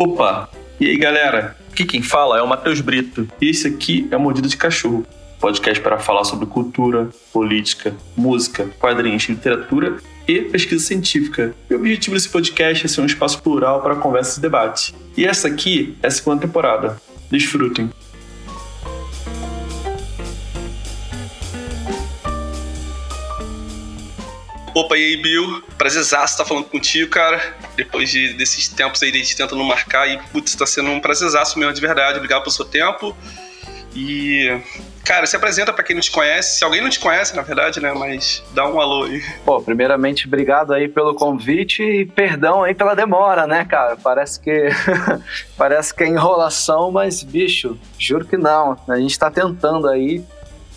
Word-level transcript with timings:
Opa! 0.00 0.48
E 0.80 0.88
aí, 0.88 0.96
galera? 0.96 1.54
Aqui 1.70 1.84
quem 1.84 2.00
fala 2.02 2.38
é 2.38 2.42
o 2.42 2.48
Matheus 2.48 2.80
Brito. 2.80 3.28
E 3.38 3.50
esse 3.50 3.68
aqui 3.68 4.08
é 4.10 4.16
Mordida 4.16 4.48
de 4.48 4.56
Cachorro, 4.56 5.04
podcast 5.38 5.78
para 5.82 5.98
falar 5.98 6.24
sobre 6.24 6.46
cultura, 6.46 7.10
política, 7.30 7.94
música, 8.16 8.66
quadrinhos, 8.78 9.28
literatura 9.28 9.98
e 10.26 10.40
pesquisa 10.40 10.82
científica. 10.82 11.54
E 11.68 11.74
o 11.74 11.76
objetivo 11.76 12.16
desse 12.16 12.30
podcast 12.30 12.86
é 12.86 12.88
ser 12.88 13.02
um 13.02 13.04
espaço 13.04 13.42
plural 13.42 13.82
para 13.82 13.94
conversa 13.94 14.38
e 14.38 14.42
debate. 14.42 14.94
E 15.18 15.26
essa 15.26 15.48
aqui 15.48 15.94
é 16.02 16.06
a 16.06 16.10
segunda 16.10 16.40
temporada. 16.40 16.98
Desfrutem! 17.30 17.90
Opa, 24.72 24.96
e 24.96 25.04
aí, 25.04 25.16
Bill? 25.16 25.62
Prazerzaço 25.76 26.34
estar 26.34 26.44
falando 26.44 26.64
contigo, 26.64 27.10
cara. 27.10 27.40
Depois 27.76 28.10
de, 28.10 28.34
desses 28.34 28.68
tempos 28.68 29.02
aí 29.02 29.10
de 29.10 29.18
gente 29.18 29.36
tentando 29.36 29.64
marcar, 29.64 30.08
e 30.08 30.18
putz, 30.32 30.54
tá 30.54 30.64
sendo 30.64 30.90
um 30.90 31.00
prazerzaço 31.00 31.58
mesmo, 31.58 31.72
de 31.72 31.80
verdade. 31.80 32.18
Obrigado 32.18 32.42
pelo 32.42 32.52
seu 32.52 32.64
tempo. 32.64 33.16
E, 33.94 34.60
cara, 35.04 35.26
se 35.26 35.34
apresenta 35.34 35.72
para 35.72 35.82
quem 35.82 35.96
não 35.96 36.00
te 36.00 36.12
conhece. 36.12 36.58
Se 36.58 36.64
alguém 36.64 36.80
não 36.80 36.88
te 36.88 37.00
conhece, 37.00 37.34
na 37.34 37.42
verdade, 37.42 37.80
né? 37.80 37.92
Mas 37.92 38.44
dá 38.54 38.68
um 38.68 38.80
alô 38.80 39.04
aí. 39.04 39.20
Pô, 39.44 39.60
primeiramente, 39.60 40.28
obrigado 40.28 40.72
aí 40.72 40.86
pelo 40.86 41.14
convite 41.14 41.82
e 41.82 42.06
perdão 42.06 42.62
aí 42.62 42.72
pela 42.72 42.94
demora, 42.94 43.48
né, 43.48 43.64
cara? 43.64 43.96
Parece 43.96 44.38
que 44.38 44.68
parece 45.58 45.92
que 45.92 46.04
é 46.04 46.06
enrolação, 46.06 46.92
mas 46.92 47.24
bicho, 47.24 47.76
juro 47.98 48.24
que 48.24 48.36
não. 48.36 48.78
A 48.88 48.96
gente 48.98 49.18
tá 49.18 49.28
tentando 49.30 49.88
aí 49.88 50.22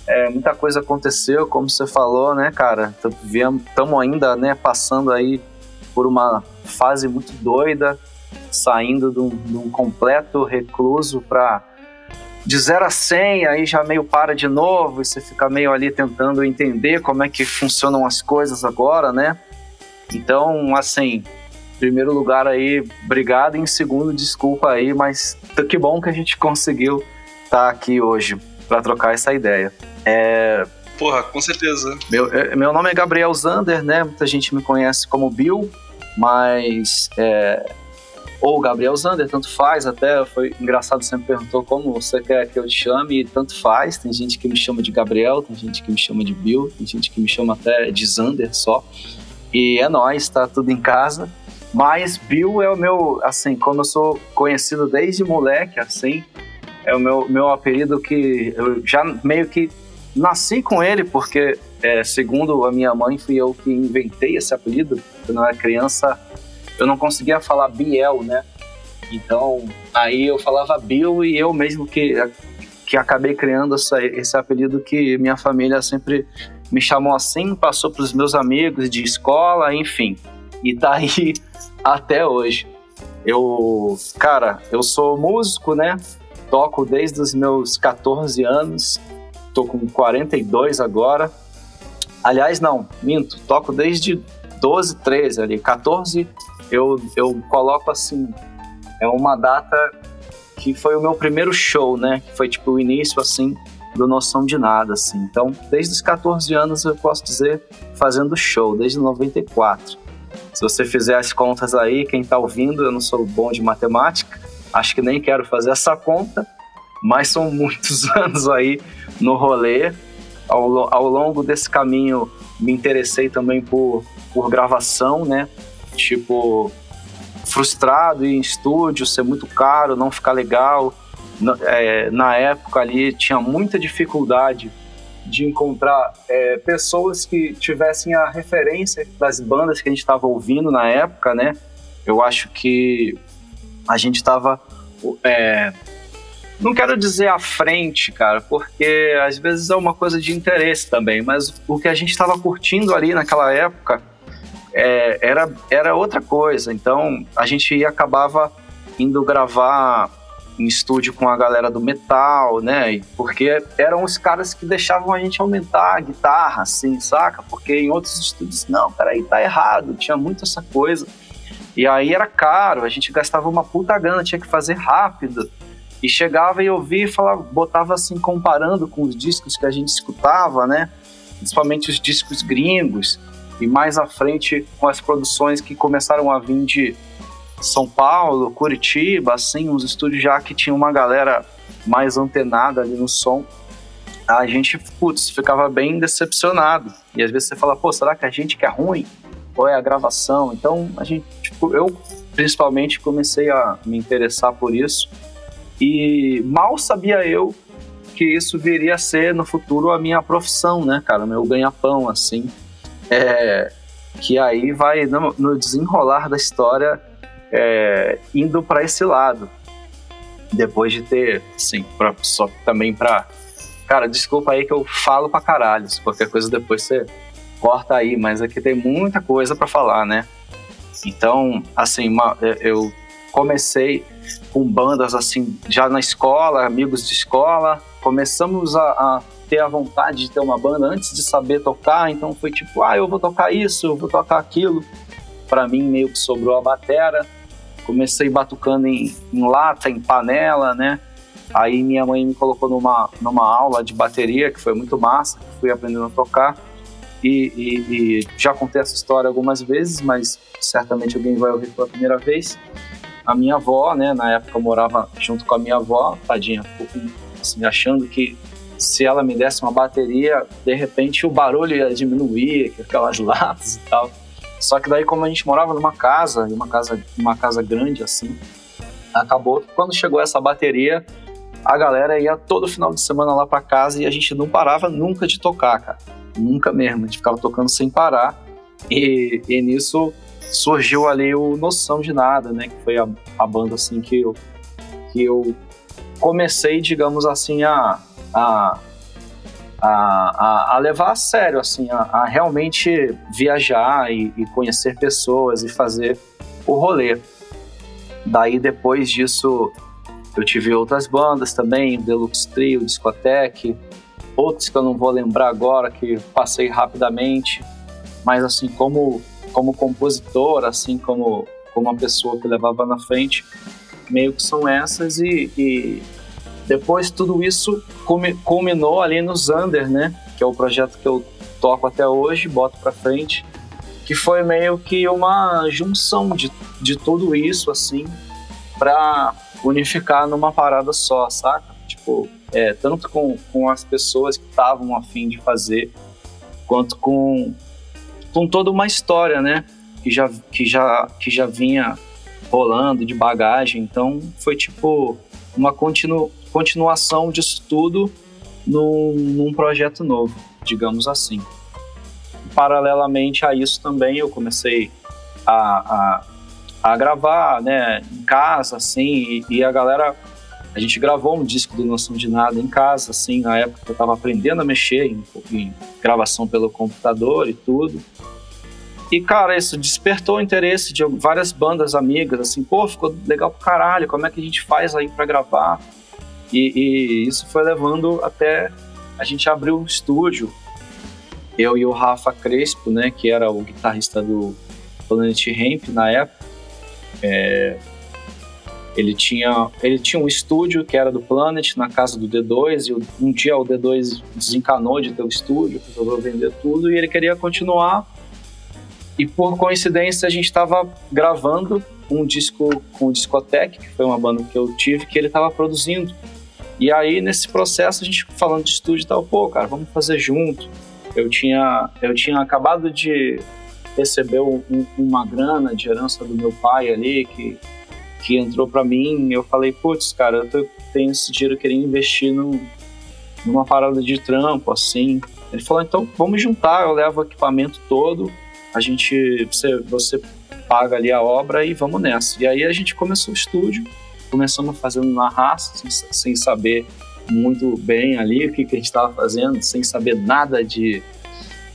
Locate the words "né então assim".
19.13-21.23, 230.05-232.15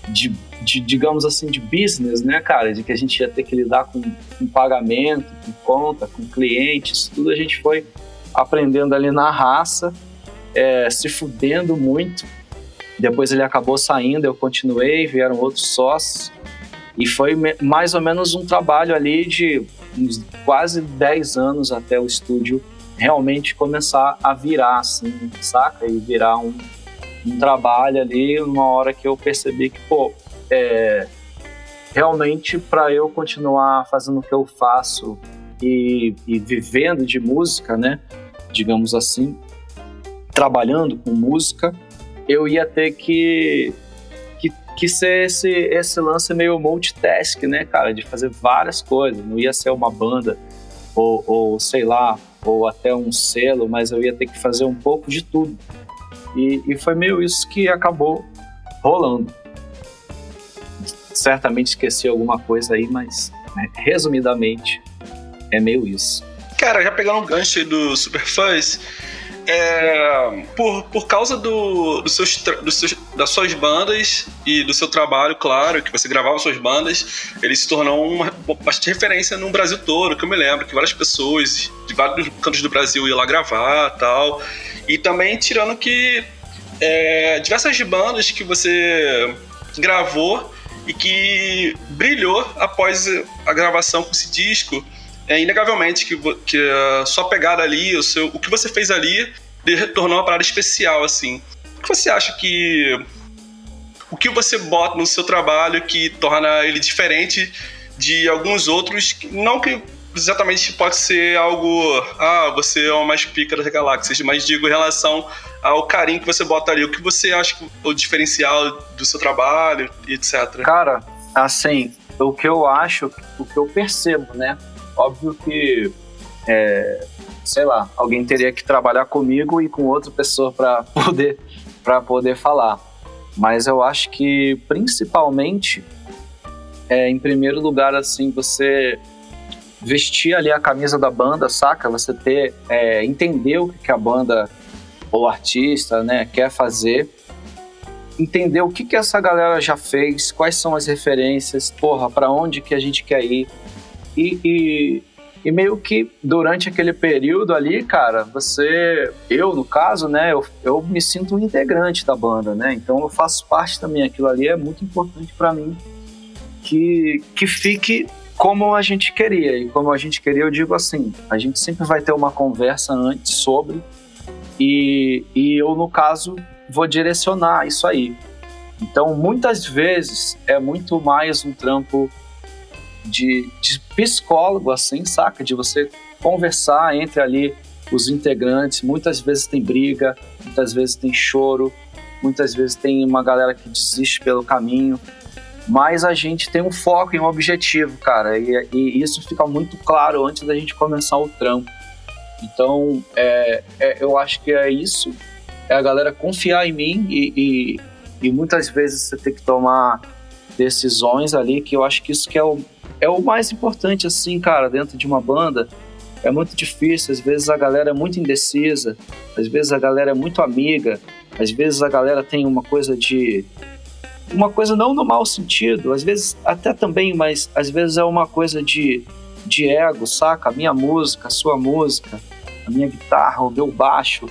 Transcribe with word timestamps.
de 0.08 0.32
de, 0.62 0.80
digamos 0.80 1.24
assim, 1.24 1.46
de 1.46 1.60
business, 1.60 2.22
né, 2.22 2.40
cara? 2.40 2.72
De 2.72 2.82
que 2.82 2.92
a 2.92 2.96
gente 2.96 3.18
ia 3.20 3.28
ter 3.28 3.42
que 3.42 3.54
lidar 3.54 3.84
com, 3.84 4.02
com 4.02 4.46
pagamento, 4.46 5.32
com 5.44 5.52
conta, 5.64 6.06
com 6.06 6.24
clientes, 6.26 7.10
tudo 7.14 7.30
a 7.30 7.36
gente 7.36 7.60
foi 7.60 7.86
aprendendo 8.34 8.94
ali 8.94 9.10
na 9.10 9.30
raça, 9.30 9.92
é, 10.54 10.88
se 10.90 11.08
fudendo 11.08 11.76
muito. 11.76 12.24
Depois 12.98 13.30
ele 13.30 13.42
acabou 13.42 13.78
saindo, 13.78 14.24
eu 14.24 14.34
continuei, 14.34 15.06
vieram 15.06 15.36
outros 15.38 15.74
sócios. 15.74 16.32
E 16.96 17.06
foi 17.06 17.36
mais 17.62 17.94
ou 17.94 18.00
menos 18.00 18.34
um 18.34 18.44
trabalho 18.44 18.94
ali 18.94 19.24
de 19.24 19.64
uns 19.96 20.22
quase 20.44 20.80
10 20.80 21.36
anos 21.36 21.70
até 21.70 21.98
o 21.98 22.06
estúdio 22.06 22.62
realmente 22.96 23.54
começar 23.54 24.18
a 24.22 24.34
virar, 24.34 24.80
assim, 24.80 25.30
saca? 25.40 25.86
E 25.86 25.98
virar 25.98 26.38
um, 26.38 26.52
um 27.24 27.38
trabalho 27.38 28.00
ali, 28.00 28.40
numa 28.40 28.66
hora 28.66 28.92
que 28.92 29.06
eu 29.06 29.16
percebi 29.16 29.70
que, 29.70 29.78
pô, 29.88 30.12
é, 30.50 31.06
realmente 31.94 32.58
para 32.58 32.92
eu 32.92 33.08
continuar 33.08 33.86
fazendo 33.88 34.20
o 34.20 34.22
que 34.22 34.32
eu 34.32 34.46
faço 34.46 35.18
e, 35.60 36.14
e, 36.26 36.38
vivendo 36.38 37.04
de 37.04 37.18
música, 37.18 37.76
né? 37.76 37.98
Digamos 38.52 38.94
assim, 38.94 39.36
trabalhando 40.32 40.96
com 40.96 41.10
música, 41.10 41.74
eu 42.28 42.46
ia 42.46 42.64
ter 42.64 42.92
que, 42.92 43.72
que, 44.38 44.52
que 44.76 44.88
ser 44.88 45.26
esse, 45.26 45.50
esse 45.50 46.00
lance 46.00 46.32
meio 46.34 46.58
multitask, 46.58 47.42
né, 47.42 47.64
cara? 47.64 47.92
De 47.92 48.02
fazer 48.02 48.30
várias 48.30 48.80
coisas. 48.80 49.24
Não 49.24 49.38
ia 49.38 49.52
ser 49.52 49.70
uma 49.70 49.90
banda 49.90 50.38
ou, 50.94 51.24
ou 51.26 51.60
sei 51.60 51.84
lá, 51.84 52.18
ou 52.44 52.66
até 52.68 52.94
um 52.94 53.10
selo, 53.10 53.68
mas 53.68 53.90
eu 53.90 54.02
ia 54.02 54.14
ter 54.14 54.26
que 54.26 54.38
fazer 54.38 54.64
um 54.64 54.74
pouco 54.74 55.10
de 55.10 55.22
tudo. 55.22 55.56
E, 56.36 56.62
e 56.66 56.76
foi 56.76 56.94
meio 56.94 57.22
isso 57.22 57.48
que 57.48 57.68
acabou 57.68 58.24
rolando 58.82 59.32
certamente 61.18 61.68
esqueci 61.68 62.08
alguma 62.08 62.38
coisa 62.38 62.74
aí, 62.74 62.86
mas 62.88 63.32
né, 63.56 63.68
resumidamente 63.74 64.80
é 65.52 65.60
meio 65.60 65.86
isso. 65.86 66.24
Cara, 66.58 66.82
já 66.82 66.90
pegando 66.90 67.20
um 67.20 67.26
gancho 67.26 67.58
aí 67.58 67.64
do 67.64 67.96
Superfuzz, 67.96 68.80
é, 69.46 70.44
por, 70.54 70.84
por 70.84 71.06
causa 71.06 71.36
do, 71.36 72.02
do 72.02 72.08
seus, 72.08 72.36
do 72.36 72.70
seus, 72.70 72.94
das 73.16 73.30
suas 73.30 73.54
bandas 73.54 74.26
e 74.44 74.62
do 74.62 74.74
seu 74.74 74.88
trabalho, 74.88 75.34
claro, 75.36 75.82
que 75.82 75.90
você 75.90 76.06
gravava 76.06 76.38
suas 76.38 76.58
bandas, 76.58 77.32
ele 77.42 77.56
se 77.56 77.66
tornou 77.66 78.12
uma 78.12 78.30
bastante 78.62 78.92
referência 78.92 79.38
no 79.38 79.48
Brasil 79.48 79.78
todo, 79.78 80.14
que 80.16 80.22
eu 80.24 80.28
me 80.28 80.36
lembro, 80.36 80.66
que 80.66 80.74
várias 80.74 80.92
pessoas 80.92 81.70
de 81.86 81.94
vários 81.94 82.28
cantos 82.42 82.60
do 82.60 82.68
Brasil 82.68 83.08
iam 83.08 83.16
lá 83.16 83.24
gravar 83.24 83.90
tal. 83.90 84.42
E 84.86 84.98
também 84.98 85.38
tirando 85.38 85.74
que 85.76 86.22
é, 86.80 87.40
diversas 87.40 87.80
bandas 87.80 88.30
que 88.30 88.44
você 88.44 89.34
gravou 89.78 90.52
e 90.88 90.94
que 90.94 91.76
brilhou 91.90 92.40
após 92.56 93.06
a 93.46 93.52
gravação 93.52 94.02
com 94.02 94.10
esse 94.10 94.30
disco 94.32 94.84
é 95.28 95.38
inegavelmente 95.38 96.06
que, 96.06 96.16
que 96.46 96.58
a 97.02 97.06
sua 97.06 97.28
pegada 97.28 97.62
ali, 97.62 97.94
o, 97.94 98.02
seu, 98.02 98.28
o 98.28 98.38
que 98.38 98.48
você 98.48 98.68
fez 98.70 98.90
ali, 98.90 99.30
tornou 99.94 100.16
uma 100.16 100.24
parada 100.24 100.42
especial, 100.42 101.04
assim. 101.04 101.42
O 101.76 101.82
que 101.82 101.88
você 101.88 102.08
acha 102.08 102.32
que. 102.32 102.98
O 104.10 104.16
que 104.16 104.30
você 104.30 104.56
bota 104.56 104.96
no 104.96 105.06
seu 105.06 105.22
trabalho 105.22 105.82
que 105.82 106.08
torna 106.08 106.64
ele 106.64 106.80
diferente 106.80 107.52
de 107.98 108.26
alguns 108.26 108.66
outros, 108.66 109.14
não 109.30 109.60
que 109.60 109.82
exatamente 110.14 110.72
pode 110.72 110.96
ser 110.96 111.36
algo. 111.36 111.82
Ah, 112.18 112.52
você 112.54 112.86
é 112.86 112.92
o 112.92 113.04
mais 113.04 113.24
pica 113.24 113.56
das 113.56 113.66
galáxias, 113.66 114.20
mas 114.20 114.46
digo 114.46 114.66
em 114.66 114.70
relação 114.70 115.26
ao 115.62 115.86
carinho 115.86 116.20
que 116.20 116.26
você 116.26 116.44
bota 116.44 116.72
ali. 116.72 116.84
O 116.84 116.90
que 116.90 117.02
você 117.02 117.32
acha 117.32 117.56
que 117.56 117.70
o 117.84 117.92
diferencial 117.92 118.78
do 118.96 119.04
seu 119.04 119.18
trabalho 119.18 119.90
e 120.06 120.14
etc. 120.14 120.62
Cara, 120.62 121.00
assim, 121.34 121.94
o 122.18 122.32
que 122.32 122.48
eu 122.48 122.66
acho, 122.66 123.10
o 123.38 123.44
que 123.44 123.56
eu 123.56 123.66
percebo, 123.66 124.34
né? 124.34 124.58
Óbvio 124.96 125.34
que. 125.34 125.92
É, 126.46 127.06
sei 127.44 127.64
lá, 127.64 127.88
alguém 127.96 128.24
teria 128.24 128.52
que 128.52 128.62
trabalhar 128.64 129.06
comigo 129.06 129.60
e 129.60 129.68
com 129.68 129.84
outra 129.84 130.10
pessoa 130.10 130.52
para 130.52 130.82
poder, 130.92 131.38
pra 131.82 132.00
poder 132.00 132.36
falar. 132.36 132.78
Mas 133.36 133.66
eu 133.66 133.82
acho 133.82 134.10
que 134.10 134.56
principalmente, 134.66 135.84
é, 136.88 137.08
em 137.08 137.18
primeiro 137.18 137.60
lugar, 137.60 137.94
assim, 137.94 138.30
você 138.30 138.98
vestir 139.80 140.34
ali 140.34 140.50
a 140.50 140.60
camisa 140.60 140.98
da 140.98 141.10
banda, 141.10 141.48
saca? 141.48 141.88
Você 141.88 142.12
ter, 142.12 142.54
é, 142.68 143.04
entender 143.04 143.58
o 143.58 143.68
que 143.68 143.90
a 143.90 143.96
banda 143.96 144.48
ou 145.10 145.26
artista, 145.26 146.02
né, 146.02 146.28
quer 146.30 146.50
fazer, 146.50 147.08
entender 148.18 148.60
o 148.60 148.68
que 148.68 148.84
que 148.84 148.96
essa 148.96 149.20
galera 149.20 149.60
já 149.60 149.76
fez, 149.76 150.32
quais 150.32 150.56
são 150.56 150.74
as 150.74 150.86
referências, 150.86 151.70
porra, 151.70 152.10
para 152.10 152.30
onde 152.30 152.60
que 152.60 152.74
a 152.74 152.78
gente 152.78 153.04
quer 153.04 153.24
ir 153.24 153.48
e, 154.16 154.40
e, 154.44 155.02
e, 155.44 155.52
meio 155.52 155.76
que 155.76 156.10
durante 156.22 156.68
aquele 156.68 156.92
período 156.92 157.54
ali, 157.54 157.84
cara, 157.84 158.24
você, 158.24 159.12
eu 159.30 159.54
no 159.54 159.64
caso, 159.64 160.08
né, 160.08 160.32
eu, 160.32 160.44
eu 160.64 160.82
me 160.82 161.00
sinto 161.00 161.36
um 161.36 161.38
integrante 161.38 162.04
da 162.04 162.16
banda, 162.16 162.54
né? 162.54 162.74
Então 162.74 162.98
eu 163.00 163.08
faço 163.08 163.46
parte 163.46 163.78
também. 163.78 164.02
Aquilo 164.02 164.26
ali 164.26 164.48
é 164.48 164.56
muito 164.56 164.84
importante 164.84 165.32
para 165.38 165.52
mim 165.52 165.76
que 166.64 167.22
que 167.36 167.46
fique 167.46 168.08
como 168.38 168.74
a 168.74 168.80
gente 168.80 169.12
queria. 169.12 169.58
E 169.58 169.68
como 169.68 169.92
a 169.92 169.98
gente 169.98 170.22
queria, 170.22 170.44
eu 170.44 170.50
digo 170.50 170.74
assim: 170.74 171.12
a 171.28 171.36
gente 171.36 171.58
sempre 171.58 171.84
vai 171.84 172.00
ter 172.00 172.12
uma 172.12 172.30
conversa 172.30 172.94
antes 172.94 173.34
sobre, 173.34 173.82
e, 174.58 175.24
e 175.34 175.60
eu, 175.60 175.74
no 175.74 175.90
caso, 175.90 176.36
vou 176.70 176.86
direcionar 176.86 177.66
isso 177.66 177.86
aí. 177.86 178.16
Então, 178.80 179.14
muitas 179.14 179.66
vezes 179.66 180.38
é 180.46 180.58
muito 180.60 181.00
mais 181.00 181.44
um 181.44 181.52
trampo 181.52 182.08
de, 183.04 183.50
de 183.60 183.80
psicólogo, 183.96 184.70
assim, 184.70 185.04
saca? 185.04 185.42
De 185.42 185.54
você 185.54 185.90
conversar 186.22 186.94
entre 186.94 187.20
ali 187.20 187.54
os 187.90 188.08
integrantes. 188.08 188.82
Muitas 188.82 189.18
vezes 189.18 189.48
tem 189.48 189.60
briga, 189.60 190.16
muitas 190.44 190.72
vezes 190.72 190.94
tem 190.94 191.12
choro, 191.12 191.72
muitas 192.22 192.54
vezes 192.54 192.76
tem 192.76 193.04
uma 193.04 193.22
galera 193.22 193.52
que 193.52 193.68
desiste 193.68 194.20
pelo 194.20 194.44
caminho 194.44 195.00
mas 195.68 196.02
a 196.02 196.14
gente 196.14 196.50
tem 196.50 196.62
um 196.62 196.72
foco 196.72 197.14
e 197.14 197.20
um 197.20 197.24
objetivo, 197.24 197.98
cara, 197.98 198.38
e, 198.38 198.68
e, 198.72 199.02
isso 199.02 199.22
fica 199.28 199.46
muito 199.46 199.76
claro 199.76 200.24
antes 200.24 200.42
da 200.42 200.54
gente 200.54 200.74
começar 200.74 201.18
o 201.18 201.28
trampo. 201.28 201.70
Então, 202.42 203.04
é, 203.14 203.62
é, 203.78 204.02
eu 204.02 204.16
acho 204.16 204.40
que 204.40 204.52
é 204.52 204.70
isso, 204.70 205.12
é 205.68 205.74
a 205.74 205.82
galera 205.82 206.10
confiar 206.10 206.66
em 206.66 206.72
mim 206.72 207.06
e, 207.10 207.32
e, 207.36 208.28
e, 208.28 208.32
muitas 208.32 208.70
vezes 208.70 209.02
você 209.02 209.16
tem 209.18 209.34
que 209.34 209.42
tomar 209.42 210.00
decisões 210.56 211.34
ali, 211.34 211.60
que 211.60 211.76
eu 211.76 211.84
acho 211.84 212.02
que 212.02 212.12
isso 212.12 212.28
que 212.28 212.38
é 212.38 212.42
o, 212.42 212.58
é 213.00 213.08
o 213.08 213.20
mais 213.20 213.52
importante, 213.52 214.06
assim, 214.06 214.40
cara, 214.40 214.70
dentro 214.70 214.96
de 214.96 215.06
uma 215.06 215.20
banda. 215.20 215.68
É 216.22 216.32
muito 216.32 216.56
difícil, 216.56 217.12
às 217.12 217.20
vezes 217.20 217.48
a 217.48 217.56
galera 217.56 217.90
é 217.90 217.92
muito 217.92 218.18
indecisa, 218.18 218.96
às 219.36 219.46
vezes 219.46 219.70
a 219.70 219.78
galera 219.78 220.10
é 220.10 220.14
muito 220.14 220.42
amiga, 220.42 220.98
às 221.38 221.50
vezes 221.52 221.80
a 221.80 221.88
galera 221.88 222.24
tem 222.24 222.44
uma 222.44 222.62
coisa 222.62 222.96
de 222.96 223.44
uma 224.32 224.50
coisa 224.50 224.76
não 224.76 224.94
no 224.94 225.04
mau 225.04 225.24
sentido, 225.24 225.92
às 225.92 226.02
vezes 226.02 226.36
até 226.44 226.72
também, 226.72 227.14
mas 227.14 227.50
às 227.54 227.70
vezes 227.70 227.96
é 227.96 228.04
uma 228.04 228.26
coisa 228.26 228.62
de, 228.62 229.04
de 229.46 229.68
ego, 229.68 230.06
saca? 230.06 230.48
A 230.48 230.52
minha 230.52 230.72
música, 230.74 231.28
a 231.28 231.30
sua 231.30 231.56
música, 231.56 232.20
a 232.66 232.70
minha 232.70 232.88
guitarra, 232.88 233.42
o 233.42 233.50
meu 233.50 233.66
baixo. 233.66 234.28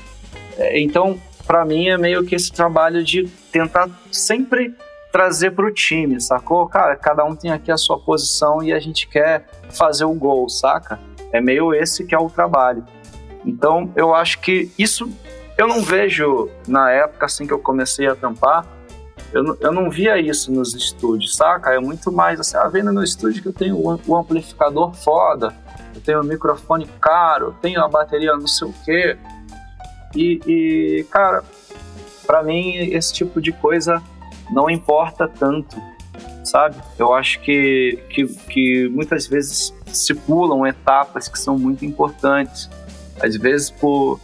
É, 0.57 0.79
então, 0.79 1.19
para 1.45 1.65
mim 1.65 1.87
é 1.87 1.97
meio 1.97 2.23
que 2.25 2.35
esse 2.35 2.51
trabalho 2.51 3.03
de 3.03 3.27
tentar 3.51 3.89
sempre 4.11 4.73
trazer 5.11 5.51
para 5.51 5.65
o 5.65 5.71
time, 5.71 6.19
sacou? 6.21 6.67
Cara, 6.67 6.95
cada 6.95 7.23
um 7.23 7.35
tem 7.35 7.51
aqui 7.51 7.71
a 7.71 7.77
sua 7.77 7.97
posição 7.97 8.61
e 8.61 8.73
a 8.73 8.79
gente 8.79 9.07
quer 9.07 9.45
fazer 9.71 10.05
o 10.05 10.13
gol, 10.13 10.47
saca? 10.49 10.99
É 11.31 11.41
meio 11.41 11.73
esse 11.73 12.05
que 12.05 12.13
é 12.13 12.19
o 12.19 12.29
trabalho. 12.29 12.85
Então, 13.45 13.91
eu 13.95 14.13
acho 14.13 14.39
que 14.39 14.69
isso 14.77 15.09
eu 15.57 15.67
não 15.67 15.81
vejo 15.81 16.49
na 16.67 16.91
época 16.91 17.25
assim 17.25 17.47
que 17.47 17.53
eu 17.53 17.57
comecei 17.57 18.05
a 18.05 18.15
tampar, 18.15 18.63
eu, 19.33 19.57
eu 19.59 19.71
não 19.71 19.89
via 19.89 20.19
isso 20.19 20.51
nos 20.51 20.73
estúdios, 20.73 21.35
saca? 21.35 21.73
É 21.73 21.79
muito 21.79 22.11
mais 22.11 22.39
assim, 22.39 22.57
ah, 22.57 22.67
vendo 22.67 22.91
no 22.91 23.03
estúdio 23.03 23.41
que 23.41 23.49
eu 23.49 23.53
tenho 23.53 23.77
o 23.77 24.15
amplificador 24.15 24.93
foda, 24.93 25.53
eu 25.93 26.01
tenho 26.01 26.21
o 26.21 26.23
microfone 26.23 26.87
caro, 27.01 27.47
eu 27.47 27.53
tenho 27.53 27.83
a 27.83 27.87
bateria 27.87 28.35
não 28.35 28.47
sei 28.47 28.67
o 28.67 28.73
quê. 28.85 29.17
E, 30.15 30.39
e 30.47 31.03
cara, 31.11 31.43
para 32.25 32.43
mim 32.43 32.75
esse 32.75 33.13
tipo 33.13 33.41
de 33.41 33.51
coisa 33.51 34.01
não 34.49 34.69
importa 34.69 35.27
tanto, 35.27 35.75
sabe? 36.43 36.77
Eu 36.97 37.13
acho 37.13 37.39
que, 37.41 37.99
que, 38.09 38.25
que 38.25 38.89
muitas 38.89 39.27
vezes 39.27 39.73
se 39.87 40.13
pulam 40.13 40.65
etapas 40.65 41.27
que 41.27 41.37
são 41.37 41.57
muito 41.57 41.83
importantes. 41.85 42.69
Às 43.21 43.35
vezes 43.35 43.69
por 43.69 44.19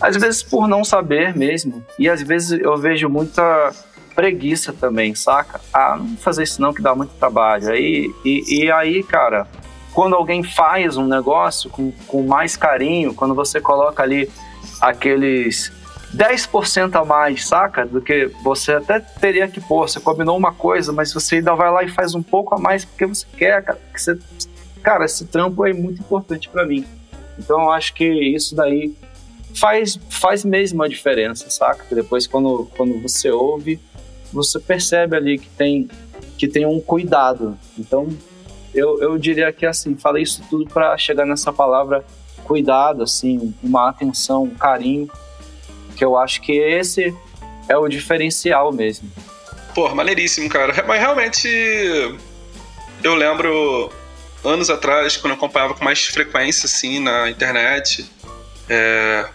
às 0.00 0.16
vezes 0.16 0.42
por 0.42 0.68
não 0.68 0.84
saber 0.84 1.36
mesmo. 1.36 1.84
E 1.98 2.08
às 2.08 2.22
vezes 2.22 2.58
eu 2.60 2.76
vejo 2.76 3.08
muita 3.08 3.72
preguiça 4.18 4.72
também, 4.72 5.14
saca? 5.14 5.60
Ah, 5.72 5.96
não 5.96 6.16
fazer 6.16 6.42
isso 6.42 6.60
não 6.60 6.74
que 6.74 6.82
dá 6.82 6.92
muito 6.92 7.10
trabalho. 7.10 7.70
Aí, 7.70 8.12
e, 8.24 8.64
e 8.64 8.72
aí, 8.72 9.00
cara, 9.04 9.46
quando 9.94 10.16
alguém 10.16 10.42
faz 10.42 10.96
um 10.96 11.06
negócio 11.06 11.70
com, 11.70 11.92
com 12.08 12.26
mais 12.26 12.56
carinho, 12.56 13.14
quando 13.14 13.32
você 13.32 13.60
coloca 13.60 14.02
ali 14.02 14.28
aqueles 14.80 15.70
10% 16.12 17.00
a 17.00 17.04
mais, 17.04 17.46
saca? 17.46 17.86
Do 17.86 18.02
que 18.02 18.26
você 18.42 18.72
até 18.72 18.98
teria 18.98 19.46
que 19.46 19.60
pôr. 19.60 19.88
Você 19.88 20.00
combinou 20.00 20.36
uma 20.36 20.52
coisa, 20.52 20.92
mas 20.92 21.12
você 21.12 21.36
ainda 21.36 21.54
vai 21.54 21.70
lá 21.70 21.84
e 21.84 21.88
faz 21.88 22.12
um 22.16 22.22
pouco 22.22 22.56
a 22.56 22.58
mais 22.58 22.84
porque 22.84 23.06
você 23.06 23.24
quer, 23.36 23.62
cara. 23.62 23.78
Porque 23.78 24.00
você, 24.00 24.18
cara, 24.82 25.04
esse 25.04 25.26
trampo 25.26 25.64
é 25.64 25.72
muito 25.72 26.00
importante 26.00 26.48
para 26.48 26.66
mim. 26.66 26.84
Então 27.38 27.60
eu 27.60 27.70
acho 27.70 27.94
que 27.94 28.04
isso 28.04 28.56
daí 28.56 28.92
faz, 29.54 29.96
faz 30.10 30.44
mesmo 30.44 30.82
a 30.82 30.88
diferença, 30.88 31.48
saca? 31.50 31.94
Depois 31.94 32.26
quando, 32.26 32.68
quando 32.76 33.00
você 33.00 33.30
ouve, 33.30 33.80
você 34.32 34.58
percebe 34.58 35.16
ali 35.16 35.38
que 35.38 35.48
tem, 35.50 35.88
que 36.36 36.48
tem 36.48 36.66
um 36.66 36.80
cuidado. 36.80 37.58
Então, 37.78 38.08
eu, 38.74 39.00
eu 39.00 39.18
diria 39.18 39.52
que 39.52 39.66
assim, 39.66 39.96
falei 39.96 40.22
isso 40.22 40.42
tudo 40.48 40.66
para 40.66 40.96
chegar 40.98 41.26
nessa 41.26 41.52
palavra 41.52 42.04
cuidado, 42.44 43.02
assim, 43.02 43.54
uma 43.62 43.90
atenção, 43.90 44.44
um 44.44 44.54
carinho, 44.54 45.10
que 45.94 46.04
eu 46.04 46.16
acho 46.16 46.40
que 46.40 46.52
esse 46.52 47.14
é 47.68 47.76
o 47.76 47.86
diferencial 47.88 48.72
mesmo. 48.72 49.10
Pô, 49.74 49.94
maneiríssimo, 49.94 50.48
cara. 50.48 50.82
Mas 50.86 50.98
realmente, 50.98 51.48
eu 53.02 53.14
lembro 53.14 53.92
anos 54.44 54.70
atrás, 54.70 55.16
quando 55.16 55.32
eu 55.32 55.36
acompanhava 55.36 55.74
com 55.74 55.84
mais 55.84 56.06
frequência, 56.06 56.66
assim, 56.66 56.98
na 57.00 57.28
internet, 57.28 58.10
é, 58.68 59.28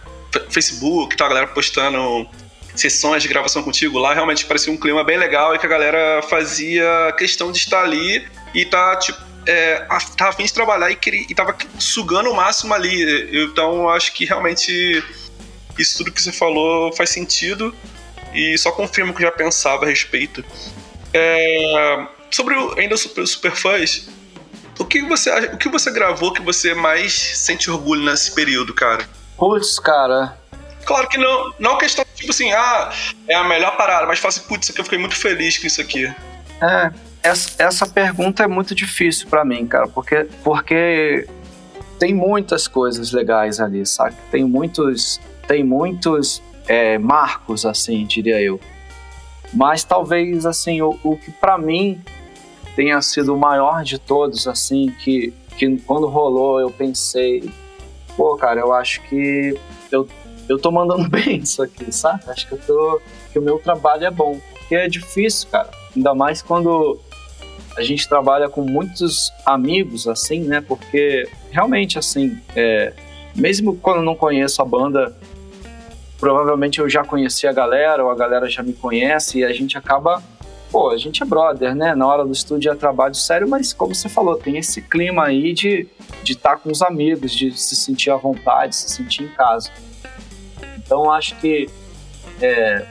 Facebook, 0.50 1.16
tá, 1.16 1.26
a 1.26 1.28
galera 1.28 1.46
postando 1.48 2.26
sessões 2.74 3.22
de 3.22 3.28
gravação 3.28 3.62
contigo 3.62 3.98
lá, 3.98 4.14
realmente 4.14 4.44
parecia 4.46 4.72
um 4.72 4.76
clima 4.76 5.04
bem 5.04 5.16
legal 5.16 5.54
e 5.54 5.58
que 5.58 5.66
a 5.66 5.68
galera 5.68 6.22
fazia 6.22 7.14
questão 7.16 7.52
de 7.52 7.58
estar 7.58 7.82
ali 7.82 8.26
e 8.52 8.64
tá, 8.64 8.96
tipo, 8.96 9.18
é, 9.46 9.86
tava 10.16 10.30
afim 10.30 10.44
de 10.44 10.52
trabalhar 10.52 10.90
e, 10.90 10.96
queria, 10.96 11.26
e 11.28 11.34
tava 11.34 11.56
sugando 11.78 12.30
o 12.30 12.34
máximo 12.34 12.74
ali. 12.74 13.44
Então 13.44 13.88
acho 13.88 14.12
que 14.12 14.24
realmente 14.24 15.02
isso 15.78 15.98
tudo 15.98 16.12
que 16.12 16.22
você 16.22 16.32
falou 16.32 16.92
faz 16.92 17.10
sentido 17.10 17.74
e 18.32 18.56
só 18.58 18.72
confirma 18.72 19.12
o 19.12 19.14
que 19.14 19.22
eu 19.22 19.26
já 19.26 19.32
pensava 19.32 19.84
a 19.84 19.88
respeito. 19.88 20.44
É, 21.12 22.06
sobre 22.30 22.54
o, 22.54 22.78
ainda 22.78 22.96
sobre 22.96 23.24
Superfãs, 23.26 24.08
o 24.78 24.84
que 24.84 25.02
você 25.02 25.30
o 25.30 25.56
que 25.56 25.68
você 25.68 25.90
gravou 25.90 26.32
que 26.32 26.42
você 26.42 26.74
mais 26.74 27.12
sente 27.12 27.70
orgulho 27.70 28.02
nesse 28.02 28.32
período, 28.32 28.74
cara? 28.74 29.08
Putz, 29.36 29.78
cara, 29.78 30.38
Claro 30.84 31.08
que 31.08 31.18
não, 31.18 31.52
não 31.58 31.78
questão 31.78 32.04
tipo 32.14 32.30
assim, 32.30 32.52
ah, 32.52 32.90
é 33.28 33.34
a 33.34 33.44
melhor 33.44 33.76
parada, 33.76 34.06
mas 34.06 34.18
fala 34.18 34.30
assim, 34.30 34.42
putz, 34.48 34.72
eu 34.76 34.84
fiquei 34.84 34.98
muito 34.98 35.16
feliz 35.16 35.58
com 35.58 35.66
isso 35.66 35.80
aqui. 35.80 36.06
É, 36.62 36.92
essa, 37.22 37.62
essa 37.62 37.86
pergunta 37.86 38.42
é 38.42 38.46
muito 38.46 38.74
difícil 38.74 39.28
para 39.28 39.44
mim, 39.44 39.66
cara, 39.66 39.86
porque, 39.88 40.26
porque 40.42 41.28
tem 41.98 42.14
muitas 42.14 42.66
coisas 42.66 43.12
legais 43.12 43.60
ali, 43.60 43.84
sabe? 43.84 44.16
Tem 44.30 44.44
muitos, 44.44 45.20
tem 45.46 45.62
muitos 45.62 46.42
é, 46.66 46.98
marcos, 46.98 47.66
assim, 47.66 48.04
diria 48.06 48.40
eu. 48.40 48.60
Mas 49.52 49.84
talvez, 49.84 50.46
assim, 50.46 50.80
o, 50.82 50.98
o 51.02 51.16
que 51.16 51.30
para 51.30 51.58
mim 51.58 52.02
tenha 52.74 53.00
sido 53.02 53.34
o 53.34 53.38
maior 53.38 53.84
de 53.84 53.98
todos, 53.98 54.48
assim, 54.48 54.92
que, 55.00 55.32
que 55.56 55.78
quando 55.78 56.06
rolou 56.08 56.60
eu 56.60 56.70
pensei, 56.70 57.48
pô, 58.16 58.36
cara, 58.36 58.60
eu 58.60 58.72
acho 58.72 59.00
que 59.02 59.56
eu, 59.92 60.08
eu 60.48 60.58
tô 60.58 60.70
mandando 60.70 61.08
bem 61.10 61.38
isso 61.38 61.62
aqui, 61.62 61.92
sabe? 61.92 62.22
Acho 62.28 62.46
que 62.46 62.52
eu 62.52 62.58
tô 62.58 63.00
que 63.32 63.38
o 63.38 63.42
meu 63.42 63.58
trabalho 63.58 64.04
é 64.04 64.10
bom, 64.10 64.40
porque 64.52 64.74
é 64.74 64.88
difícil, 64.88 65.48
cara. 65.50 65.70
Ainda 65.94 66.14
mais 66.14 66.42
quando 66.42 67.00
a 67.76 67.82
gente 67.82 68.08
trabalha 68.08 68.48
com 68.48 68.62
muitos 68.62 69.32
amigos, 69.44 70.06
assim, 70.06 70.40
né? 70.40 70.60
Porque 70.60 71.28
realmente, 71.50 71.98
assim, 71.98 72.38
é, 72.54 72.92
mesmo 73.34 73.76
quando 73.76 73.98
eu 73.98 74.02
não 74.02 74.14
conheço 74.14 74.62
a 74.62 74.64
banda, 74.64 75.16
provavelmente 76.18 76.78
eu 76.78 76.88
já 76.88 77.04
conheci 77.04 77.46
a 77.46 77.52
galera, 77.52 78.04
ou 78.04 78.10
a 78.10 78.14
galera 78.14 78.48
já 78.48 78.62
me 78.62 78.72
conhece, 78.72 79.38
e 79.38 79.44
a 79.44 79.52
gente 79.52 79.76
acaba. 79.76 80.22
Pô, 80.70 80.90
a 80.90 80.96
gente 80.96 81.22
é 81.22 81.26
brother, 81.26 81.72
né? 81.74 81.94
Na 81.94 82.06
hora 82.06 82.24
do 82.24 82.32
estúdio 82.32 82.72
é 82.72 82.74
trabalho 82.74 83.14
sério, 83.14 83.48
mas 83.48 83.72
como 83.72 83.94
você 83.94 84.08
falou, 84.08 84.36
tem 84.36 84.56
esse 84.56 84.82
clima 84.82 85.24
aí 85.24 85.52
de 85.52 85.88
estar 85.88 86.24
de 86.24 86.36
tá 86.36 86.56
com 86.56 86.70
os 86.70 86.82
amigos, 86.82 87.32
de 87.32 87.56
se 87.56 87.76
sentir 87.76 88.10
à 88.10 88.16
vontade, 88.16 88.74
se 88.74 88.88
sentir 88.90 89.22
em 89.22 89.28
casa. 89.28 89.70
Então 90.94 91.10
acho 91.10 91.34
que 91.40 91.68
é, 92.40 92.86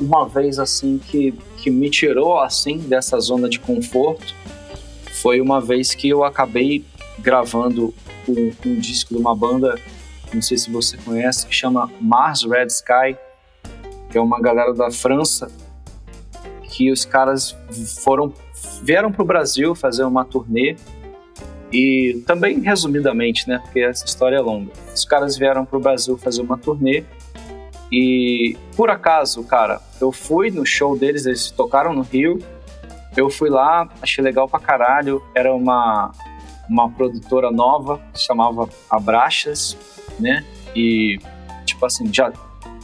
uma 0.00 0.26
vez 0.26 0.58
assim 0.58 0.96
que, 0.96 1.32
que 1.58 1.70
me 1.70 1.90
tirou 1.90 2.40
assim 2.40 2.78
dessa 2.78 3.20
zona 3.20 3.46
de 3.46 3.60
conforto 3.60 4.34
foi 5.20 5.38
uma 5.38 5.60
vez 5.60 5.94
que 5.94 6.08
eu 6.08 6.24
acabei 6.24 6.82
gravando 7.18 7.92
um, 8.26 8.52
um 8.64 8.80
disco 8.80 9.14
de 9.14 9.20
uma 9.20 9.36
banda, 9.36 9.78
não 10.32 10.40
sei 10.40 10.56
se 10.56 10.70
você 10.70 10.96
conhece, 10.96 11.46
que 11.46 11.54
chama 11.54 11.92
Mars 12.00 12.42
Red 12.42 12.68
Sky, 12.68 13.18
que 14.10 14.16
é 14.16 14.20
uma 14.20 14.40
galera 14.40 14.72
da 14.72 14.90
França, 14.90 15.50
que 16.70 16.90
os 16.90 17.04
caras 17.04 17.54
foram 18.02 18.32
vieram 18.82 19.12
para 19.12 19.22
o 19.22 19.26
Brasil 19.26 19.74
fazer 19.74 20.04
uma 20.04 20.24
turnê 20.24 20.74
e 21.70 22.22
também 22.26 22.60
resumidamente, 22.60 23.46
né, 23.46 23.58
porque 23.62 23.80
essa 23.80 24.06
história 24.06 24.36
é 24.36 24.40
longa. 24.40 24.72
Os 24.94 25.04
caras 25.04 25.36
vieram 25.36 25.66
para 25.66 25.76
o 25.76 25.80
Brasil 25.80 26.16
fazer 26.16 26.40
uma 26.40 26.56
turnê 26.56 27.04
e 27.90 28.56
por 28.76 28.90
acaso, 28.90 29.44
cara, 29.44 29.80
eu 30.00 30.10
fui 30.10 30.50
no 30.50 30.66
show 30.66 30.96
deles, 30.98 31.26
eles 31.26 31.50
tocaram 31.50 31.92
no 31.92 32.02
Rio. 32.02 32.38
Eu 33.16 33.30
fui 33.30 33.48
lá, 33.48 33.88
achei 34.02 34.22
legal 34.22 34.48
pra 34.48 34.58
caralho. 34.58 35.22
Era 35.34 35.54
uma, 35.54 36.12
uma 36.68 36.90
produtora 36.90 37.50
nova, 37.50 38.00
chamava 38.14 38.68
Abraxas, 38.90 39.76
né? 40.18 40.44
E, 40.74 41.18
tipo 41.64 41.86
assim, 41.86 42.12
já 42.12 42.32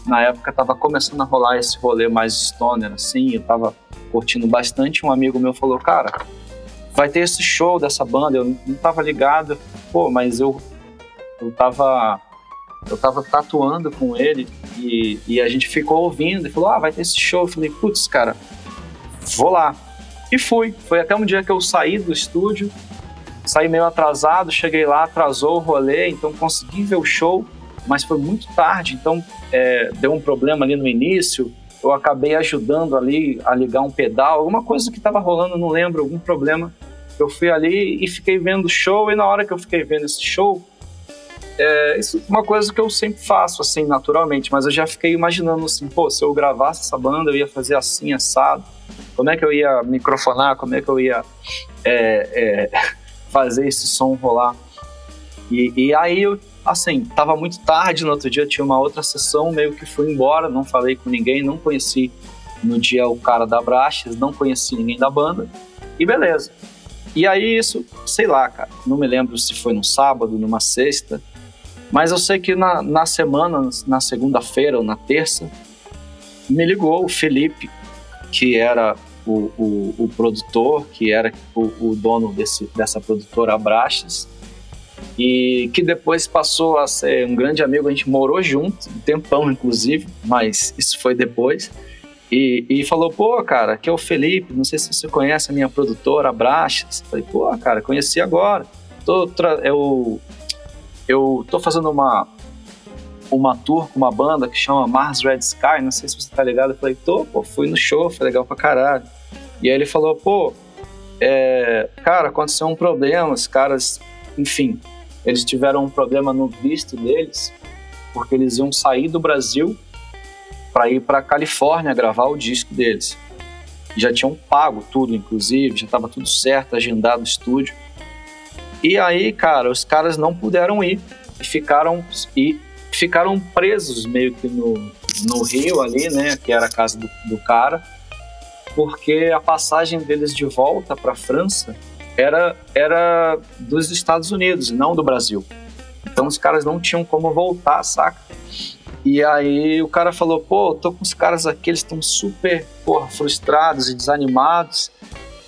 na 0.06 0.21
época 0.23 0.52
tava 0.52 0.75
começando 0.75 1.21
a 1.21 1.25
rolar 1.25 1.59
esse 1.59 1.78
rolê 1.78 2.09
mais 2.09 2.35
stoner, 2.35 2.92
assim, 2.92 3.35
eu 3.35 3.42
tava 3.42 3.75
curtindo 4.11 4.47
bastante. 4.47 5.04
Um 5.04 5.12
amigo 5.12 5.38
meu 5.38 5.52
falou, 5.52 5.78
cara, 5.78 6.25
vai 6.94 7.09
ter 7.09 7.21
esse 7.21 7.42
show 7.42 7.78
dessa 7.78 8.04
banda. 8.04 8.38
Eu 8.38 8.56
não 8.66 8.75
tava 8.76 9.02
ligado, 9.02 9.59
pô, 9.92 10.11
mas 10.11 10.40
eu, 10.40 10.61
eu 11.40 11.52
tava 11.52 12.21
eu 12.91 12.97
tava 12.97 13.23
tatuando 13.23 13.91
com 13.91 14.17
ele 14.17 14.47
e, 14.77 15.19
e 15.27 15.41
a 15.41 15.49
gente 15.49 15.69
ficou 15.69 16.03
ouvindo 16.03 16.47
e 16.47 16.51
falou: 16.51 16.71
Ah, 16.71 16.79
vai 16.79 16.93
ter 16.93 17.03
esse 17.03 17.19
show. 17.19 17.43
Eu 17.43 17.49
falei: 17.49 17.71
Putz, 17.71 18.07
cara, 18.07 18.37
vou 19.37 19.51
lá. 19.51 19.75
E 20.31 20.39
fui. 20.39 20.75
Foi 20.87 21.01
até 21.01 21.15
um 21.15 21.25
dia 21.25 21.43
que 21.43 21.53
eu 21.53 21.61
saí 21.61 21.99
do 21.99 22.12
estúdio, 22.12 22.71
saí 23.45 23.69
meio 23.69 23.85
atrasado, 23.85 24.51
cheguei 24.51 24.87
lá, 24.87 25.05
atrasou 25.05 25.57
o 25.57 25.59
rolê, 25.59 26.09
então 26.09 26.33
consegui 26.33 26.83
ver 26.83 26.97
o 26.97 27.05
show, 27.05 27.45
mas 27.87 28.03
foi 28.03 28.19
muito 28.19 28.47
tarde, 28.55 28.95
então 28.95 29.23
é, 29.53 29.91
deu 29.97 30.12
um 30.12 30.21
problema 30.21 30.65
ali 30.65 30.77
no 30.77 30.89
início. 30.89 31.53
Eu 31.83 31.93
acabei 31.93 32.35
ajudando 32.37 32.97
ali 32.97 33.41
a 33.45 33.55
ligar 33.55 33.83
um 33.83 33.91
pedal, 33.91 34.39
alguma 34.39 34.62
coisa 34.62 34.91
que 34.91 34.99
estava 34.99 35.19
rolando, 35.19 35.59
não 35.59 35.69
lembro, 35.69 36.01
algum 36.01 36.19
problema. 36.19 36.73
Eu 37.19 37.29
fui 37.29 37.51
ali 37.51 38.03
e 38.03 38.09
fiquei 38.09 38.39
vendo 38.39 38.67
o 38.67 38.71
show, 38.71 39.11
e 39.11 39.17
na 39.17 39.27
hora 39.27 39.45
que 39.45 39.53
eu 39.53 39.59
fiquei 39.59 39.83
vendo 39.85 40.05
esse 40.05 40.25
show, 40.25 40.65
é, 41.62 41.99
isso 41.99 42.19
é 42.19 42.21
uma 42.28 42.42
coisa 42.42 42.73
que 42.73 42.81
eu 42.81 42.90
sempre 42.90 43.23
faço, 43.23 43.62
assim, 43.62 43.85
naturalmente, 43.85 44.51
mas 44.51 44.64
eu 44.64 44.70
já 44.70 44.85
fiquei 44.85 45.12
imaginando 45.12 45.64
assim, 45.64 45.87
pô, 45.87 46.11
se 46.11 46.25
eu 46.25 46.33
gravasse 46.35 46.81
essa 46.81 46.98
banda, 46.98 47.31
eu 47.31 47.37
ia 47.37 47.46
fazer 47.46 47.77
assim, 47.77 48.12
assado, 48.12 48.64
como 49.14 49.31
é 49.31 49.37
que 49.37 49.44
eu 49.44 49.53
ia 49.53 49.83
microfonar, 49.85 50.57
como 50.57 50.75
é 50.75 50.83
que 50.83 50.88
eu 50.88 50.98
ia 50.98 51.25
é, 51.85 52.70
é, 52.72 52.81
fazer 53.31 53.68
esse 53.68 53.87
som 53.87 54.14
rolar. 54.14 54.57
E, 55.51 55.72
e 55.77 55.94
aí 55.94 56.22
eu, 56.22 56.37
assim, 56.64 57.05
tava 57.05 57.37
muito 57.37 57.61
tarde, 57.61 58.05
no 58.05 58.11
outro 58.11 58.29
dia 58.29 58.44
tinha 58.44 58.64
uma 58.64 58.79
outra 58.79 59.03
sessão, 59.03 59.53
meio 59.53 59.72
que 59.72 59.87
fui 59.87 60.11
embora, 60.11 60.48
não 60.48 60.64
falei 60.64 60.96
com 60.96 61.09
ninguém, 61.09 61.44
não 61.44 61.57
conheci 61.57 62.11
no 62.64 62.81
dia 62.81 63.07
o 63.07 63.16
cara 63.16 63.46
da 63.46 63.61
Brachas, 63.61 64.16
não 64.16 64.33
conheci 64.33 64.75
ninguém 64.75 64.96
da 64.96 65.09
banda, 65.09 65.48
e 65.98 66.05
beleza. 66.05 66.51
E 67.14 67.27
aí 67.27 67.59
isso, 67.59 67.85
sei 68.07 68.27
lá, 68.27 68.48
cara, 68.48 68.70
não 68.87 68.96
me 68.96 69.07
lembro 69.07 69.37
se 69.37 69.55
foi 69.55 69.72
no 69.72 69.85
sábado, 69.85 70.38
numa 70.38 70.61
sexta, 70.61 71.22
mas 71.92 72.11
eu 72.11 72.16
sei 72.16 72.40
que 72.40 72.57
na, 72.57 72.83
na 72.83 73.05
semana, 73.05 73.68
na 73.87 74.00
segunda-feira 74.00 74.78
ou 74.78 74.83
na 74.83 74.96
terça, 74.96 75.48
me 76.48 76.64
ligou 76.64 77.05
o 77.05 77.09
Felipe, 77.09 77.70
que 78.33 78.57
era 78.57 78.96
o, 79.26 79.50
o, 79.59 79.94
o 79.98 80.09
produtor, 80.16 80.87
que 80.90 81.12
era 81.12 81.31
o, 81.55 81.70
o, 81.81 81.94
dono 81.94 82.33
desse, 82.33 82.68
dessa 82.74 82.98
produtora 82.98 83.52
Abraxas, 83.55 84.26
e 85.18 85.70
que 85.74 85.83
depois 85.83 86.26
passou 86.26 86.78
a 86.78 86.87
ser 86.87 87.26
um 87.26 87.35
grande 87.35 87.62
amigo. 87.62 87.87
A 87.87 87.90
gente 87.90 88.09
morou 88.09 88.42
junto, 88.42 88.88
um 88.88 88.98
tempão 89.00 89.50
inclusive, 89.50 90.07
mas 90.24 90.74
isso 90.78 90.98
foi 90.98 91.14
depois. 91.14 91.70
E, 92.31 92.64
e 92.70 92.85
falou: 92.85 93.11
pô, 93.11 93.42
cara, 93.42 93.74
aqui 93.74 93.90
é 93.90 93.92
o 93.92 93.98
Felipe, 93.98 94.55
não 94.55 94.64
sei 94.64 94.78
se 94.78 94.92
você 94.92 95.07
conhece 95.09 95.50
a 95.50 95.55
minha 95.55 95.68
produtora 95.68 96.31
Abraxas. 96.31 97.05
Falei: 97.11 97.24
pô, 97.31 97.55
cara, 97.59 97.83
conheci 97.83 98.18
agora. 98.18 98.64
Tô 99.05 99.28
eu 99.62 100.20
eu 101.09 101.45
tô 101.51 101.59
fazendo 101.61 101.91
uma 101.91 102.27
uma 103.31 103.57
tour 103.57 103.88
com 103.88 103.99
uma 103.99 104.12
banda 104.12 104.47
que 104.47 104.57
chama 104.57 104.87
Mars 104.87 105.25
Red 105.25 105.38
Sky, 105.38 105.81
não 105.81 105.91
sei 105.91 106.07
se 106.09 106.21
você 106.21 106.29
tá 106.29 106.45
ligado. 106.45 106.73
Eu 106.73 106.77
falei, 106.77 106.95
tô, 106.95 107.25
pô, 107.25 107.43
fui 107.43 107.67
no 107.67 107.77
show, 107.77 108.11
foi 108.11 108.27
legal 108.27 108.45
pra 108.45 108.55
caralho. 108.55 109.05
E 109.62 109.71
aí 109.71 109.75
ele 109.75 109.87
falou, 109.87 110.15
pô, 110.15 110.53
é, 111.19 111.88
cara, 112.05 112.29
aconteceu 112.29 112.67
um 112.67 112.77
problema, 112.77 113.33
os 113.33 113.47
caras, 113.47 114.01
enfim, 114.37 114.79
eles 115.25 115.45
tiveram 115.45 115.85
um 115.85 115.88
problema 115.88 116.33
no 116.33 116.49
visto 116.49 116.97
deles, 116.97 117.53
porque 118.12 118.35
eles 118.35 118.59
iam 118.59 118.71
sair 118.71 119.09
do 119.09 119.19
Brasil 119.19 119.77
para 120.73 120.91
ir 120.91 121.01
para 121.01 121.23
Califórnia 121.23 121.95
gravar 121.95 122.27
o 122.27 122.37
disco 122.37 122.75
deles. 122.75 123.17
Já 123.97 124.12
tinham 124.12 124.37
pago 124.49 124.85
tudo, 124.91 125.15
inclusive, 125.15 125.77
já 125.77 125.85
estava 125.85 126.09
tudo 126.09 126.27
certo, 126.27 126.75
agendado 126.75 127.21
o 127.21 127.25
estúdio. 127.25 127.75
E 128.83 128.99
aí, 128.99 129.33
cara, 129.33 129.71
os 129.71 129.85
caras 129.85 130.16
não 130.16 130.35
puderam 130.35 130.83
ir 130.83 130.99
e 131.40 131.45
ficaram 131.45 132.05
e 132.37 132.59
ficaram 132.90 133.38
presos 133.38 134.05
meio 134.05 134.35
que 134.35 134.49
no, 134.49 134.75
no 135.25 135.42
Rio 135.42 135.81
ali, 135.81 136.09
né, 136.11 136.37
que 136.37 136.53
era 136.53 136.66
a 136.66 136.68
casa 136.68 136.99
do, 136.99 137.09
do 137.27 137.38
cara, 137.38 137.83
porque 138.75 139.31
a 139.35 139.40
passagem 139.40 140.01
deles 140.01 140.35
de 140.35 140.45
volta 140.45 140.97
para 140.97 141.12
a 141.12 141.16
França 141.16 141.77
era 142.16 142.57
era 142.75 143.38
dos 143.59 143.90
Estados 143.90 144.31
Unidos, 144.31 144.71
não 144.71 144.95
do 144.95 145.03
Brasil. 145.03 145.45
Então 146.07 146.27
os 146.27 146.37
caras 146.37 146.64
não 146.64 146.81
tinham 146.81 147.05
como 147.05 147.33
voltar, 147.33 147.83
saca? 147.83 148.21
E 149.05 149.23
aí 149.25 149.83
o 149.83 149.88
cara 149.88 150.12
falou, 150.12 150.40
pô, 150.40 150.75
tô 150.75 150.92
com 150.92 151.03
os 151.03 151.12
caras 151.12 151.47
aqui, 151.47 151.71
eles 151.71 151.81
estão 151.81 152.01
super 152.01 152.64
porra, 152.85 153.09
frustrados 153.09 153.88
e 153.88 153.95
desanimados. 153.95 154.90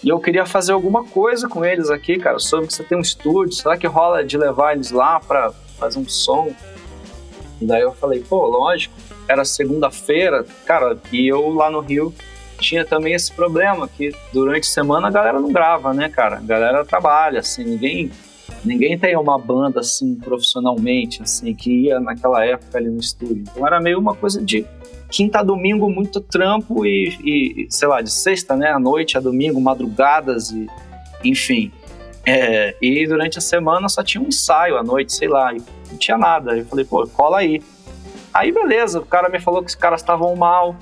E 0.05 0.11
eu 0.11 0.21
queria 0.21 0.45
fazer 0.45 0.73
alguma 0.73 1.03
coisa 1.03 1.49
com 1.49 1.64
eles 1.64 1.88
aqui, 1.88 2.19
cara. 2.19 2.37
Eu 2.37 2.40
soube 2.40 2.67
que 2.67 2.75
você 2.75 2.85
tem 2.85 2.99
um 2.99 3.01
estúdio, 3.01 3.55
será 3.55 3.75
que 3.75 3.87
rola 3.87 4.23
de 4.23 4.37
levar 4.37 4.75
eles 4.75 4.90
lá 4.90 5.19
para 5.19 5.51
fazer 5.79 5.99
um 5.99 6.07
som? 6.07 6.53
E 7.59 7.64
daí 7.64 7.81
eu 7.81 7.93
falei, 7.93 8.21
pô, 8.21 8.47
lógico. 8.47 8.95
Era 9.27 9.43
segunda-feira, 9.47 10.45
cara, 10.67 10.99
e 11.11 11.27
eu 11.27 11.49
lá 11.49 11.71
no 11.71 11.81
Rio 11.81 12.12
tinha 12.59 12.85
também 12.85 13.14
esse 13.14 13.33
problema 13.33 13.88
que 13.88 14.14
durante 14.31 14.69
a 14.69 14.71
semana 14.71 15.09
a 15.09 15.11
galera 15.11 15.40
não 15.40 15.51
grava, 15.51 15.95
né, 15.95 16.11
cara? 16.11 16.37
A 16.37 16.40
galera 16.40 16.85
trabalha, 16.85 17.40
assim, 17.40 17.64
ninguém 17.64 18.11
ninguém 18.62 18.99
tem 18.99 19.17
uma 19.17 19.38
banda 19.38 19.81
assim 19.81 20.14
profissionalmente, 20.17 21.23
assim, 21.23 21.55
que 21.55 21.87
ia 21.87 21.99
naquela 21.99 22.45
época 22.45 22.77
ali 22.77 22.90
no 22.90 23.01
estúdio. 23.01 23.45
Então 23.51 23.67
era 23.67 23.81
meio 23.81 23.99
uma 23.99 24.14
coisa 24.14 24.43
de 24.43 24.67
quinta 25.14 25.38
a 25.38 25.42
domingo 25.44 25.88
muito 25.88 26.20
trampo 26.20 26.85
e, 26.85 27.16
e, 27.22 27.66
sei 27.70 27.87
lá, 27.87 28.03
de 28.03 28.11
sexta, 28.11 28.57
né, 28.57 28.72
à 28.72 28.81
noite 28.81 29.16
a 29.16 29.20
domingo, 29.20 29.61
madrugadas 29.61 30.50
e 30.50 30.66
enfim. 31.22 31.70
É, 32.27 32.74
e 32.83 33.07
durante 33.07 33.38
a 33.38 33.40
semana 33.40 33.88
só 33.88 34.03
tinha 34.03 34.20
um 34.20 34.27
ensaio 34.27 34.77
à 34.77 34.83
noite, 34.83 35.12
sei 35.12 35.29
lá, 35.29 35.53
não 35.53 35.98
tinha 35.98 36.18
nada. 36.18 36.57
Eu 36.57 36.64
falei, 36.66 36.85
pô, 36.85 37.07
cola 37.07 37.38
aí. 37.38 37.62
Aí 38.33 38.50
beleza, 38.50 38.98
o 38.98 39.07
cara 39.07 39.29
me 39.29 39.38
falou 39.38 39.62
que 39.62 39.68
os 39.68 39.77
caras 39.77 40.00
estavam 40.00 40.35
mal. 40.35 40.74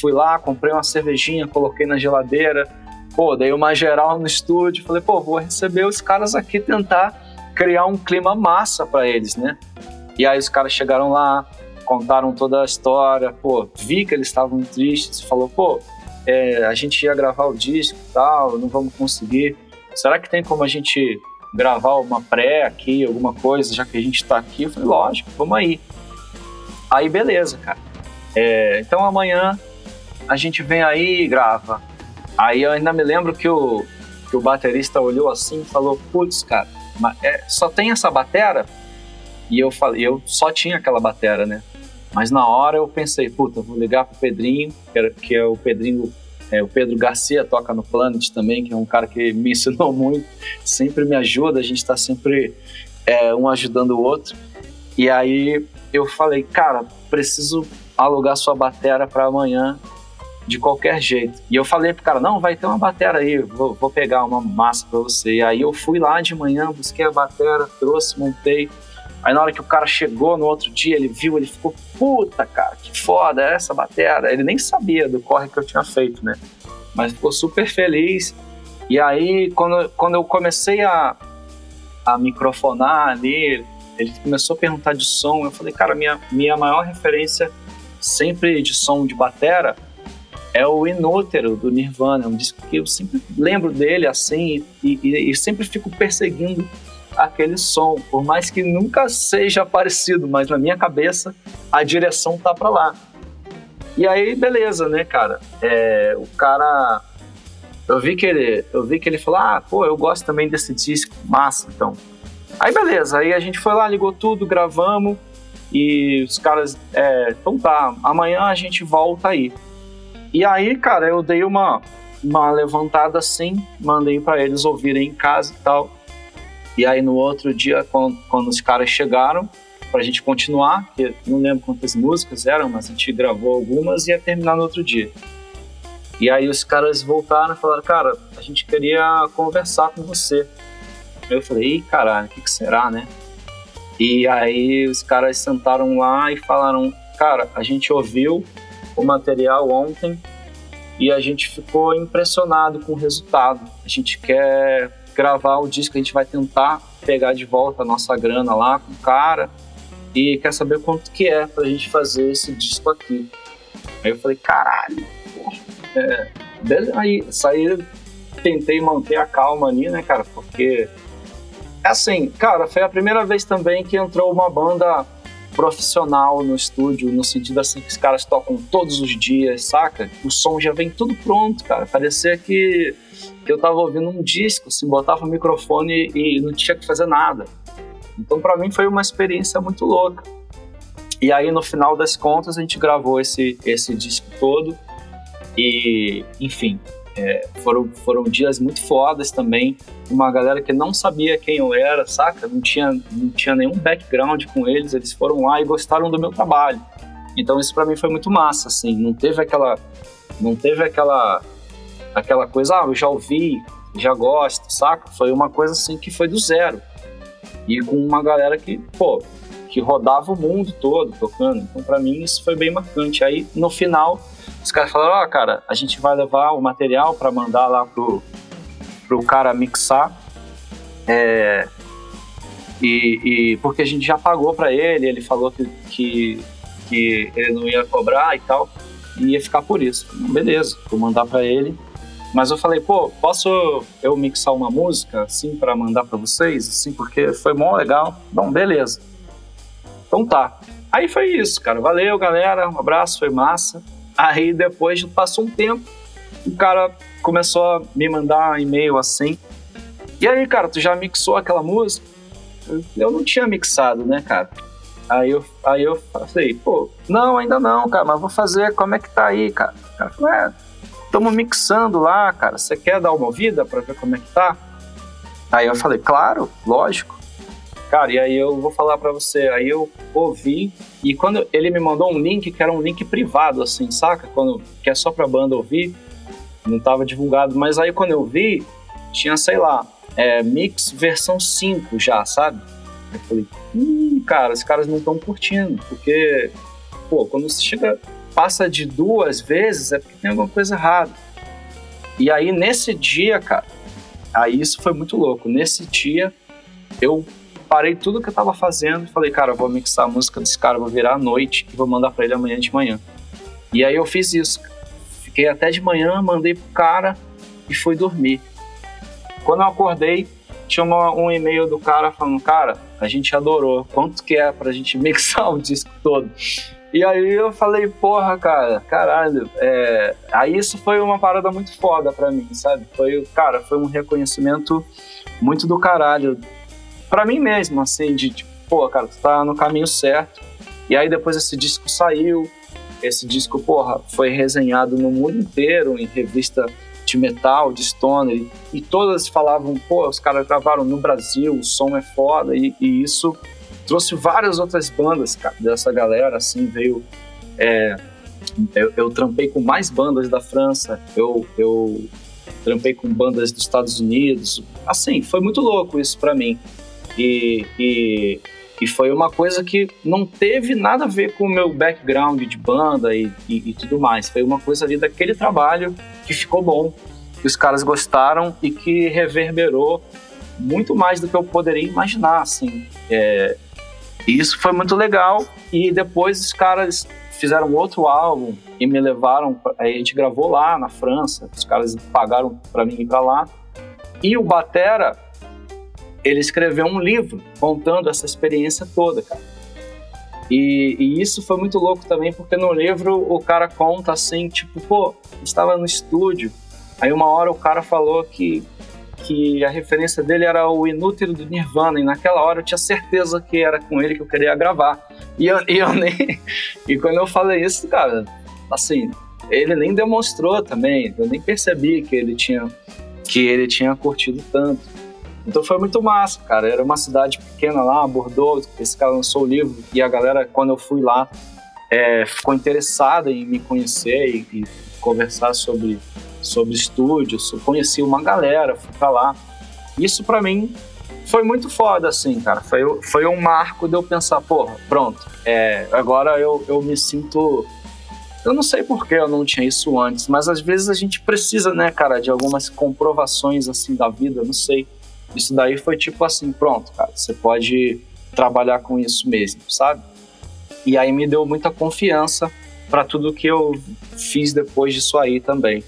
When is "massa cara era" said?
426.02-426.82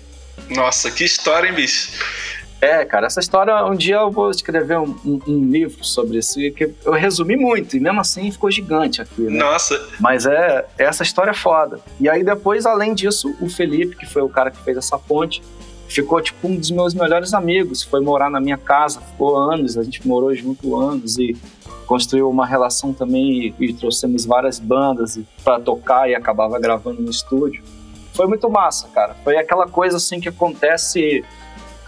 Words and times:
Nossa, 0.50 0.90
que 0.90 1.04
história, 1.04 1.48
hein, 1.48 1.54
bicho? 1.54 1.92
É, 2.62 2.84
cara, 2.84 3.08
essa 3.08 3.18
história, 3.18 3.64
um 3.64 3.74
dia 3.74 3.96
eu 3.96 4.10
vou 4.12 4.30
escrever 4.30 4.78
um, 4.78 4.96
um, 5.04 5.20
um, 5.26 5.50
livro 5.50 5.84
sobre 5.84 6.18
isso, 6.18 6.34
que 6.52 6.72
eu 6.84 6.92
resumi 6.92 7.34
muito, 7.34 7.76
e 7.76 7.80
mesmo 7.80 8.00
assim 8.00 8.30
ficou 8.30 8.52
gigante 8.52 9.02
aqui, 9.02 9.22
né? 9.22 9.36
Nossa! 9.36 9.84
Mas 9.98 10.26
é, 10.26 10.64
essa 10.78 11.02
história 11.02 11.32
é 11.32 11.34
foda. 11.34 11.80
E 11.98 12.08
aí 12.08 12.22
depois, 12.22 12.64
além 12.64 12.94
disso, 12.94 13.34
o 13.40 13.48
Felipe, 13.48 13.96
que 13.96 14.06
foi 14.06 14.22
o 14.22 14.28
cara 14.28 14.48
que 14.48 14.62
fez 14.62 14.76
essa 14.76 14.96
ponte, 14.96 15.42
ficou 15.92 16.20
tipo 16.20 16.48
um 16.48 16.56
dos 16.56 16.70
meus 16.70 16.94
melhores 16.94 17.34
amigos, 17.34 17.82
foi 17.82 18.00
morar 18.00 18.30
na 18.30 18.40
minha 18.40 18.58
casa, 18.58 19.00
ficou 19.00 19.36
anos, 19.36 19.76
a 19.76 19.82
gente 19.82 20.06
morou 20.06 20.34
junto 20.34 20.76
anos 20.76 21.18
e 21.18 21.36
construiu 21.86 22.30
uma 22.30 22.46
relação 22.46 22.92
também 22.92 23.54
e, 23.58 23.66
e 23.66 23.72
trouxemos 23.72 24.24
várias 24.24 24.58
bandas 24.58 25.18
para 25.44 25.60
tocar 25.60 26.08
e 26.08 26.14
acabava 26.14 26.58
gravando 26.58 27.02
no 27.02 27.10
estúdio 27.10 27.62
foi 28.12 28.26
muito 28.26 28.48
massa, 28.50 28.88
cara. 28.88 29.16
Foi 29.24 29.36
aquela 29.36 29.66
coisa 29.66 29.96
assim 29.96 30.20
que 30.20 30.28
acontece, 30.28 31.24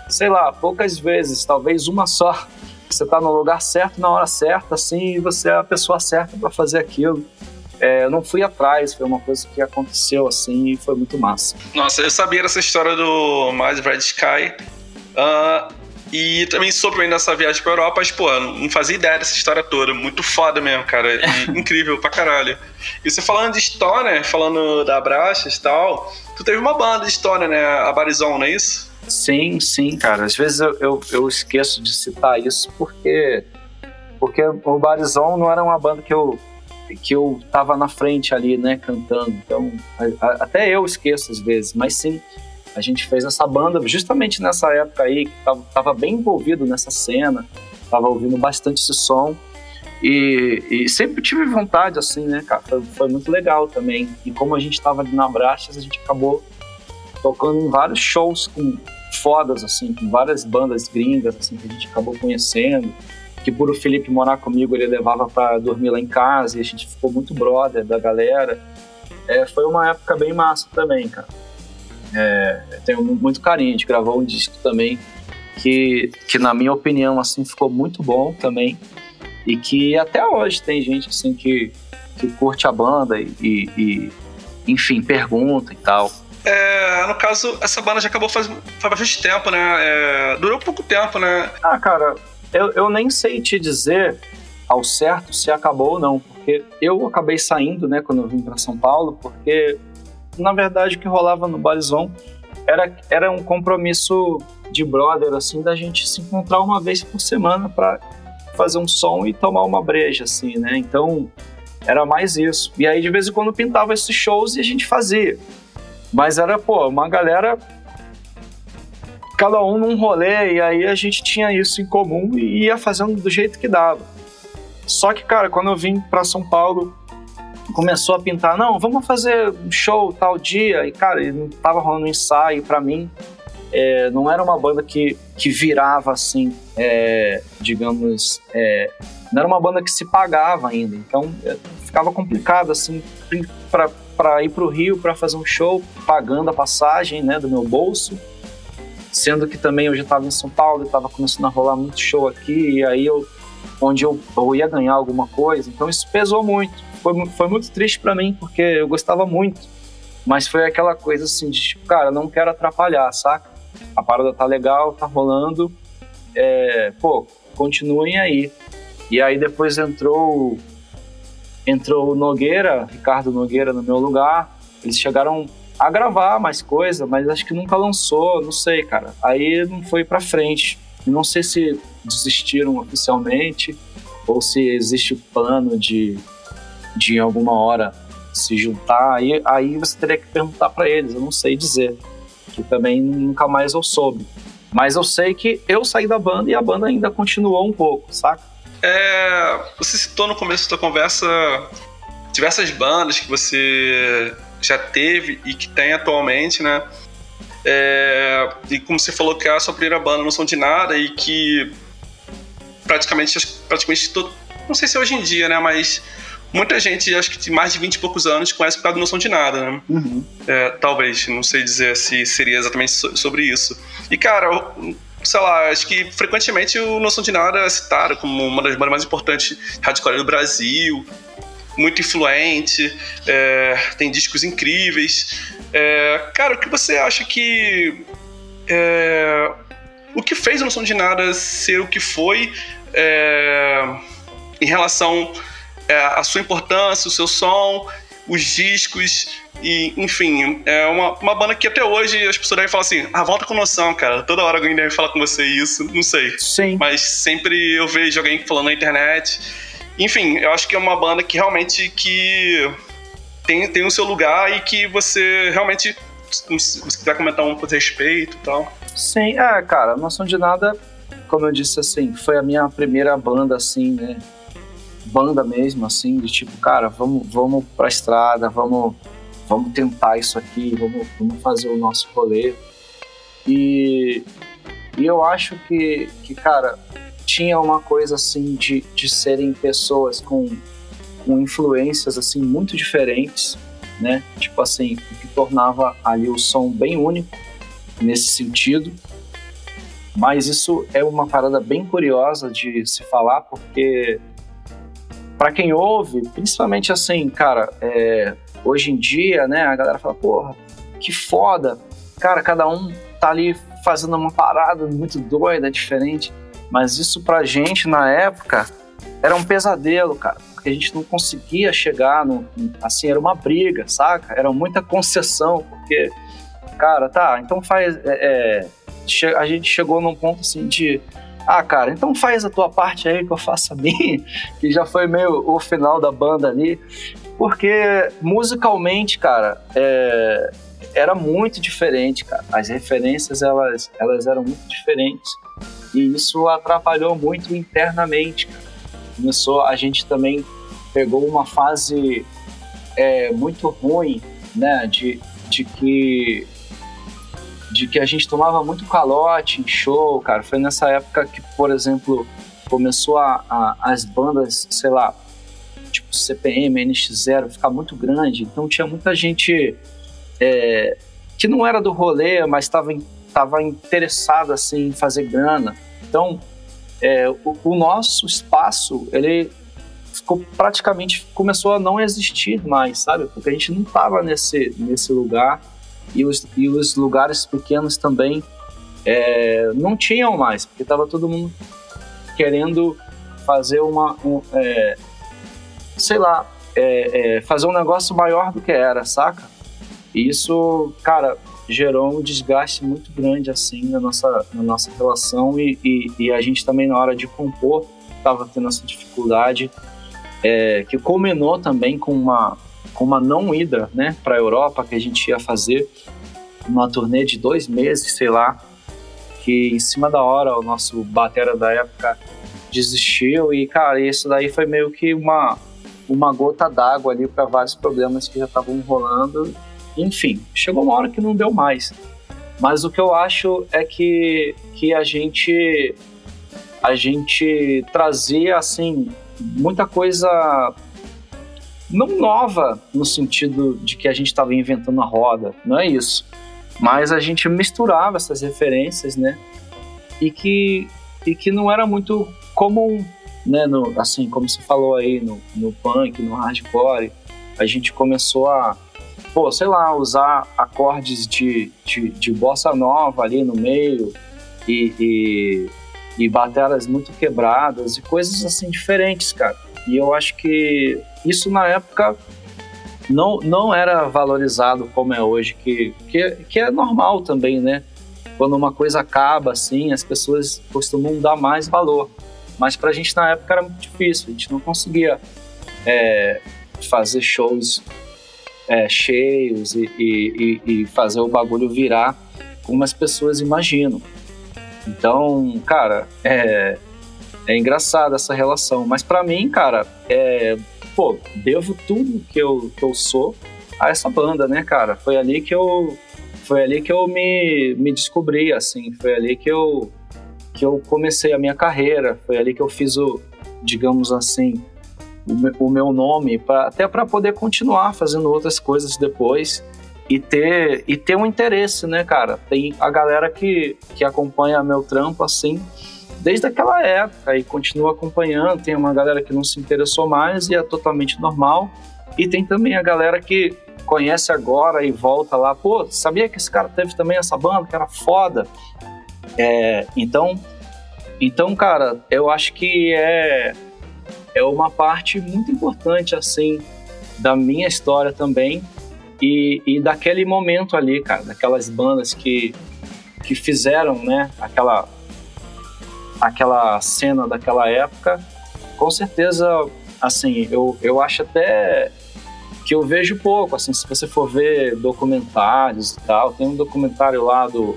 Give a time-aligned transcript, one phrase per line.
[0.08, 2.46] sei lá, poucas vezes, talvez uma só.
[2.88, 6.36] Você tá no lugar certo na hora certa, assim, e você é a pessoa certa
[6.36, 7.24] para fazer aquilo.
[7.84, 11.54] É, eu não fui atrás, foi uma coisa que aconteceu assim e foi muito massa.
[11.74, 14.54] Nossa, eu sabia dessa história do Mais Red Sky.
[15.12, 15.70] Uh,
[16.10, 19.92] e também soube nessa viagem pra Europa, mas, pô, não fazia ideia dessa história toda.
[19.92, 21.10] Muito foda mesmo, cara.
[21.54, 22.56] Incrível pra caralho.
[23.04, 27.10] E você falando de história, falando da Brachas e tal, tu teve uma banda de
[27.10, 27.66] história, né?
[27.66, 28.90] A Barizon, não é isso?
[29.06, 30.24] Sim, sim, cara.
[30.24, 33.44] Às vezes eu, eu, eu esqueço de citar isso porque,
[34.18, 36.38] porque o Barizon não era uma banda que eu,
[37.02, 39.30] que eu tava na frente ali, né, cantando.
[39.30, 42.20] Então, a, a, até eu esqueço às vezes, mas sim,
[42.74, 46.90] a gente fez essa banda justamente nessa época aí, que tava, tava bem envolvido nessa
[46.90, 47.46] cena,
[47.90, 49.36] tava ouvindo bastante esse som.
[50.02, 52.60] E, e, sempre tive vontade, assim, né, cara?
[52.62, 54.08] Foi, foi, muito legal também.
[54.26, 56.42] E como a gente tava ali na Brachas, a gente acabou
[57.22, 58.76] tocando em vários shows com
[59.22, 62.92] fodas, assim, com várias bandas gringas, assim, que a gente acabou conhecendo.
[63.44, 66.64] Que por o Felipe morar comigo, ele levava para dormir lá em casa e a
[66.64, 68.58] gente ficou muito brother da galera.
[69.28, 71.28] É, foi uma época bem massa também, cara.
[72.14, 73.68] É, tenho muito carinho.
[73.68, 74.98] A gente gravou um disco também
[75.56, 78.78] que, que na minha opinião, assim, ficou muito bom também.
[79.46, 81.70] E que até hoje tem gente, assim, que,
[82.18, 84.12] que curte a banda e, e, e
[84.66, 86.10] enfim, pergunta e tal.
[86.44, 88.46] É, no caso, essa banda já acabou faz,
[88.78, 89.58] faz bastante tempo, né?
[89.80, 91.50] É, durou pouco tempo, né?
[91.62, 92.14] Ah, cara,
[92.54, 94.18] eu, eu nem sei te dizer
[94.68, 98.56] ao certo se acabou ou não, porque eu acabei saindo, né, quando eu vim para
[98.56, 99.78] São Paulo, porque
[100.38, 102.10] na verdade, o que rolava no Barizon
[102.66, 104.38] era, era um compromisso
[104.70, 108.00] de brother, assim, da gente se encontrar uma vez por semana para
[108.56, 110.76] fazer um som e tomar uma breja, assim, né?
[110.76, 111.30] Então,
[111.86, 112.72] era mais isso.
[112.78, 115.36] E aí, de vez em quando, pintava esses shows e a gente fazia.
[116.12, 117.58] Mas era, pô, uma galera
[119.36, 123.20] cada um num rolê, e aí a gente tinha isso em comum e ia fazendo
[123.20, 124.00] do jeito que dava.
[124.86, 126.94] Só que, cara, quando eu vim para São Paulo,
[127.72, 132.04] começou a pintar, não, vamos fazer um show tal dia, e cara, não tava rolando
[132.04, 133.10] um ensaio para mim.
[133.72, 138.88] É, não era uma banda que, que virava assim, é, digamos, é,
[139.32, 143.02] não era uma banda que se pagava ainda, então é, ficava complicado assim
[143.68, 147.64] para ir para o Rio para fazer um show, pagando a passagem né, do meu
[147.64, 148.16] bolso
[149.14, 152.26] sendo que também eu já estava em São Paulo, estava começando a rolar muito show
[152.26, 153.26] aqui, e aí eu,
[153.80, 156.74] onde eu, eu ia ganhar alguma coisa, então isso pesou muito.
[157.00, 159.60] Foi, foi muito triste para mim, porque eu gostava muito,
[160.26, 163.48] mas foi aquela coisa assim de tipo, cara, não quero atrapalhar, saca?
[163.94, 165.70] A parada tá legal, tá rolando,
[166.34, 168.50] é, pô, continuem aí.
[169.10, 170.58] E aí depois entrou
[171.66, 174.58] entrou o Nogueira, Ricardo Nogueira no meu lugar.
[174.82, 175.46] Eles chegaram
[175.84, 179.14] a gravar mais coisa, mas acho que nunca lançou, não sei, cara.
[179.22, 180.78] Aí não foi pra frente.
[181.06, 183.76] Não sei se desistiram oficialmente
[184.26, 186.18] ou se existe o plano de,
[186.96, 187.92] de alguma hora
[188.32, 189.14] se juntar.
[189.14, 191.94] Aí, aí você teria que perguntar para eles, eu não sei dizer.
[192.52, 194.26] Que também nunca mais eu soube.
[194.72, 198.12] Mas eu sei que eu saí da banda e a banda ainda continuou um pouco,
[198.12, 198.42] saca?
[198.82, 201.26] É, você citou no começo da conversa
[202.32, 204.34] diversas bandas que você
[204.66, 206.82] já teve e que tem atualmente, né?
[207.64, 210.96] É, e como você falou que é a sua primeira banda não são de nada
[210.96, 211.72] e que
[212.86, 214.30] praticamente, praticamente todo,
[214.68, 215.58] não sei se é hoje em dia, né?
[215.58, 216.02] Mas
[216.52, 219.00] muita gente, acho que de mais de 20 e poucos anos, conhece por causa do
[219.00, 219.82] Noção de Nada, né?
[219.88, 220.24] Uhum.
[220.46, 223.76] É, talvez, não sei dizer se seria exatamente sobre isso.
[224.10, 224.72] E, cara,
[225.22, 228.90] sei lá, acho que frequentemente o Noção de Nada é citado como uma das bandas
[228.90, 231.04] mais importantes hardcore do Brasil
[231.76, 235.40] muito influente, é, tem discos incríveis.
[235.72, 238.04] É, cara, o que você acha que.
[238.68, 239.50] É,
[240.14, 242.52] o que fez a Noção de Nada ser o que foi
[242.92, 243.84] é,
[244.60, 245.32] em relação
[245.88, 247.88] é, à sua importância, o seu som,
[248.28, 252.82] os discos, e, enfim, é uma, uma banda que até hoje as pessoas devem falar
[252.82, 254.22] assim: ah, volta com noção, cara.
[254.22, 256.38] Toda hora alguém deve falar com você isso, não sei.
[256.38, 256.76] Sim.
[256.78, 259.40] Mas sempre eu vejo alguém falando na internet.
[259.98, 262.70] Enfim, eu acho que é uma banda que realmente que
[263.46, 265.96] tem, tem o seu lugar e que você realmente,
[266.30, 268.72] se quiser comentar um por respeito e tal.
[268.94, 270.76] Sim, é, cara, Noção de Nada,
[271.28, 274.18] como eu disse assim, foi a minha primeira banda, assim, né?
[275.06, 278.94] Banda mesmo, assim, de tipo, cara, vamos, vamos pra estrada, vamos,
[279.48, 282.54] vamos tentar isso aqui, vamos, vamos fazer o nosso rolê.
[283.46, 284.24] E,
[284.96, 286.78] e eu acho que, que, cara,
[287.34, 290.48] tinha uma coisa assim de, de serem pessoas com,
[291.26, 293.58] com influências assim muito diferentes,
[294.00, 294.22] né?
[294.38, 297.36] Tipo assim, que tornava ali o som bem único
[298.00, 298.92] nesse sentido.
[300.16, 304.20] Mas isso é uma parada bem curiosa de se falar, porque
[305.36, 310.54] para quem ouve, principalmente assim, cara, é, hoje em dia, né, a galera fala, porra,
[311.00, 311.80] que foda,
[312.20, 316.32] cara, cada um tá ali fazendo uma parada muito doida, diferente.
[316.74, 318.66] Mas isso pra gente na época
[319.22, 320.38] era um pesadelo, cara.
[320.52, 322.48] Porque a gente não conseguia chegar no.
[322.82, 324.34] Assim, era uma briga, saca?
[324.36, 326.10] Era muita concessão, porque,
[326.76, 327.96] cara, tá, então faz.
[328.04, 331.00] É, é, a gente chegou num ponto assim de.
[331.46, 334.18] Ah, cara, então faz a tua parte aí que eu faço a minha,
[334.58, 336.80] que já foi meio o final da banda ali.
[337.38, 340.50] Porque musicalmente, cara, é,
[340.92, 342.44] era muito diferente, cara.
[342.52, 345.43] As referências, elas, elas eram muito diferentes.
[345.94, 348.48] E isso atrapalhou muito internamente.
[349.16, 350.44] Começou, a gente também
[350.92, 352.24] pegou uma fase
[352.96, 354.20] é, muito ruim,
[354.54, 356.46] né, de, de que
[357.70, 360.44] de que a gente tomava muito calote em show, cara.
[360.44, 362.24] Foi nessa época que, por exemplo,
[362.70, 365.12] começou a, a as bandas, sei lá,
[365.90, 368.44] tipo CPM, NX0, ficar muito grande.
[368.44, 369.76] Então tinha muita gente
[370.40, 370.96] é,
[371.36, 372.92] que não era do rolê, mas estava
[373.34, 375.76] estava interessado assim em fazer grana.
[376.08, 376.38] Então,
[377.02, 379.50] é, o, o, nosso espaço ele
[380.12, 383.26] ficou praticamente começou a não existir mais, sabe?
[383.26, 385.60] Porque a gente não estava nesse nesse lugar
[386.14, 388.42] e os, e os lugares pequenos também
[389.04, 391.52] é, não tinham mais, porque estava todo mundo
[392.36, 392.96] querendo
[393.44, 394.96] fazer uma um, é,
[395.96, 399.42] sei lá é, é, fazer um negócio maior do que era, saca?
[400.14, 401.36] E isso, cara,
[401.68, 406.40] gerou um desgaste muito grande assim na nossa, na nossa relação e, e, e a
[406.40, 407.86] gente também na hora de compor
[408.16, 409.70] estava tendo essa dificuldade
[410.42, 412.56] é, que culminou também com uma
[412.92, 415.88] com uma não ida né para a Europa que a gente ia fazer
[416.68, 418.62] uma turnê de dois meses sei lá
[419.42, 422.18] que em cima da hora o nosso batera da época
[422.74, 425.56] desistiu e, cara, isso daí foi meio que uma,
[426.08, 429.54] uma gota d'água ali para vários problemas que já estavam rolando.
[429.96, 431.92] Enfim, chegou uma hora que não deu mais.
[432.60, 435.94] Mas o que eu acho é que, que a gente
[436.82, 439.08] a gente trazia assim
[439.40, 440.28] muita coisa
[441.90, 446.26] não nova no sentido de que a gente estava inventando a roda, não é isso.
[446.80, 449.38] Mas a gente misturava essas referências, né?
[450.20, 450.88] E que,
[451.26, 453.04] e que não era muito comum,
[453.46, 453.66] né?
[453.66, 457.12] No, assim, como você falou aí, no, no punk, no hardcore,
[457.58, 458.76] a gente começou a,
[459.34, 464.14] pô, sei lá, usar acordes de, de, de bossa nova ali no meio
[464.66, 465.70] e, e,
[466.16, 469.56] e bateras muito quebradas e coisas assim diferentes, cara.
[469.88, 472.16] E eu acho que isso na época
[473.10, 477.82] não, não era valorizado como é hoje, que, que, que é normal também, né?
[478.38, 482.08] Quando uma coisa acaba assim, as pessoas costumam dar mais valor.
[482.56, 485.20] Mas pra gente na época era muito difícil, a gente não conseguia
[485.84, 486.40] é,
[486.88, 487.82] fazer shows
[488.68, 492.16] é, cheios e, e, e, fazer o bagulho virar
[492.62, 494.00] como as pessoas imaginam.
[494.86, 496.78] Então, cara, é,
[497.46, 498.86] é engraçado essa relação.
[498.86, 500.56] Mas para mim, cara, é,
[500.96, 503.34] pô, devo tudo que eu, que eu sou
[503.78, 504.96] a essa banda, né, cara?
[504.96, 505.96] Foi ali que eu
[506.44, 509.90] foi ali que eu me, me descobri, assim, foi ali que eu
[510.52, 513.20] que eu comecei a minha carreira, foi ali que eu fiz o,
[513.62, 514.62] digamos assim,
[515.58, 519.64] o, meu nome, pra, até para poder continuar fazendo outras coisas depois
[520.08, 522.38] e ter e ter um interesse, né, cara?
[522.48, 525.64] Tem a galera que, que acompanha meu trampo assim,
[526.20, 528.62] desde aquela época e continua acompanhando.
[528.62, 531.70] Tem uma galera que não se interessou mais e é totalmente normal.
[532.18, 533.56] E tem também a galera que
[533.86, 537.74] conhece agora e volta lá, pô, sabia que esse cara teve também essa banda que
[537.74, 538.46] era foda?
[539.36, 540.38] É, então,
[541.20, 543.52] então, cara, eu acho que é
[544.34, 546.60] é uma parte muito importante assim
[547.18, 548.62] da minha história também
[549.22, 552.54] e, e daquele momento ali, cara, daquelas bandas que
[553.22, 554.86] que fizeram, né, aquela
[556.20, 558.22] aquela cena daquela época,
[558.76, 559.48] com certeza,
[560.00, 561.90] assim, eu, eu acho até
[562.66, 567.24] que eu vejo pouco, assim, se você for ver documentários e tal, tem um documentário
[567.24, 567.76] lá do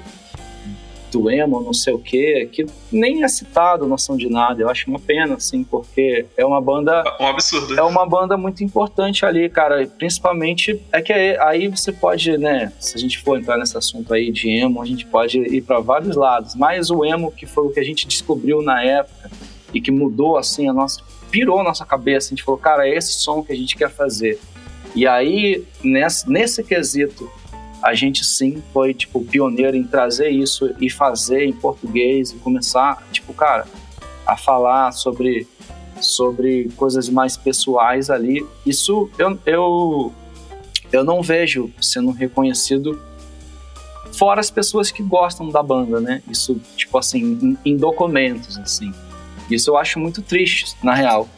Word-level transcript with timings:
do 1.11 1.29
emo, 1.29 1.61
não 1.61 1.73
sei 1.73 1.93
o 1.93 1.99
que, 1.99 2.47
que 2.51 2.65
nem 2.91 3.23
é 3.23 3.27
citado 3.27 3.87
noção 3.87 4.17
de 4.17 4.29
nada. 4.29 4.61
Eu 4.61 4.69
acho 4.69 4.89
uma 4.89 4.99
pena, 4.99 5.35
assim, 5.35 5.63
porque 5.63 6.25
é 6.35 6.45
uma 6.45 6.61
banda. 6.61 7.03
É 7.19 7.23
um 7.23 7.27
absurdo. 7.27 7.77
É 7.77 7.83
uma 7.83 8.05
banda 8.05 8.37
muito 8.37 8.63
importante 8.63 9.25
ali, 9.25 9.49
cara. 9.49 9.85
Principalmente 9.87 10.81
é 10.91 11.01
que 11.01 11.13
aí 11.13 11.67
você 11.67 11.91
pode, 11.91 12.37
né? 12.37 12.71
Se 12.79 12.95
a 12.95 12.99
gente 12.99 13.19
for 13.19 13.39
entrar 13.39 13.57
nesse 13.57 13.77
assunto 13.77 14.13
aí 14.13 14.31
de 14.31 14.49
emo, 14.49 14.81
a 14.81 14.85
gente 14.85 15.05
pode 15.05 15.39
ir 15.39 15.61
para 15.61 15.79
vários 15.79 16.15
lados. 16.15 16.55
Mas 16.55 16.89
o 16.89 17.03
emo, 17.05 17.31
que 17.31 17.45
foi 17.45 17.65
o 17.65 17.69
que 17.69 17.79
a 17.79 17.85
gente 17.85 18.07
descobriu 18.07 18.61
na 18.61 18.83
época 18.83 19.29
e 19.73 19.81
que 19.81 19.91
mudou, 19.91 20.37
assim, 20.37 20.67
a 20.67 20.73
nossa. 20.73 21.01
pirou 21.31 21.59
a 21.59 21.63
nossa 21.63 21.85
cabeça. 21.85 22.27
A 22.27 22.29
gente 22.29 22.43
falou, 22.43 22.59
cara, 22.59 22.87
é 22.87 22.95
esse 22.95 23.13
som 23.13 23.43
que 23.43 23.51
a 23.51 23.55
gente 23.55 23.75
quer 23.75 23.89
fazer. 23.89 24.39
E 24.95 25.05
aí, 25.05 25.63
nesse, 25.83 26.29
nesse 26.29 26.63
quesito 26.63 27.29
a 27.81 27.93
gente 27.93 28.25
sim 28.25 28.61
foi, 28.73 28.93
tipo, 28.93 29.23
pioneiro 29.23 29.75
em 29.77 29.83
trazer 29.83 30.29
isso 30.29 30.73
e 30.79 30.89
fazer 30.89 31.45
em 31.45 31.53
português 31.53 32.31
e 32.31 32.35
começar, 32.35 33.05
tipo, 33.11 33.33
cara, 33.33 33.65
a 34.25 34.35
falar 34.35 34.91
sobre, 34.91 35.47
sobre 36.01 36.69
coisas 36.75 37.07
mais 37.09 37.37
pessoais 37.37 38.09
ali. 38.09 38.45
Isso 38.65 39.09
eu, 39.17 39.39
eu, 39.45 40.13
eu 40.91 41.03
não 41.03 41.21
vejo 41.21 41.71
sendo 41.81 42.11
reconhecido 42.11 42.99
fora 44.17 44.39
as 44.39 44.49
pessoas 44.49 44.91
que 44.91 45.03
gostam 45.03 45.49
da 45.49 45.61
banda, 45.61 46.01
né? 46.01 46.23
Isso, 46.29 46.59
tipo 46.75 46.97
assim, 46.97 47.21
em, 47.41 47.57
em 47.73 47.77
documentos, 47.77 48.57
assim. 48.57 48.91
Isso 49.49 49.69
eu 49.69 49.77
acho 49.77 49.99
muito 49.99 50.21
triste, 50.21 50.75
na 50.83 50.93
real. 50.93 51.29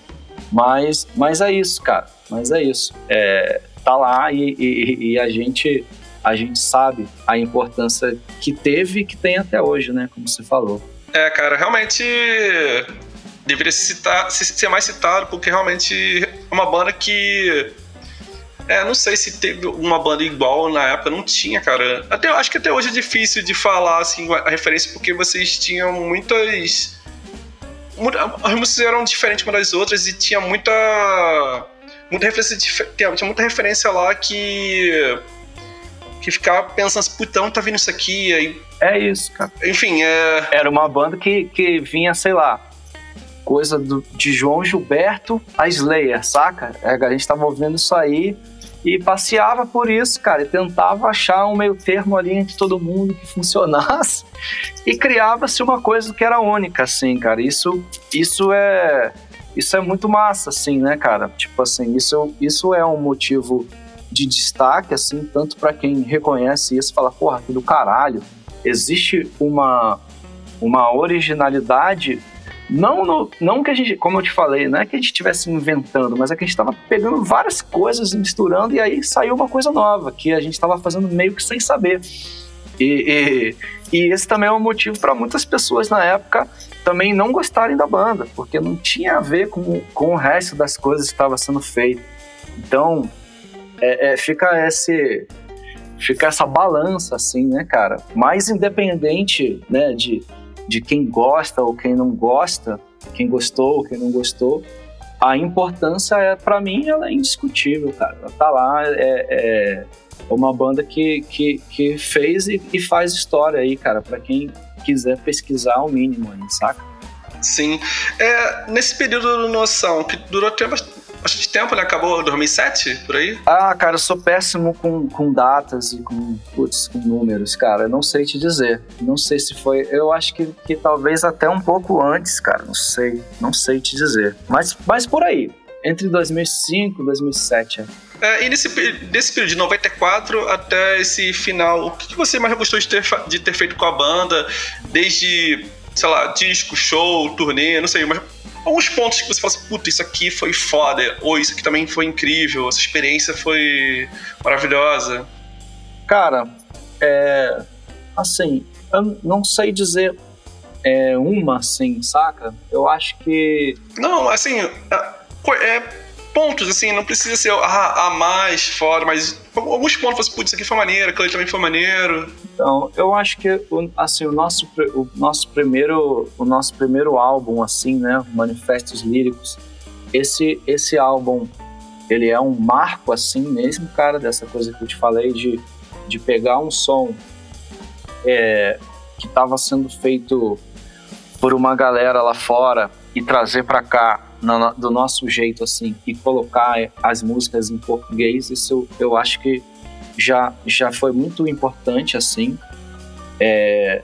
Mas, 0.52 1.06
mas 1.16 1.42
é 1.42 1.52
isso, 1.52 1.82
cara. 1.82 2.08
Mas 2.30 2.52
é 2.52 2.64
isso. 2.64 2.94
É, 3.10 3.62
tá 3.84 3.96
lá 3.96 4.32
e, 4.32 4.56
e, 4.58 5.12
e 5.12 5.20
a 5.20 5.30
gente 5.30 5.86
a 6.24 6.36
gente 6.36 6.59
sabe 6.59 7.07
a 7.26 7.38
importância 7.38 8.17
que 8.41 8.53
teve 8.53 9.01
e 9.01 9.05
que 9.05 9.15
tem 9.15 9.38
até 9.38 9.61
hoje, 9.61 9.91
né? 9.91 10.09
Como 10.13 10.28
você 10.28 10.43
falou. 10.43 10.82
É, 11.13 11.30
cara, 11.30 11.57
realmente 11.57 12.03
deveria 13.45 13.72
citar, 13.72 14.30
ser 14.32 14.70
mais 14.70 14.86
citado, 14.86 15.28
porque 15.28 15.49
realmente 15.49 16.24
é 16.24 16.53
uma 16.53 16.70
banda 16.70 16.93
que. 16.93 17.74
É, 18.67 18.84
não 18.84 18.93
sei 18.93 19.17
se 19.17 19.39
teve 19.39 19.65
uma 19.65 19.97
banda 19.97 20.24
igual 20.24 20.72
na 20.72 20.89
época, 20.89 21.09
não 21.09 21.24
tinha, 21.24 21.59
cara. 21.59 22.05
Até, 22.09 22.28
acho 22.30 22.51
que 22.51 22.59
até 22.59 22.72
hoje 22.72 22.89
é 22.89 22.91
difícil 22.91 23.43
de 23.43 23.55
falar 23.55 23.99
assim, 23.99 24.32
a 24.32 24.49
referência, 24.49 24.93
porque 24.93 25.13
vocês 25.13 25.57
tinham 25.57 25.91
muitas. 25.93 26.99
As 28.43 28.53
músicas 28.53 28.80
eram 28.80 29.03
diferentes 29.03 29.43
umas 29.43 29.55
das 29.55 29.74
outras 29.74 30.07
e 30.07 30.13
tinha 30.13 30.39
muita. 30.39 30.72
Muita 32.11 32.26
referência, 32.26 32.57
tinha 32.95 33.26
muita 33.26 33.41
referência 33.41 33.91
lá 33.91 34.13
que 34.15 35.20
que 36.22 36.32
ficava 36.32 36.70
pensando 36.70 36.99
assim, 36.99 37.17
putão, 37.17 37.49
tá 37.49 37.61
vindo 37.61 37.76
isso 37.76 37.89
aqui. 37.89 38.34
Aí... 38.34 38.61
É 38.82 38.97
isso, 38.97 39.32
cara. 39.34 39.51
Enfim, 39.63 40.01
é... 40.01 40.47
Era 40.51 40.70
uma 40.70 40.88
banda 40.88 41.17
que, 41.17 41.45
que 41.45 41.80
vinha, 41.80 42.13
sei 42.13 42.34
lá, 42.34 42.70
coisa 43.43 43.80
do, 43.80 44.03
de 44.11 44.32
João 44.32 44.63
Gilberto 44.63 45.41
a 45.57 45.67
Slayer, 45.67 46.24
saca? 46.24 46.76
É, 46.84 46.93
a 46.93 47.09
gente 47.09 47.28
tava 47.28 47.45
ouvindo 47.45 47.76
isso 47.76 47.95
aí 47.95 48.38
e 48.86 48.97
passeava 48.97 49.65
por 49.65 49.89
isso, 49.89 50.22
cara, 50.22 50.43
e 50.43 50.45
tentava 50.45 51.07
achar 51.07 51.45
um 51.47 51.55
meio 51.55 51.76
termo 51.76 52.15
ali 52.15 52.32
entre 52.32 52.55
todo 52.55 52.80
mundo 52.80 53.13
que 53.13 53.26
funcionasse 53.34 54.24
e 54.86 54.95
criava-se 54.95 55.61
uma 55.61 55.82
coisa 55.82 56.13
que 56.13 56.24
era 56.24 56.39
única, 56.39 56.84
assim, 56.84 57.17
cara. 57.17 57.41
Isso, 57.41 57.84
isso 58.13 58.51
é 58.53 59.11
isso 59.55 59.76
é 59.76 59.82
muito 59.82 60.07
massa, 60.07 60.51
assim, 60.51 60.78
né, 60.78 60.95
cara? 60.95 61.28
Tipo 61.30 61.61
assim, 61.63 61.95
isso, 61.95 62.34
isso 62.39 62.74
é 62.74 62.86
um 62.86 62.97
motivo 62.97 63.67
de 64.12 64.26
destaque, 64.26 64.93
assim, 64.93 65.28
tanto 65.32 65.57
para 65.57 65.74
quem 65.74 66.01
reconhece 66.01 66.78
isso, 66.78 66.93
fala, 66.93 67.12
porra, 67.12 67.41
que 67.45 67.53
do 67.53 67.62
caralho. 67.62 68.22
Existe 68.66 69.30
uma, 69.39 69.99
uma 70.60 70.93
originalidade, 70.93 72.22
não, 72.70 73.05
no, 73.05 73.32
não 73.39 73.64
que 73.64 73.72
a 73.72 73.74
gente, 73.74 73.95
como 73.95 74.20
eu 74.20 74.24
te 74.24 74.32
falei, 74.32 74.68
não 74.68 74.80
é 74.80 74.86
que 74.86 74.95
a 74.95 74.99
gente 74.99 75.07
estivesse 75.07 75.49
inventando, 75.49 76.16
mas 76.18 76.30
é 76.30 76.36
que 76.36 76.43
a 76.43 76.47
gente 76.47 76.53
estava 76.53 76.74
pegando 76.88 77.24
várias 77.24 77.62
coisas, 77.62 78.14
misturando, 78.14 78.76
e 78.76 78.80
aí 78.80 79.03
saiu 79.03 79.34
uma 79.34 79.47
coisa 79.47 79.72
nova, 79.72 80.12
que 80.12 80.34
a 80.34 80.41
gente 80.41 80.53
estava 80.53 80.78
fazendo 80.78 81.07
meio 81.07 81.34
que 81.34 81.43
sem 81.43 81.60
saber. 81.60 82.01
E, 82.80 83.55
e, 83.91 83.97
e 83.97 84.14
esse 84.14 84.28
também 84.28 84.47
é 84.47 84.51
um 84.51 84.60
motivo 84.60 84.99
para 84.99 85.16
muitas 85.16 85.43
pessoas 85.43 85.89
na 85.89 86.03
época 86.03 86.47
também 86.84 87.14
não 87.14 87.32
gostarem 87.32 87.76
da 87.76 87.86
banda, 87.86 88.26
porque 88.36 88.60
não 88.60 88.76
tinha 88.76 89.18
a 89.18 89.20
ver 89.20 89.49
com, 89.49 89.82
com 89.93 90.14
o 90.14 90.16
resto 90.16 90.55
das 90.55 90.78
coisas 90.78 91.07
que 91.07 91.14
estava 91.14 91.38
sendo 91.38 91.60
feito. 91.60 92.01
Então, 92.57 93.10
é, 93.82 94.14
é, 94.14 94.18
fica 94.18 94.68
esse 94.68 95.28
fica 95.98 96.28
essa 96.28 96.46
balança, 96.46 97.16
assim, 97.16 97.46
né, 97.46 97.66
cara? 97.66 97.98
Mais 98.16 98.48
independente, 98.48 99.62
né, 99.70 99.94
de, 99.94 100.24
de 100.68 100.80
quem 100.80 101.06
gosta 101.06 101.62
ou 101.62 101.76
quem 101.76 101.94
não 101.94 102.10
gosta, 102.12 102.80
quem 103.14 103.28
gostou 103.28 103.78
ou 103.78 103.84
quem 103.84 103.98
não 103.98 104.10
gostou, 104.10 104.64
a 105.20 105.36
importância, 105.36 106.16
é 106.16 106.36
para 106.38 106.62
mim, 106.62 106.88
ela 106.88 107.10
é 107.10 107.12
indiscutível, 107.12 107.92
cara. 107.92 108.18
Ela 108.22 108.32
tá 108.32 108.50
lá, 108.50 108.84
é, 108.86 109.26
é 109.30 109.86
uma 110.30 110.54
banda 110.54 110.84
que, 110.84 111.22
que, 111.30 111.62
que 111.70 111.98
fez 111.98 112.48
e, 112.48 112.62
e 112.72 112.80
faz 112.80 113.14
história 113.14 113.60
aí, 113.60 113.76
cara, 113.76 114.02
para 114.02 114.20
quem 114.20 114.50
quiser 114.86 115.18
pesquisar 115.18 115.82
o 115.82 115.90
mínimo 115.90 116.32
aí, 116.32 116.50
saca? 116.50 116.82
Sim. 117.42 117.80
É, 118.18 118.72
nesse 118.72 118.98
período 118.98 119.42
do 119.42 119.48
Noção, 119.50 120.04
que 120.04 120.18
durou 120.30 120.50
até 120.50 120.68
bastante 121.22 121.49
tempo, 121.49 121.76
né? 121.76 121.82
Acabou 121.82 122.24
2007, 122.24 123.03
por 123.05 123.15
aí? 123.15 123.38
Ah, 123.45 123.76
cara, 123.76 123.95
eu 123.95 123.99
sou 123.99 124.17
péssimo 124.17 124.74
com, 124.74 125.07
com 125.07 125.34
datas 125.34 125.93
e 125.93 126.01
com, 126.01 126.38
putz, 126.55 126.88
com 126.88 126.99
números, 126.99 127.55
cara. 127.55 127.84
Eu 127.84 127.89
não 127.89 128.01
sei 128.01 128.26
te 128.26 128.38
dizer. 128.38 128.82
Não 129.01 129.17
sei 129.17 129.39
se 129.39 129.53
foi. 129.53 129.88
Eu 129.91 130.11
acho 130.11 130.34
que, 130.34 130.47
que 130.65 130.76
talvez 130.76 131.24
até 131.24 131.49
um 131.49 131.59
pouco 131.59 132.01
antes, 132.01 132.39
cara. 132.39 132.63
Não 132.63 132.74
sei. 132.74 133.22
Não 133.39 133.53
sei 133.53 133.80
te 133.80 133.95
dizer. 133.95 134.36
Mas, 134.47 134.76
mas 134.86 135.05
por 135.05 135.24
aí. 135.24 135.51
Entre 135.84 136.09
2005 136.09 137.01
e 137.01 137.05
2007. 137.05 137.86
É. 138.22 138.26
é, 138.26 138.45
e 138.45 138.49
nesse, 138.49 138.67
nesse 139.11 139.34
período 139.34 139.49
de 139.49 139.55
94 139.55 140.49
até 140.49 140.99
esse 140.99 141.32
final, 141.32 141.88
o 141.88 141.91
que 141.91 142.15
você 142.15 142.38
mais 142.38 142.57
gostou 142.57 142.78
de 142.80 142.88
ter, 142.88 143.03
de 143.28 143.39
ter 143.39 143.53
feito 143.53 143.76
com 143.76 143.86
a 143.86 143.91
banda? 143.93 144.47
Desde, 144.91 145.65
sei 145.95 146.09
lá, 146.09 146.28
disco, 146.34 146.76
show, 146.76 147.34
turnê, 147.36 147.80
não 147.80 147.88
sei, 147.88 148.05
mas 148.05 148.20
alguns 148.66 148.89
pontos 148.89 149.22
que 149.22 149.28
você 149.28 149.39
fala 149.39 149.53
assim, 149.53 149.68
puta, 149.68 149.89
isso 149.89 150.01
aqui 150.01 150.30
foi 150.30 150.53
foda, 150.53 151.18
ou 151.22 151.38
isso 151.38 151.53
aqui 151.53 151.64
também 151.64 151.88
foi 151.88 152.05
incrível, 152.05 152.68
essa 152.68 152.80
experiência 152.80 153.34
foi 153.34 154.10
maravilhosa? 154.43 155.28
Cara, 156.07 156.47
é. 157.01 157.62
Assim, 158.16 158.66
eu 158.91 159.18
não 159.24 159.43
sei 159.43 159.72
dizer 159.72 160.18
é, 160.84 161.18
uma, 161.18 161.57
assim, 161.57 162.01
saca? 162.01 162.53
Eu 162.72 162.88
acho 162.88 163.18
que. 163.20 163.78
Não, 163.97 164.30
assim, 164.30 164.60
é, 164.60 165.66
é 165.66 165.80
pontos, 166.34 166.70
assim, 166.70 166.91
não 166.91 167.03
precisa 167.03 167.36
ser 167.36 167.51
a, 167.51 168.07
a 168.07 168.10
mais 168.12 168.68
fora, 168.68 169.05
mas 169.05 169.39
alguns 169.60 169.95
pontos 169.95 170.28
você, 170.28 170.36
putz, 170.36 170.49
isso 170.49 170.55
aqui 170.55 170.64
foi 170.64 170.78
maneiro, 170.78 171.12
aquele 171.12 171.30
também 171.30 171.47
foi 171.47 171.60
maneiro. 171.60 172.32
Então, 172.53 172.91
eu 172.95 173.14
acho 173.14 173.38
que, 173.38 173.62
assim, 173.95 174.26
o 174.26 174.32
nosso, 174.32 174.68
o 174.93 175.07
nosso 175.16 175.47
primeiro, 175.49 176.30
o 176.38 176.45
nosso 176.45 176.74
primeiro 176.74 177.18
álbum, 177.18 177.62
assim, 177.62 177.95
né, 177.95 178.24
Manifestos 178.34 179.01
Líricos, 179.01 179.57
esse, 180.14 180.62
esse 180.66 180.97
álbum, 180.97 181.47
ele 182.10 182.30
é 182.30 182.39
um 182.39 182.51
marco, 182.51 183.12
assim, 183.12 183.41
mesmo, 183.41 183.88
cara, 183.89 184.20
dessa 184.20 184.45
coisa 184.45 184.74
que 184.74 184.84
eu 184.84 184.88
te 184.88 184.95
falei, 184.95 185.32
de, 185.32 185.60
de 186.07 186.20
pegar 186.20 186.60
um 186.60 186.72
som 186.72 187.14
é, 188.26 188.80
que 189.18 189.28
estava 189.28 189.57
sendo 189.57 189.89
feito 189.89 190.57
por 191.39 191.53
uma 191.53 191.76
galera 191.76 192.22
lá 192.22 192.34
fora 192.34 192.89
e 193.16 193.22
trazer 193.22 193.64
para 193.64 193.82
cá 193.82 194.29
do 194.78 194.90
nosso 194.90 195.28
jeito 195.30 195.64
assim 195.64 195.96
e 196.08 196.16
colocar 196.16 196.90
as 197.04 197.22
músicas 197.22 197.70
em 197.70 197.78
português, 197.78 198.50
isso 198.50 198.88
eu 199.00 199.18
acho 199.18 199.40
que 199.42 199.62
já, 200.18 200.54
já 200.66 200.92
foi 200.92 201.12
muito 201.12 201.48
importante 201.48 202.18
assim. 202.18 202.58
É, 203.40 204.02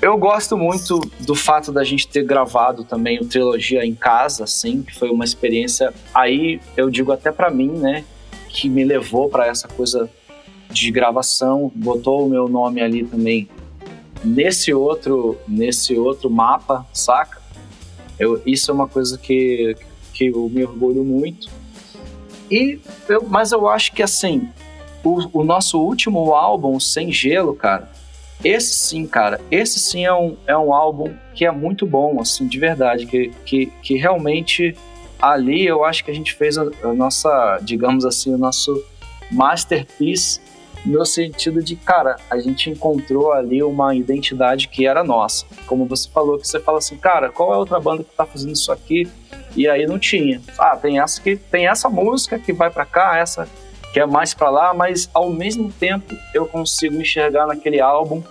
eu 0.00 0.16
gosto 0.16 0.56
muito 0.56 1.00
do 1.20 1.34
fato 1.34 1.72
da 1.72 1.82
gente 1.82 2.06
ter 2.06 2.22
gravado 2.22 2.84
também 2.84 3.18
o 3.18 3.26
trilogia 3.26 3.84
em 3.84 3.94
casa, 3.94 4.44
assim, 4.44 4.82
que 4.82 4.96
foi 4.96 5.10
uma 5.10 5.24
experiência. 5.24 5.92
Aí 6.14 6.60
eu 6.76 6.88
digo 6.88 7.10
até 7.10 7.32
para 7.32 7.50
mim, 7.50 7.70
né, 7.70 8.04
que 8.48 8.68
me 8.68 8.84
levou 8.84 9.28
para 9.28 9.46
essa 9.46 9.66
coisa 9.66 10.08
de 10.70 10.90
gravação, 10.92 11.72
botou 11.74 12.26
o 12.26 12.28
meu 12.28 12.48
nome 12.48 12.80
ali 12.80 13.04
também 13.04 13.48
nesse 14.24 14.72
outro, 14.72 15.36
nesse 15.46 15.96
outro 15.96 16.30
mapa, 16.30 16.86
saca? 16.92 17.37
Eu, 18.18 18.42
isso 18.44 18.70
é 18.70 18.74
uma 18.74 18.88
coisa 18.88 19.16
que, 19.16 19.76
que 20.12 20.26
eu 20.26 20.48
me 20.48 20.64
orgulho 20.64 21.04
muito. 21.04 21.48
E 22.50 22.80
eu, 23.08 23.24
mas 23.28 23.52
eu 23.52 23.68
acho 23.68 23.92
que 23.92 24.02
assim, 24.02 24.48
o, 25.04 25.40
o, 25.40 25.44
nosso 25.44 25.80
último 25.80 26.34
álbum, 26.34 26.80
Sem 26.80 27.12
Gelo, 27.12 27.54
cara, 27.54 27.90
esse 28.42 28.74
sim, 28.74 29.06
cara, 29.06 29.40
esse 29.50 29.78
sim 29.78 30.04
é 30.04 30.12
um, 30.12 30.36
é 30.46 30.56
um 30.56 30.72
álbum 30.72 31.12
que 31.34 31.44
é 31.44 31.50
muito 31.50 31.86
bom, 31.86 32.20
assim, 32.20 32.46
de 32.46 32.58
verdade, 32.58 33.06
que, 33.06 33.30
que, 33.44 33.66
que 33.82 33.96
realmente 33.96 34.74
ali 35.20 35.66
eu 35.66 35.84
acho 35.84 36.04
que 36.04 36.10
a 36.10 36.14
gente 36.14 36.34
fez 36.34 36.56
a, 36.56 36.66
a 36.84 36.94
nossa, 36.94 37.58
digamos 37.62 38.04
assim, 38.04 38.32
o 38.32 38.38
nosso 38.38 38.82
masterpiece 39.30 40.40
no 40.88 41.04
sentido 41.04 41.62
de, 41.62 41.76
cara, 41.76 42.16
a 42.30 42.38
gente 42.38 42.70
encontrou 42.70 43.30
ali 43.32 43.62
uma 43.62 43.94
identidade 43.94 44.68
que 44.68 44.86
era 44.86 45.04
nossa. 45.04 45.44
Como 45.66 45.84
você 45.84 46.08
falou, 46.08 46.38
que 46.38 46.48
você 46.48 46.58
fala 46.58 46.78
assim, 46.78 46.96
cara, 46.96 47.28
qual 47.28 47.52
é 47.52 47.56
a 47.56 47.58
outra 47.58 47.78
banda 47.78 48.02
que 48.02 48.10
tá 48.16 48.24
fazendo 48.24 48.54
isso 48.54 48.72
aqui? 48.72 49.06
E 49.54 49.68
aí 49.68 49.86
não 49.86 49.98
tinha. 49.98 50.40
Ah, 50.58 50.76
tem 50.76 50.98
essa 50.98 51.20
que 51.20 51.36
tem 51.36 51.66
essa 51.66 51.90
música 51.90 52.38
que 52.38 52.54
vai 52.54 52.70
para 52.70 52.86
cá, 52.86 53.18
essa 53.18 53.46
que 53.92 54.00
é 54.00 54.06
mais 54.06 54.32
para 54.32 54.48
lá, 54.48 54.72
mas 54.72 55.10
ao 55.12 55.30
mesmo 55.30 55.70
tempo 55.70 56.14
eu 56.32 56.46
consigo 56.46 56.98
enxergar 57.00 57.46
naquele 57.46 57.80
álbum 57.80 58.22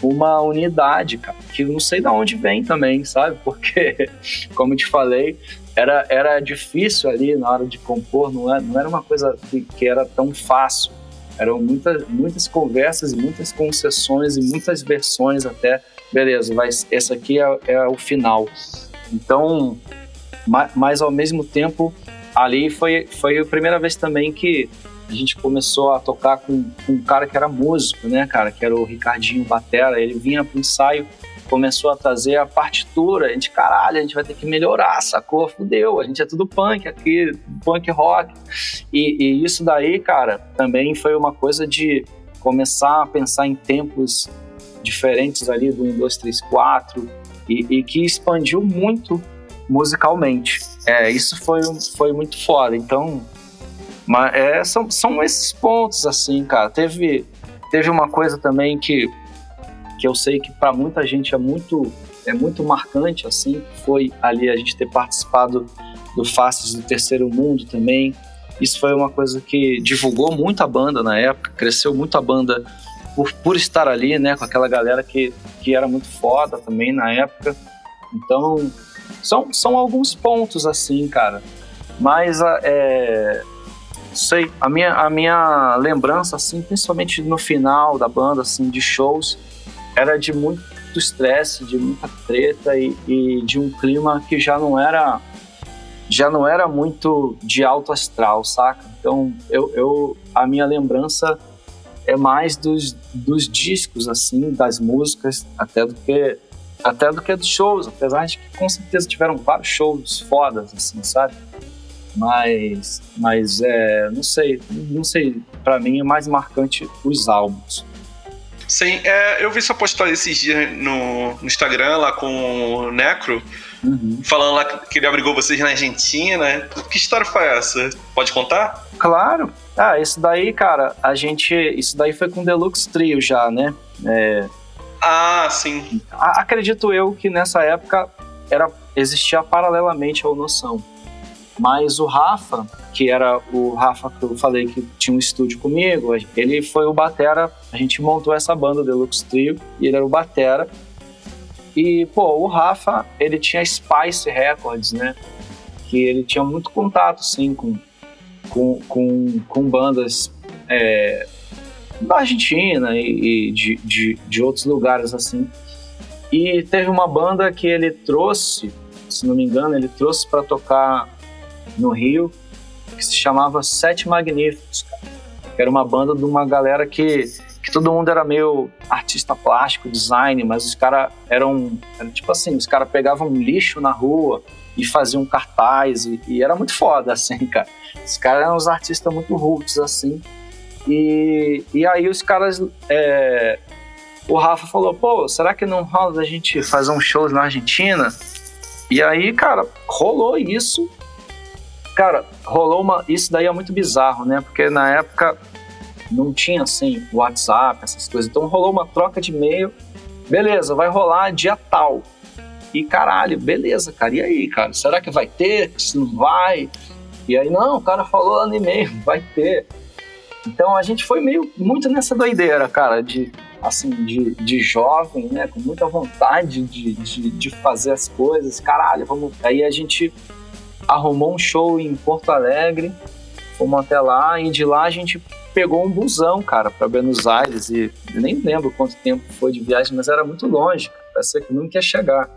uma 0.00 0.40
unidade, 0.42 1.18
cara, 1.18 1.38
que 1.52 1.64
não 1.64 1.80
sei 1.80 2.00
de 2.00 2.06
onde 2.06 2.36
vem 2.36 2.62
também, 2.62 3.04
sabe? 3.04 3.36
Porque, 3.44 4.08
como 4.54 4.74
eu 4.74 4.76
te 4.76 4.86
falei, 4.86 5.36
era, 5.74 6.06
era 6.08 6.40
difícil 6.40 7.10
ali 7.10 7.34
na 7.34 7.50
hora 7.50 7.66
de 7.66 7.78
compor, 7.78 8.32
não 8.32 8.52
era, 8.52 8.60
não 8.60 8.78
era 8.78 8.88
uma 8.88 9.02
coisa 9.02 9.36
que, 9.50 9.62
que 9.62 9.88
era 9.88 10.04
tão 10.04 10.32
fácil 10.34 10.92
eram 11.38 11.60
muitas, 11.60 12.06
muitas 12.08 12.48
conversas 12.48 13.12
muitas 13.12 13.52
concessões 13.52 14.36
e 14.36 14.40
muitas 14.42 14.82
versões 14.82 15.44
até. 15.46 15.82
Beleza, 16.12 16.54
mas 16.54 16.86
essa 16.90 17.14
aqui 17.14 17.40
é, 17.40 17.58
é 17.66 17.86
o 17.86 17.96
final. 17.96 18.48
Então, 19.12 19.76
mas, 20.46 20.70
mas, 20.74 21.02
ao 21.02 21.10
mesmo 21.10 21.44
tempo, 21.44 21.92
ali 22.34 22.70
foi, 22.70 23.06
foi 23.06 23.38
a 23.38 23.44
primeira 23.44 23.78
vez 23.78 23.96
também 23.96 24.32
que 24.32 24.68
a 25.08 25.12
gente 25.12 25.36
começou 25.36 25.92
a 25.92 26.00
tocar 26.00 26.38
com, 26.38 26.64
com 26.84 26.92
um 26.92 27.02
cara 27.02 27.26
que 27.26 27.36
era 27.36 27.48
músico, 27.48 28.08
né, 28.08 28.26
cara? 28.26 28.50
Que 28.50 28.64
era 28.64 28.74
o 28.74 28.84
Ricardinho 28.84 29.44
Batera. 29.44 30.00
Ele 30.00 30.14
vinha 30.14 30.44
pro 30.44 30.58
ensaio 30.58 31.06
começou 31.48 31.90
a 31.90 31.96
trazer 31.96 32.36
a 32.36 32.46
partitura, 32.46 33.26
a 33.26 33.32
gente, 33.32 33.50
caralho, 33.50 33.98
a 33.98 34.00
gente 34.00 34.14
vai 34.14 34.24
ter 34.24 34.34
que 34.34 34.46
melhorar, 34.46 35.00
sacou? 35.00 35.48
Fudeu, 35.48 36.00
a 36.00 36.04
gente 36.04 36.20
é 36.20 36.26
tudo 36.26 36.46
punk 36.46 36.86
aqui, 36.86 37.32
punk 37.64 37.90
rock. 37.90 38.32
E, 38.92 39.22
e 39.22 39.44
isso 39.44 39.64
daí, 39.64 39.98
cara, 39.98 40.38
também 40.56 40.94
foi 40.94 41.14
uma 41.14 41.32
coisa 41.32 41.66
de 41.66 42.04
começar 42.40 43.02
a 43.02 43.06
pensar 43.06 43.46
em 43.46 43.54
tempos 43.54 44.28
diferentes 44.82 45.48
ali 45.48 45.72
do 45.72 45.84
1, 45.84 45.98
2, 45.98 46.16
3, 46.16 46.40
4 46.42 47.10
e, 47.48 47.66
e 47.70 47.82
que 47.82 48.04
expandiu 48.04 48.62
muito 48.62 49.20
musicalmente. 49.68 50.60
É, 50.86 51.10
isso 51.10 51.42
foi, 51.42 51.60
foi 51.96 52.12
muito 52.12 52.44
foda. 52.44 52.76
Então, 52.76 53.22
mas, 54.06 54.34
é, 54.34 54.64
são, 54.64 54.90
são 54.90 55.22
esses 55.22 55.52
pontos, 55.52 56.06
assim, 56.06 56.44
cara. 56.44 56.70
Teve, 56.70 57.24
teve 57.70 57.90
uma 57.90 58.08
coisa 58.08 58.38
também 58.38 58.78
que 58.78 59.10
que 59.98 60.06
eu 60.06 60.14
sei 60.14 60.38
que 60.38 60.52
para 60.52 60.72
muita 60.72 61.06
gente 61.06 61.34
é 61.34 61.38
muito 61.38 61.92
é 62.26 62.32
muito 62.32 62.64
marcante 62.64 63.26
assim, 63.26 63.62
foi 63.84 64.12
ali 64.20 64.50
a 64.50 64.56
gente 64.56 64.76
ter 64.76 64.88
participado 64.90 65.66
do 66.16 66.24
Faces 66.24 66.74
do 66.74 66.82
Terceiro 66.82 67.28
Mundo 67.28 67.64
também. 67.66 68.14
Isso 68.60 68.80
foi 68.80 68.94
uma 68.94 69.10
coisa 69.10 69.40
que 69.40 69.80
divulgou 69.80 70.34
muito 70.34 70.62
a 70.62 70.66
banda 70.66 71.02
na 71.02 71.18
época, 71.18 71.52
cresceu 71.56 71.94
muito 71.94 72.16
a 72.16 72.22
banda 72.22 72.64
por, 73.14 73.32
por 73.32 73.54
estar 73.54 73.86
ali, 73.86 74.18
né, 74.18 74.36
com 74.36 74.44
aquela 74.44 74.66
galera 74.66 75.02
que, 75.02 75.32
que 75.62 75.74
era 75.74 75.86
muito 75.86 76.06
foda 76.06 76.58
também 76.58 76.92
na 76.92 77.12
época. 77.12 77.54
Então, 78.12 78.70
são, 79.22 79.52
são 79.52 79.76
alguns 79.76 80.14
pontos 80.14 80.66
assim, 80.66 81.06
cara. 81.06 81.42
Mas 82.00 82.40
é, 82.62 83.42
sei, 84.14 84.50
a 84.60 84.68
minha, 84.68 84.94
a 84.94 85.10
minha 85.10 85.76
lembrança, 85.76 86.36
assim, 86.36 86.62
principalmente 86.62 87.22
no 87.22 87.38
final 87.38 87.98
da 87.98 88.08
banda, 88.08 88.42
assim, 88.42 88.68
de 88.70 88.80
shows, 88.80 89.38
era 89.96 90.18
de 90.18 90.32
muito 90.32 90.62
estresse, 90.94 91.64
de 91.64 91.78
muita 91.78 92.06
treta 92.26 92.78
e, 92.78 92.94
e, 93.08 93.42
de 93.42 93.58
um 93.58 93.70
clima 93.70 94.22
que 94.28 94.38
já 94.38 94.58
não 94.58 94.78
era 94.78 95.20
já 96.08 96.30
não 96.30 96.46
era 96.46 96.68
muito 96.68 97.36
de 97.42 97.64
alto 97.64 97.92
astral, 97.92 98.44
saca? 98.44 98.84
Então 99.00 99.32
eu, 99.50 99.72
eu 99.74 100.16
a 100.32 100.46
minha 100.46 100.64
lembrança 100.64 101.36
é 102.06 102.16
mais 102.16 102.56
dos, 102.56 102.92
dos 103.12 103.48
discos 103.48 104.06
assim, 104.08 104.52
das 104.52 104.78
músicas, 104.78 105.44
até 105.58 105.84
do 105.84 105.94
que 105.94 106.38
até 106.84 107.10
do 107.10 107.20
que 107.20 107.34
dos 107.34 107.48
shows, 107.48 107.88
apesar 107.88 108.26
de 108.26 108.38
que 108.38 108.56
com 108.56 108.68
certeza 108.68 109.08
tiveram 109.08 109.36
vários 109.36 109.66
shows 109.66 110.20
fodas 110.20 110.72
assim, 110.72 111.02
sabe? 111.02 111.34
Mas 112.14 113.02
mas 113.16 113.60
é, 113.60 114.10
não 114.10 114.22
sei, 114.22 114.60
não 114.70 115.02
sei, 115.02 115.42
para 115.64 115.80
mim 115.80 115.98
é 115.98 116.04
mais 116.04 116.28
marcante 116.28 116.88
os 117.02 117.28
álbuns. 117.28 117.84
Sim, 118.68 119.00
é, 119.04 119.44
eu 119.44 119.50
vi 119.50 119.62
sua 119.62 119.74
postagem 119.74 120.14
esses 120.14 120.38
dias 120.38 120.72
no, 120.72 121.34
no, 121.34 121.46
Instagram 121.46 121.98
lá 121.98 122.12
com 122.12 122.74
o 122.74 122.92
Necro. 122.92 123.42
Uhum. 123.84 124.20
Falando 124.24 124.54
lá 124.54 124.64
que 124.64 124.98
ele 124.98 125.06
abrigou 125.06 125.34
vocês 125.34 125.60
na 125.60 125.68
Argentina. 125.68 126.68
Que 126.90 126.98
história 126.98 127.24
foi 127.24 127.44
essa? 127.44 127.90
Pode 128.14 128.32
contar? 128.32 128.84
Claro. 128.98 129.52
Ah, 129.76 129.98
isso 129.98 130.18
daí, 130.18 130.52
cara, 130.52 130.96
a 131.02 131.14
gente. 131.14 131.54
Isso 131.54 131.96
daí 131.96 132.12
foi 132.12 132.28
com 132.28 132.42
o 132.42 132.44
Deluxe 132.44 132.88
Trio 132.88 133.20
já, 133.20 133.50
né? 133.50 133.72
É... 134.04 134.48
Ah, 135.00 135.46
sim. 135.50 136.00
acredito 136.10 136.92
eu 136.92 137.12
que 137.12 137.30
nessa 137.30 137.62
época 137.62 138.08
era 138.50 138.68
existia 138.96 139.42
paralelamente 139.42 140.24
ao 140.26 140.34
Noção. 140.34 140.82
Mas 141.58 141.98
o 141.98 142.06
Rafa, 142.06 142.66
que 142.92 143.10
era 143.10 143.40
o 143.52 143.74
Rafa 143.74 144.10
que 144.10 144.22
eu 144.22 144.36
falei 144.36 144.66
que 144.66 144.82
tinha 144.98 145.14
um 145.14 145.18
estúdio 145.18 145.58
comigo, 145.58 146.14
ele 146.36 146.60
foi 146.60 146.84
o 146.86 146.92
batera, 146.92 147.50
a 147.72 147.76
gente 147.76 148.02
montou 148.02 148.34
essa 148.34 148.54
banda 148.54 148.84
Deluxe 148.84 149.24
Trio, 149.24 149.58
e 149.80 149.86
ele 149.86 149.96
era 149.96 150.04
o 150.04 150.08
batera. 150.08 150.68
E, 151.74 152.06
pô, 152.06 152.38
o 152.38 152.46
Rafa, 152.46 153.06
ele 153.18 153.38
tinha 153.38 153.64
Spice 153.64 154.30
Records, 154.30 154.92
né? 154.92 155.14
Que 155.88 156.02
ele 156.04 156.24
tinha 156.24 156.44
muito 156.44 156.70
contato, 156.70 157.22
sim, 157.24 157.54
com, 157.54 157.74
com, 158.48 158.80
com, 158.88 159.40
com 159.48 159.62
bandas 159.62 160.32
é, 160.68 161.26
da 162.00 162.16
Argentina 162.16 162.96
e, 162.96 163.48
e 163.48 163.52
de, 163.52 163.76
de, 163.76 164.18
de 164.26 164.42
outros 164.42 164.64
lugares, 164.64 165.14
assim. 165.14 165.48
E 166.32 166.62
teve 166.62 166.90
uma 166.90 167.06
banda 167.06 167.50
que 167.52 167.66
ele 167.66 167.90
trouxe, 167.90 168.72
se 169.08 169.26
não 169.26 169.34
me 169.34 169.44
engano, 169.44 169.76
ele 169.76 169.88
trouxe 169.88 170.28
para 170.28 170.42
tocar 170.42 171.15
no 171.78 171.90
Rio, 171.90 172.30
que 172.96 173.04
se 173.04 173.14
chamava 173.14 173.62
Sete 173.62 174.08
Magníficos, 174.08 174.84
que 175.54 175.62
era 175.62 175.70
uma 175.70 175.84
banda 175.84 176.14
de 176.14 176.24
uma 176.24 176.46
galera 176.46 176.86
que, 176.86 177.24
que 177.62 177.72
todo 177.72 177.92
mundo 177.92 178.10
era 178.10 178.24
meio 178.24 178.70
artista 178.88 179.34
plástico, 179.34 179.88
design, 179.88 180.42
mas 180.44 180.64
os 180.64 180.74
caras 180.74 181.12
eram, 181.28 181.78
era 181.98 182.08
tipo 182.10 182.30
assim, 182.30 182.54
os 182.54 182.66
caras 182.66 182.88
pegavam 182.88 183.28
lixo 183.28 183.80
na 183.80 183.90
rua 183.90 184.42
e 184.76 184.84
faziam 184.84 185.24
cartaz, 185.24 186.04
e, 186.04 186.20
e, 186.28 186.42
era 186.42 186.54
muito 186.54 186.74
foda, 186.74 187.12
assim, 187.14 187.46
cara. 187.46 187.66
Os 188.04 188.18
caras 188.18 188.44
eram 188.44 188.56
uns 188.56 188.68
artistas 188.68 189.12
muito 189.12 189.34
roots, 189.34 189.78
assim. 189.78 190.20
E, 190.86 191.64
e 191.74 191.86
aí 191.86 192.08
os 192.08 192.22
caras. 192.22 192.62
É, 192.88 193.58
o 194.28 194.36
Rafa 194.36 194.66
falou: 194.66 194.94
pô, 194.94 195.26
será 195.28 195.54
que 195.54 195.66
não 195.66 195.82
rola 195.82 196.12
da 196.12 196.24
gente 196.24 196.62
fazer 196.62 196.92
um 196.92 197.00
show 197.00 197.28
na 197.28 197.42
Argentina? 197.42 198.08
E 198.90 199.02
aí, 199.02 199.32
cara, 199.32 199.66
rolou 199.88 200.38
isso. 200.38 200.88
Cara, 201.96 202.26
rolou 202.44 202.82
uma. 202.82 203.02
Isso 203.08 203.32
daí 203.32 203.46
é 203.46 203.50
muito 203.50 203.72
bizarro, 203.72 204.26
né? 204.26 204.42
Porque 204.42 204.68
na 204.68 204.96
época 204.96 205.38
não 206.10 206.30
tinha 206.30 206.62
assim 206.62 207.02
WhatsApp, 207.10 207.80
essas 207.82 208.06
coisas. 208.06 208.30
Então 208.30 208.46
rolou 208.46 208.70
uma 208.70 208.86
troca 208.86 209.18
de 209.18 209.32
e-mail. 209.32 209.72
Beleza, 210.28 210.74
vai 210.74 210.88
rolar 210.88 211.30
dia 211.30 211.56
tal. 211.56 212.02
E 212.74 212.84
caralho, 212.84 213.40
beleza, 213.40 213.92
cara. 213.92 214.14
E 214.14 214.20
aí, 214.20 214.46
cara? 214.48 214.74
Será 214.74 215.00
que 215.00 215.10
vai 215.10 215.26
ter? 215.26 215.72
Se 215.78 215.96
não 215.96 216.14
vai? 216.14 216.68
E 217.26 217.34
aí, 217.34 217.48
não, 217.48 217.78
o 217.78 217.80
cara 217.80 218.04
falou 218.04 218.36
lá 218.36 218.46
no 218.46 218.54
e-mail, 218.54 218.90
vai 219.02 219.22
ter. 219.34 219.66
Então 220.46 220.76
a 220.76 220.82
gente 220.82 221.02
foi 221.02 221.22
meio 221.22 221.50
muito 221.56 221.88
nessa 221.88 222.14
doideira, 222.14 222.68
cara, 222.68 223.02
de 223.02 223.32
assim, 223.62 223.88
de, 224.04 224.34
de 224.34 224.60
jovem, 224.60 225.28
né? 225.32 225.48
Com 225.48 225.60
muita 225.60 225.86
vontade 225.86 226.60
de, 226.60 226.92
de, 226.92 227.30
de 227.30 227.50
fazer 227.50 227.92
as 227.92 228.06
coisas. 228.06 228.60
Caralho, 228.60 229.06
vamos. 229.06 229.32
Aí 229.42 229.64
a 229.64 229.70
gente 229.70 230.12
arrumou 230.88 231.34
um 231.34 231.38
show 231.38 231.80
em 231.80 231.94
Porto 231.94 232.30
Alegre, 232.30 232.92
fomos 233.56 233.80
até 233.80 234.00
lá 234.00 234.40
e 234.40 234.50
de 234.50 234.64
lá 234.64 234.82
a 234.82 234.90
gente 234.90 235.20
pegou 235.54 235.84
um 235.84 235.90
busão, 235.90 236.42
cara, 236.42 236.70
para 236.70 236.86
Buenos 236.86 237.26
Aires 237.26 237.70
e 237.70 237.90
nem 238.14 238.36
lembro 238.36 238.70
quanto 238.70 238.94
tempo 238.96 239.24
foi 239.34 239.52
de 239.52 239.60
viagem, 239.60 239.96
mas 239.96 240.06
era 240.08 240.22
muito 240.22 240.46
longe, 240.46 240.90
parecia 241.14 241.40
que 241.40 241.52
nunca 241.52 241.78
ia 241.78 241.82
chegar. 241.82 242.28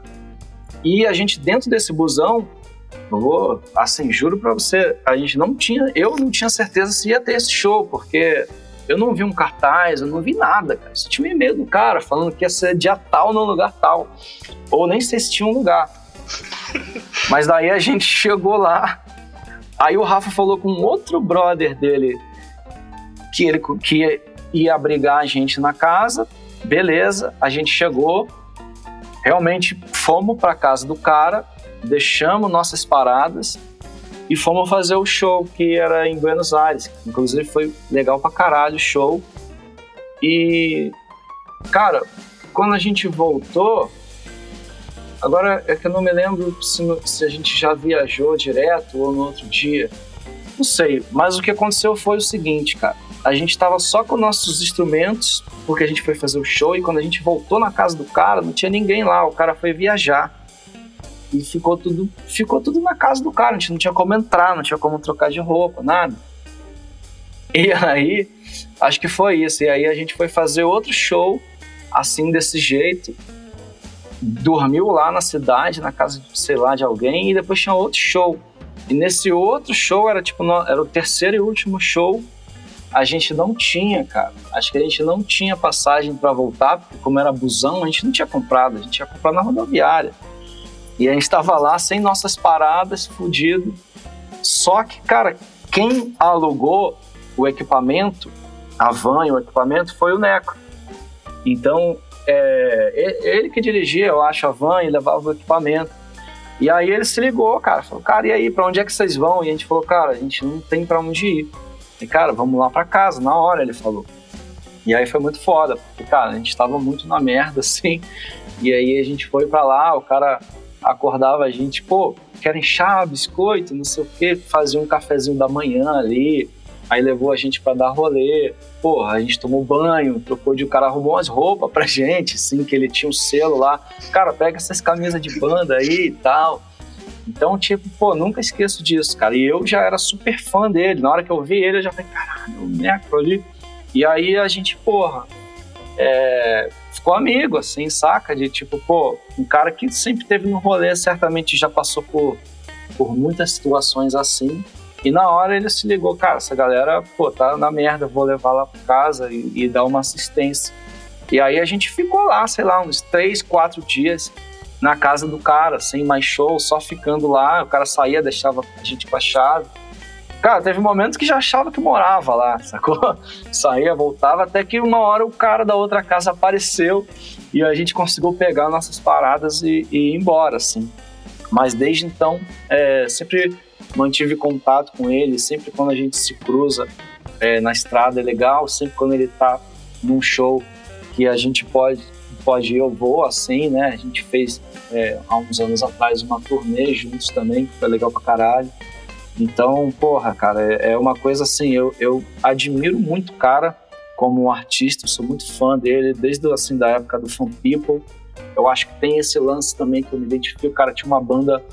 E 0.84 1.06
a 1.06 1.12
gente 1.12 1.39
dentro 1.39 1.70
desse 1.70 1.91
busão, 1.91 2.47
eu 3.12 3.20
vou, 3.20 3.62
assim, 3.76 4.12
juro 4.12 4.38
para 4.38 4.54
você, 4.54 4.97
a 5.06 5.18
gente 5.18 5.38
não 5.38 5.54
tinha, 5.54 5.91
eu 5.93 6.16
não 6.16 6.32
tinha 6.32 6.50
certeza 6.50 6.91
se 6.91 7.10
ia 7.10 7.20
ter 7.20 7.34
esse 7.34 7.52
show, 7.52 7.86
porque 7.86 8.47
eu 8.88 8.97
não 8.97 9.14
vi 9.14 9.24
um 9.24 9.32
cartaz, 9.32 10.02
eu 10.02 10.08
não 10.08 10.20
vi 10.20 10.34
nada, 10.34 10.76
cara. 10.76 10.95
Só 10.95 11.08
tinha 11.08 11.32
e-mail 11.32 11.56
do 11.56 11.66
cara 11.66 12.02
falando 12.02 12.32
que 12.32 12.43
ia 12.43 12.50
ser 12.50 12.76
dia 12.76 12.95
tal 12.95 13.32
no 13.32 13.43
lugar 13.43 13.72
tal. 13.74 14.08
Ou 14.72 14.88
nem 14.88 15.00
sei 15.00 15.20
se 15.20 15.32
tinha 15.32 15.47
um 15.47 15.54
lugar. 15.54 15.88
Mas 17.30 17.48
daí 17.48 17.70
a 17.70 17.80
gente 17.80 18.04
chegou 18.04 18.58
lá. 18.58 19.02
Aí 19.78 19.98
o 19.98 20.04
Rafa 20.04 20.30
falou 20.32 20.58
com 20.58 20.70
outro 20.70 21.22
brother 21.22 21.76
dele 21.76 22.18
que 23.34 23.46
ele 23.46 23.60
que 23.82 24.22
ia 24.54 24.76
abrigar 24.76 25.20
a 25.20 25.26
gente 25.26 25.62
na 25.62 25.74
casa. 25.74 26.28
Beleza, 26.64 27.34
a 27.40 27.50
gente 27.50 27.72
chegou. 27.72 28.28
Realmente 29.24 29.80
fomos 29.94 30.40
para 30.40 30.56
casa 30.56 30.88
do 30.88 30.96
cara, 30.96 31.46
deixamos 31.84 32.50
nossas 32.50 32.86
paradas 32.86 33.60
e 34.30 34.36
fomos 34.36 34.70
fazer 34.70 34.96
o 34.96 35.06
show 35.06 35.44
que 35.44 35.78
era 35.78 36.08
em 36.08 36.18
Buenos 36.18 36.54
Aires. 36.54 36.90
Inclusive 37.06 37.44
foi 37.46 37.74
legal 37.92 38.20
pra 38.20 38.32
caralho 38.32 38.76
o 38.76 38.80
show. 38.80 39.22
E 40.22 40.92
cara, 41.72 42.02
quando 42.54 42.74
a 42.74 42.78
gente 42.78 43.08
voltou, 43.08 43.92
Agora 45.22 45.64
é 45.68 45.76
que 45.76 45.86
eu 45.86 45.92
não 45.92 46.02
me 46.02 46.12
lembro 46.12 46.56
se, 46.64 46.84
se, 47.06 47.26
a 47.26 47.30
gente 47.30 47.58
já 47.58 47.74
viajou 47.74 48.38
direto 48.38 48.98
ou 48.98 49.12
no 49.12 49.26
outro 49.26 49.46
dia. 49.48 49.90
Não 50.58 50.64
sei, 50.64 51.04
mas 51.12 51.38
o 51.38 51.42
que 51.42 51.52
aconteceu 51.52 51.96
foi 51.96 52.18
o 52.18 52.22
seguinte, 52.22 52.78
cara. 52.78 52.96
A 53.24 53.34
gente 53.34 53.58
tava 53.58 53.78
só 53.80 54.02
com 54.02 54.16
nossos 54.16 54.62
instrumentos, 54.62 55.44
porque 55.66 55.84
a 55.84 55.88
gente 55.88 56.02
foi 56.02 56.16
fazer 56.16 56.40
o 56.40 56.46
show, 56.46 56.76
e 56.76 56.82
quando 56.82 57.00
a 57.00 57.02
gente 57.02 57.22
voltou 57.22 57.60
na 57.60 57.70
casa 57.70 57.98
do 57.98 58.06
cara, 58.06 58.42
não 58.42 58.54
tinha 58.54 58.70
ninguém 58.70 59.04
lá, 59.04 59.26
o 59.26 59.32
cara 59.32 59.54
foi 59.54 59.74
viajar. 59.74 60.34
E 61.34 61.44
ficou 61.44 61.78
tudo, 61.78 62.10
ficou 62.26 62.62
tudo 62.62 62.80
na 62.80 62.96
casa 62.96 63.22
do 63.22 63.32
cara, 63.32 63.52
a 63.52 63.60
gente 63.60 63.72
não 63.72 63.78
tinha 63.78 63.94
como 63.94 64.14
entrar, 64.14 64.56
não 64.56 64.64
tinha 64.64 64.78
como 64.78 64.98
trocar 65.00 65.30
de 65.30 65.40
roupa, 65.40 65.84
nada. 65.84 66.16
E 67.54 67.74
aí, 67.74 68.30
acho 68.80 69.02
que 69.02 69.08
foi 69.08 69.44
isso. 69.44 69.64
E 69.64 69.70
aí 69.70 69.86
a 69.86 69.94
gente 69.94 70.14
foi 70.14 70.30
fazer 70.30 70.64
outro 70.64 70.94
show, 70.94 71.42
assim, 71.92 72.32
desse 72.32 72.58
jeito 72.58 73.14
dormiu 74.22 74.88
lá 74.88 75.12
na 75.12 75.22
cidade, 75.22 75.82
na 75.82 75.92
casa, 75.92 76.22
sei 76.34 76.56
lá, 76.56 76.76
de 76.76 76.84
alguém, 76.84 77.32
e 77.32 77.34
depois 77.34 77.60
tinha 77.60 77.74
outro 77.74 78.00
show. 78.00 78.38
E 78.90 78.94
nesse 78.94 79.32
outro 79.32 79.74
show 79.74 80.10
era 80.10 80.22
tipo, 80.22 80.44
era 80.68 80.82
o 80.82 80.86
terceiro 80.86 81.36
e 81.36 81.40
último 81.40 81.80
show. 81.80 82.24
A 82.92 83.04
gente 83.06 83.34
não 83.34 83.54
tinha, 83.54 84.04
cara. 84.04 84.34
Acho 84.54 84.72
que 84.72 84.78
a 84.78 84.82
gente 84.82 85.04
não 85.04 85.22
tinha 85.22 85.56
passagem 85.56 86.16
para 86.16 86.34
voltar, 86.34 86.80
porque 86.80 86.98
como 86.98 87.20
era 87.20 87.32
busão, 87.32 87.84
a 87.84 87.86
gente 87.86 88.04
não 88.04 88.12
tinha 88.12 88.26
comprado, 88.26 88.78
a 88.78 88.80
gente 88.80 88.92
tinha 88.92 89.06
comprado 89.06 89.36
na 89.36 89.42
rodoviária. 89.42 90.12
E 90.98 91.08
a 91.08 91.14
gente 91.14 91.22
estava 91.22 91.58
lá 91.58 91.78
sem 91.78 92.00
nossas 92.00 92.36
paradas, 92.36 93.06
fudido. 93.06 93.74
Só 94.42 94.84
que, 94.84 95.00
cara, 95.02 95.38
quem 95.72 96.16
alugou 96.20 96.98
o 97.38 97.48
equipamento, 97.48 98.30
a 98.78 98.92
van 98.92 99.26
e 99.28 99.32
o 99.32 99.38
equipamento, 99.38 99.96
foi 99.96 100.14
o 100.14 100.20
Neco. 100.20 100.58
Então, 101.46 101.98
é, 102.28 102.92
ele 103.24 103.50
que 103.50 103.62
dirigia, 103.62 104.08
eu 104.08 104.22
acho, 104.22 104.48
a 104.48 104.52
van 104.52 104.84
e 104.84 104.90
levava 104.90 105.30
o 105.30 105.32
equipamento. 105.32 105.92
E 106.60 106.70
aí 106.70 106.90
ele 106.90 107.06
se 107.06 107.22
ligou, 107.22 107.60
cara, 107.60 107.82
falou, 107.82 108.04
cara, 108.04 108.28
e 108.28 108.32
aí, 108.32 108.52
pra 108.52 108.68
onde 108.68 108.80
é 108.80 108.86
que 108.86 108.92
vocês 108.92 109.16
vão? 109.16 109.44
E 109.44 109.48
a 109.48 109.52
gente 109.52 109.66
falou, 109.66 109.84
cara, 109.84 110.12
a 110.12 110.16
gente 110.16 110.44
não 110.44 110.60
tem 110.60 110.86
pra 110.86 111.00
onde 111.00 111.26
ir. 111.26 111.48
E, 112.02 112.08
cara, 112.08 112.34
vamos 112.34 112.60
lá 112.60 112.70
pra 112.70 112.84
casa, 112.84 113.22
na 113.22 113.34
hora, 113.36 113.62
ele 113.62 113.74
falou. 113.74 114.06
E 114.86 114.94
aí 114.94 115.06
foi 115.06 115.20
muito 115.20 115.40
foda, 115.40 115.78
porque, 115.78 116.04
cara, 116.04 116.32
a 116.32 116.36
gente 116.36 116.56
tava 116.56 116.78
muito 116.78 117.08
na 117.08 117.20
merda, 117.20 117.62
assim. 117.62 118.02
E 118.62 118.74
aí 118.74 119.00
a 119.00 119.04
gente 119.04 119.28
foi 119.28 119.48
pra 119.48 119.64
lá, 119.64 119.96
o 119.96 120.02
cara 120.02 120.40
acordava 120.84 121.44
a 121.44 121.50
gente, 121.50 121.82
pô, 121.84 122.16
querem 122.42 122.62
chá, 122.62 123.06
biscoito, 123.06 123.74
não 123.76 123.84
sei 123.84 124.04
o 124.04 124.08
quê, 124.18 124.36
fazia 124.36 124.80
um 124.80 124.88
cafezinho 124.88 125.38
da 125.38 125.48
manhã 125.48 125.92
ali, 125.92 126.50
aí 126.90 127.02
levou 127.02 127.32
a 127.32 127.36
gente 127.36 127.62
para 127.62 127.74
dar 127.74 127.90
rolê 127.90 128.54
porra, 128.82 129.14
a 129.14 129.20
gente 129.20 129.40
tomou 129.40 129.64
banho, 129.64 130.20
trocou 130.20 130.56
de. 130.56 130.64
O 130.64 130.68
cara 130.68 130.88
arrumou 130.88 131.14
umas 131.14 131.28
roupas 131.28 131.72
pra 131.72 131.86
gente, 131.88 132.36
assim, 132.36 132.64
que 132.64 132.76
ele 132.76 132.88
tinha 132.88 133.10
um 133.10 133.14
selo 133.14 133.58
lá. 133.58 133.80
Cara, 134.12 134.34
pega 134.34 134.58
essas 134.58 134.82
camisas 134.82 135.22
de 135.22 135.40
banda 135.40 135.78
aí 135.78 136.08
e 136.08 136.12
tal. 136.12 136.62
Então, 137.28 137.58
tipo, 137.60 137.88
pô, 138.00 138.16
nunca 138.16 138.42
esqueço 138.42 138.82
disso, 138.82 139.16
cara. 139.16 139.36
E 139.36 139.46
eu 139.46 139.66
já 139.66 139.82
era 139.82 139.98
super 139.98 140.40
fã 140.40 140.70
dele. 140.70 141.02
Na 141.02 141.12
hora 141.12 141.24
que 141.24 141.32
eu 141.32 141.44
vi 141.44 141.58
ele, 141.58 141.78
eu 141.78 141.82
já 141.84 141.92
falei, 141.92 142.08
caralho, 142.12 142.64
o 142.64 142.68
Neco 142.68 143.18
ali. 143.18 143.44
E 143.94 144.04
aí 144.06 144.36
a 144.36 144.48
gente, 144.48 144.76
porra, 144.78 145.28
é, 145.98 146.70
ficou 146.92 147.14
amigo, 147.14 147.58
assim, 147.58 147.88
saca? 147.90 148.36
De 148.36 148.50
tipo, 148.50 148.80
pô, 148.80 149.18
um 149.38 149.46
cara 149.46 149.72
que 149.72 149.92
sempre 149.92 150.26
teve 150.26 150.48
no 150.48 150.58
rolê, 150.58 150.96
certamente 150.96 151.56
já 151.56 151.70
passou 151.70 152.02
por, 152.02 152.38
por 152.98 153.16
muitas 153.16 153.52
situações 153.52 154.16
assim. 154.16 154.64
E 155.04 155.12
na 155.12 155.30
hora 155.30 155.56
ele 155.56 155.70
se 155.70 155.88
ligou, 155.88 156.16
cara, 156.16 156.38
essa 156.38 156.54
galera, 156.54 157.02
pô, 157.16 157.32
tá 157.32 157.56
na 157.56 157.72
merda, 157.72 158.06
vou 158.06 158.24
levar 158.24 158.52
lá 158.52 158.66
pra 158.66 158.80
casa 158.82 159.32
e, 159.32 159.52
e 159.56 159.70
dar 159.70 159.86
uma 159.86 160.00
assistência. 160.00 160.74
E 161.32 161.39
aí 161.39 161.60
a 161.60 161.66
gente 161.66 161.89
ficou 161.89 162.26
lá, 162.26 162.45
sei 162.47 162.66
lá, 162.66 162.82
uns 162.82 163.02
três, 163.02 163.41
quatro 163.41 163.82
dias 163.82 164.32
na 164.82 164.95
casa 164.95 165.28
do 165.28 165.38
cara, 165.38 165.80
sem 165.80 166.04
mais 166.04 166.26
show, 166.26 166.60
só 166.60 166.80
ficando 166.80 167.28
lá. 167.28 167.64
O 167.64 167.68
cara 167.68 167.86
saía, 167.86 168.22
deixava 168.22 168.62
a 168.62 168.84
gente 168.84 169.08
com 169.08 169.16
a 169.16 169.20
chave. 169.20 169.66
Cara, 170.41 170.62
teve 170.62 170.80
momentos 170.80 171.18
que 171.18 171.26
já 171.26 171.36
achava 171.36 171.72
que 171.72 171.82
morava 171.82 172.34
lá, 172.34 172.60
sacou? 172.64 173.18
Saía, 173.52 173.93
voltava, 173.93 174.43
até 174.43 174.64
que 174.64 174.80
uma 174.80 175.00
hora 175.00 175.26
o 175.26 175.32
cara 175.32 175.66
da 175.66 175.76
outra 175.76 176.02
casa 176.02 176.32
apareceu 176.32 177.06
e 177.54 177.62
a 177.64 177.74
gente 177.74 177.93
conseguiu 177.93 178.34
pegar 178.34 178.70
nossas 178.70 179.00
paradas 179.00 179.62
e, 179.62 179.86
e 179.91 180.12
ir 180.12 180.16
embora, 180.16 180.58
assim. 180.58 180.91
Mas 181.52 181.74
desde 181.74 182.06
então, 182.06 182.39
é, 182.70 183.08
sempre 183.10 183.58
mantive 183.96 184.36
contato 184.36 184.92
com 184.98 185.10
ele, 185.10 185.40
sempre 185.40 185.72
quando 185.72 185.92
a 185.92 185.96
gente 185.96 186.18
se 186.18 186.34
cruza 186.34 186.88
é, 187.40 187.60
na 187.60 187.72
estrada 187.72 188.20
é 188.20 188.24
legal, 188.24 188.68
sempre 188.68 188.96
quando 188.96 189.14
ele 189.14 189.28
tá 189.28 189.60
num 190.04 190.22
show 190.22 190.62
que 191.16 191.28
a 191.28 191.36
gente 191.36 191.66
pode, 191.66 192.02
pode 192.44 192.74
ir, 192.74 192.78
eu 192.78 192.90
vou 192.90 193.24
assim, 193.24 193.70
né? 193.70 193.88
A 193.88 193.96
gente 193.96 194.24
fez 194.24 194.62
é, 194.92 195.20
há 195.28 195.38
uns 195.38 195.60
anos 195.60 195.84
atrás 195.84 196.22
uma 196.22 196.40
turnê 196.40 196.94
juntos 196.94 197.28
também, 197.30 197.66
que 197.66 197.74
foi 197.74 197.88
legal 197.88 198.12
pra 198.12 198.22
caralho. 198.22 198.72
Então, 199.40 199.92
porra, 200.00 200.34
cara, 200.36 200.74
é, 200.74 200.92
é 200.92 200.98
uma 200.98 201.16
coisa 201.16 201.44
assim, 201.44 201.72
eu, 201.72 201.94
eu 202.00 202.24
admiro 202.44 203.00
muito 203.00 203.32
o 203.32 203.36
cara 203.36 203.78
como 204.18 204.44
um 204.44 204.52
artista, 204.52 205.08
sou 205.08 205.26
muito 205.26 205.50
fã 205.54 205.80
dele, 205.80 206.14
desde 206.14 206.52
assim, 206.52 206.78
da 206.78 206.90
época 206.90 207.20
do 207.20 207.30
Fun 207.30 207.50
People. 207.50 208.04
Eu 208.56 208.68
acho 208.68 208.88
que 208.88 208.94
tem 209.00 209.18
esse 209.18 209.40
lance 209.40 209.76
também 209.76 210.04
que 210.04 210.12
eu 210.12 210.20
me 210.20 210.26
identifico, 210.26 210.68
o 210.68 210.72
cara 210.72 210.94
tinha 210.94 211.08
uma 211.08 211.22
banda 211.22 211.64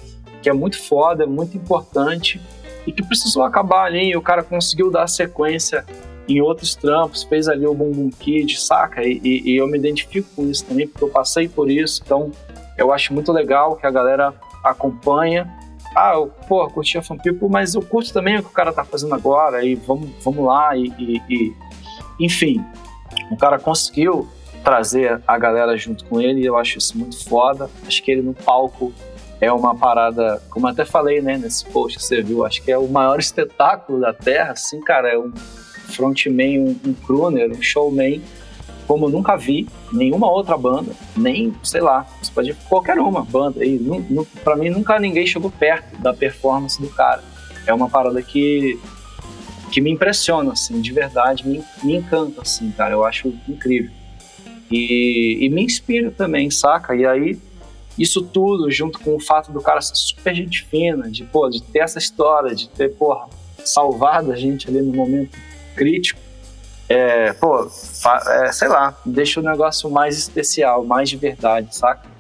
que 0.47 0.51
é 0.51 0.53
muito 0.53 0.81
foda, 0.81 1.27
muito 1.27 1.57
importante 1.57 2.41
e 2.87 2.93
que 2.93 3.03
precisou 3.03 3.43
acabar 3.43 3.87
ali 3.87 4.11
e 4.11 4.17
o 4.17 4.23
cara 4.23 4.45
conseguiu 4.45 4.93
dar 4.93 5.09
sequência 5.09 5.85
em 6.29 6.41
outros 6.41 6.77
trampos, 6.77 7.25
fez 7.25 7.49
ali 7.49 7.67
o 7.67 7.75
Boom 7.75 8.11
Kid, 8.11 8.57
saca? 8.61 9.03
E, 9.03 9.21
e, 9.25 9.51
e 9.51 9.57
eu 9.57 9.67
me 9.67 9.77
identifico 9.77 10.29
com 10.37 10.49
isso 10.49 10.65
também, 10.65 10.87
porque 10.87 11.03
eu 11.03 11.09
passei 11.09 11.49
por 11.49 11.69
isso, 11.69 12.01
então 12.07 12.31
eu 12.79 12.93
acho 12.93 13.13
muito 13.13 13.33
legal 13.33 13.75
que 13.75 13.89
a 13.89 13.91
galera 13.91 14.33
acompanha. 14.63 15.53
Ah, 15.97 16.13
eu, 16.15 16.29
pô, 16.47 16.65
curti 16.69 16.97
a 16.97 17.03
Fan 17.03 17.17
People, 17.17 17.49
mas 17.49 17.75
eu 17.75 17.83
curto 17.83 18.13
também 18.13 18.39
o 18.39 18.43
que 18.45 18.49
o 18.49 18.53
cara 18.53 18.73
tá 18.73 18.85
fazendo 18.85 19.17
agora, 19.17 19.65
e 19.65 19.75
vamos, 19.75 20.11
vamos 20.23 20.45
lá, 20.45 20.77
e, 20.77 20.93
e, 20.97 21.23
e 21.29 21.57
enfim, 22.21 22.65
o 23.33 23.37
cara 23.37 23.59
conseguiu 23.59 24.29
trazer 24.63 25.21
a 25.27 25.37
galera 25.39 25.77
junto 25.77 26.05
com 26.05 26.21
ele 26.21 26.43
e 26.43 26.47
eu 26.47 26.57
acho 26.57 26.79
isso 26.79 26.97
muito 26.97 27.29
foda. 27.29 27.69
Acho 27.85 28.01
que 28.01 28.13
ele 28.13 28.23
no 28.23 28.35
palco 28.35 28.93
é 29.41 29.53
uma 29.53 29.75
parada, 29.75 30.43
como 30.51 30.67
até 30.67 30.85
falei, 30.85 31.21
né, 31.21 31.37
nesse 31.37 31.65
post 31.67 31.99
que 31.99 32.05
você 32.05 32.23
viu, 32.23 32.45
acho 32.45 32.63
que 32.63 32.71
é 32.71 32.79
o 32.79 32.89
maior 32.89 33.19
espetáculo 33.19 34.01
da 34.01 34.13
Terra, 34.13 34.53
assim, 34.53 34.81
cara, 34.81 35.09
é 35.13 35.19
um 35.19 35.33
frontman, 35.35 36.61
um, 36.61 36.77
um 36.87 36.95
crooner, 36.95 37.51
um 37.51 37.63
showman, 37.63 38.23
como 38.87 39.09
nunca 39.09 39.37
vi 39.37 39.69
nenhuma 39.93 40.31
outra 40.31 40.57
banda, 40.57 40.93
nem, 41.17 41.55
sei 41.63 41.81
lá, 41.81 42.07
você 42.23 42.33
pode 42.33 42.51
ir 42.51 42.57
qualquer 42.69 42.97
uma 42.99 43.23
banda 43.23 43.63
aí, 43.63 43.81
para 44.45 44.57
mim 44.57 44.71
nunca 44.71 44.99
ninguém 44.99 45.27
chegou 45.27 45.51
perto 45.51 46.01
da 46.01 46.15
performance 46.15 46.81
do 46.81 46.89
cara. 46.89 47.23
É 47.67 47.75
uma 47.75 47.89
parada 47.89 48.23
que 48.23 48.79
que 49.71 49.81
me 49.81 49.91
impressiona, 49.91 50.53
assim, 50.53 50.81
de 50.81 50.93
verdade, 50.93 51.47
me, 51.47 51.63
me 51.83 51.97
encanta, 51.97 52.43
assim, 52.43 52.71
cara, 52.71 52.95
eu 52.95 53.05
acho 53.05 53.35
incrível. 53.49 53.91
E, 54.71 55.39
e 55.41 55.49
me 55.49 55.63
inspira 55.65 56.11
também, 56.11 56.51
saca? 56.51 56.95
E 56.95 57.05
aí, 57.05 57.39
isso 57.99 58.23
tudo, 58.23 58.71
junto 58.71 59.01
com 59.01 59.17
o 59.17 59.21
fato 59.21 59.51
do 59.53 59.61
cara 59.61 59.81
ser 59.81 59.95
super 59.95 60.35
gente 60.35 60.65
fina, 60.67 61.11
de, 61.11 61.25
pô, 61.25 61.49
de 61.49 61.63
ter 61.63 61.81
essa 61.81 61.99
história, 61.99 62.55
de 62.55 62.69
ter, 62.69 62.91
porra, 62.95 63.29
salvado 63.65 64.33
a 64.33 64.37
gente 64.37 64.69
ali 64.69 64.83
no 64.83 64.95
momento 64.95 65.37
crítico, 65.75 66.21
é, 66.89 67.33
pô, 67.33 67.69
é, 68.29 68.53
sei 68.53 68.69
lá, 68.69 68.97
deixa 69.05 69.41
o 69.41 69.43
negócio 69.43 69.91
mais 69.91 70.17
especial, 70.17 70.85
mais 70.85 71.09
de 71.09 71.17
verdade, 71.17 71.75
saca? 71.75 72.17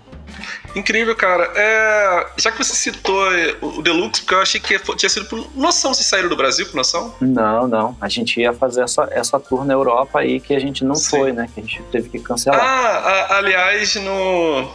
Incrível, 0.74 1.16
cara. 1.16 1.50
É, 1.54 2.26
já 2.36 2.52
que 2.52 2.58
você 2.58 2.74
citou 2.74 3.28
o 3.62 3.82
Deluxe, 3.82 4.20
porque 4.20 4.34
eu 4.34 4.42
achei 4.42 4.60
que 4.60 4.78
tinha 4.94 5.08
sido 5.08 5.24
por 5.24 5.48
noção 5.56 5.94
se 5.94 6.04
saíram 6.04 6.28
do 6.28 6.36
Brasil, 6.36 6.66
por 6.66 6.76
noção? 6.76 7.14
Não, 7.20 7.66
não. 7.66 7.96
A 7.98 8.08
gente 8.08 8.38
ia 8.40 8.52
fazer 8.52 8.82
essa, 8.82 9.08
essa 9.10 9.40
tour 9.40 9.64
na 9.64 9.72
Europa 9.72 10.20
aí 10.20 10.38
que 10.38 10.54
a 10.54 10.58
gente 10.58 10.84
não 10.84 10.94
Sim. 10.94 11.10
foi, 11.10 11.32
né? 11.32 11.48
Que 11.54 11.60
a 11.60 11.62
gente 11.62 11.82
teve 11.84 12.10
que 12.10 12.18
cancelar. 12.18 12.60
Ah, 12.60 12.98
a, 13.30 13.36
aliás, 13.38 13.94
no, 13.96 14.68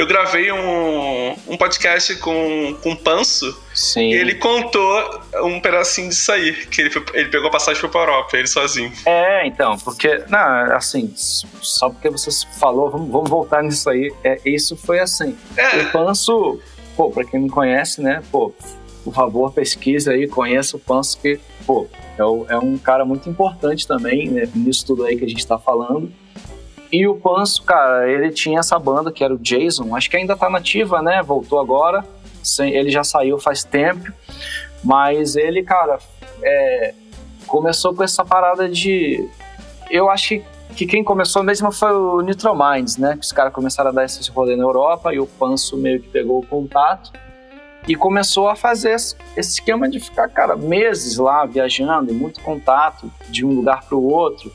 eu 0.00 0.06
gravei 0.06 0.50
um, 0.50 1.36
um 1.46 1.58
podcast 1.58 2.16
com, 2.16 2.74
com 2.82 2.92
o 2.92 2.96
Panso. 2.96 3.54
Sim. 3.74 4.08
E 4.08 4.14
ele 4.14 4.34
contou 4.36 5.20
um 5.42 5.60
pedacinho 5.60 6.08
disso 6.08 6.32
aí, 6.32 6.54
que 6.54 6.80
ele, 6.80 6.90
ele 7.12 7.28
pegou 7.28 7.48
a 7.48 7.50
passagem 7.50 7.86
pra 7.86 8.00
Europa, 8.00 8.34
ele 8.34 8.46
sozinho. 8.46 8.90
É, 9.04 9.46
então, 9.46 9.76
porque, 9.78 10.24
não, 10.30 10.74
assim, 10.74 11.12
só 11.14 11.90
porque 11.90 12.08
você 12.08 12.30
falou, 12.58 12.90
vamos, 12.90 13.10
vamos 13.10 13.28
voltar 13.28 13.62
nisso 13.62 13.90
aí. 13.90 14.10
É, 14.24 14.40
isso 14.42 14.74
foi 14.74 15.00
assim. 15.00 15.36
É. 15.54 15.82
O 15.82 15.92
Panso, 15.92 16.58
pô, 16.96 17.10
pra 17.10 17.22
quem 17.22 17.40
não 17.40 17.48
conhece, 17.50 18.00
né, 18.00 18.22
pô, 18.32 18.54
por 19.04 19.12
favor, 19.12 19.52
pesquisa 19.52 20.12
aí, 20.12 20.26
conheça 20.26 20.78
o 20.78 20.80
Panso, 20.80 21.20
que, 21.20 21.38
pô, 21.66 21.86
é, 22.18 22.54
é 22.54 22.58
um 22.58 22.78
cara 22.78 23.04
muito 23.04 23.28
importante 23.28 23.86
também, 23.86 24.30
né, 24.30 24.48
nisso 24.54 24.86
tudo 24.86 25.04
aí 25.04 25.18
que 25.18 25.26
a 25.26 25.28
gente 25.28 25.46
tá 25.46 25.58
falando. 25.58 26.10
E 26.92 27.06
o 27.06 27.14
Panso, 27.14 27.62
cara, 27.62 28.10
ele 28.10 28.30
tinha 28.30 28.58
essa 28.58 28.78
banda 28.78 29.12
que 29.12 29.22
era 29.22 29.32
o 29.32 29.38
Jason, 29.38 29.94
acho 29.94 30.10
que 30.10 30.16
ainda 30.16 30.36
tá 30.36 30.50
nativa, 30.50 31.00
né? 31.00 31.22
Voltou 31.22 31.60
agora. 31.60 32.04
Ele 32.58 32.90
já 32.90 33.04
saiu 33.04 33.38
faz 33.38 33.62
tempo. 33.62 34.12
Mas 34.82 35.36
ele, 35.36 35.62
cara, 35.62 35.98
é, 36.42 36.94
começou 37.46 37.94
com 37.94 38.02
essa 38.02 38.24
parada 38.24 38.68
de. 38.68 39.28
Eu 39.90 40.10
acho 40.10 40.28
que, 40.28 40.44
que 40.74 40.86
quem 40.86 41.04
começou 41.04 41.42
mesmo 41.42 41.70
foi 41.70 41.92
o 41.92 42.22
Nitrominds, 42.22 42.96
né? 42.96 43.12
Que 43.14 43.24
os 43.24 43.32
caras 43.32 43.52
começaram 43.52 43.90
a 43.90 43.92
dar 43.92 44.04
esse 44.04 44.28
rolê 44.30 44.56
na 44.56 44.64
Europa 44.64 45.12
e 45.12 45.20
o 45.20 45.26
Panso 45.26 45.76
meio 45.76 46.00
que 46.00 46.08
pegou 46.08 46.40
o 46.40 46.46
contato 46.46 47.12
e 47.86 47.94
começou 47.94 48.48
a 48.48 48.56
fazer 48.56 48.94
esse 48.94 49.16
esquema 49.36 49.88
de 49.88 49.98
ficar, 50.00 50.28
cara, 50.28 50.54
meses 50.54 51.16
lá 51.16 51.44
viajando 51.46 52.12
muito 52.12 52.40
contato 52.40 53.10
de 53.28 53.44
um 53.44 53.52
lugar 53.52 53.82
para 53.84 53.96
o 53.96 54.06
outro. 54.06 54.52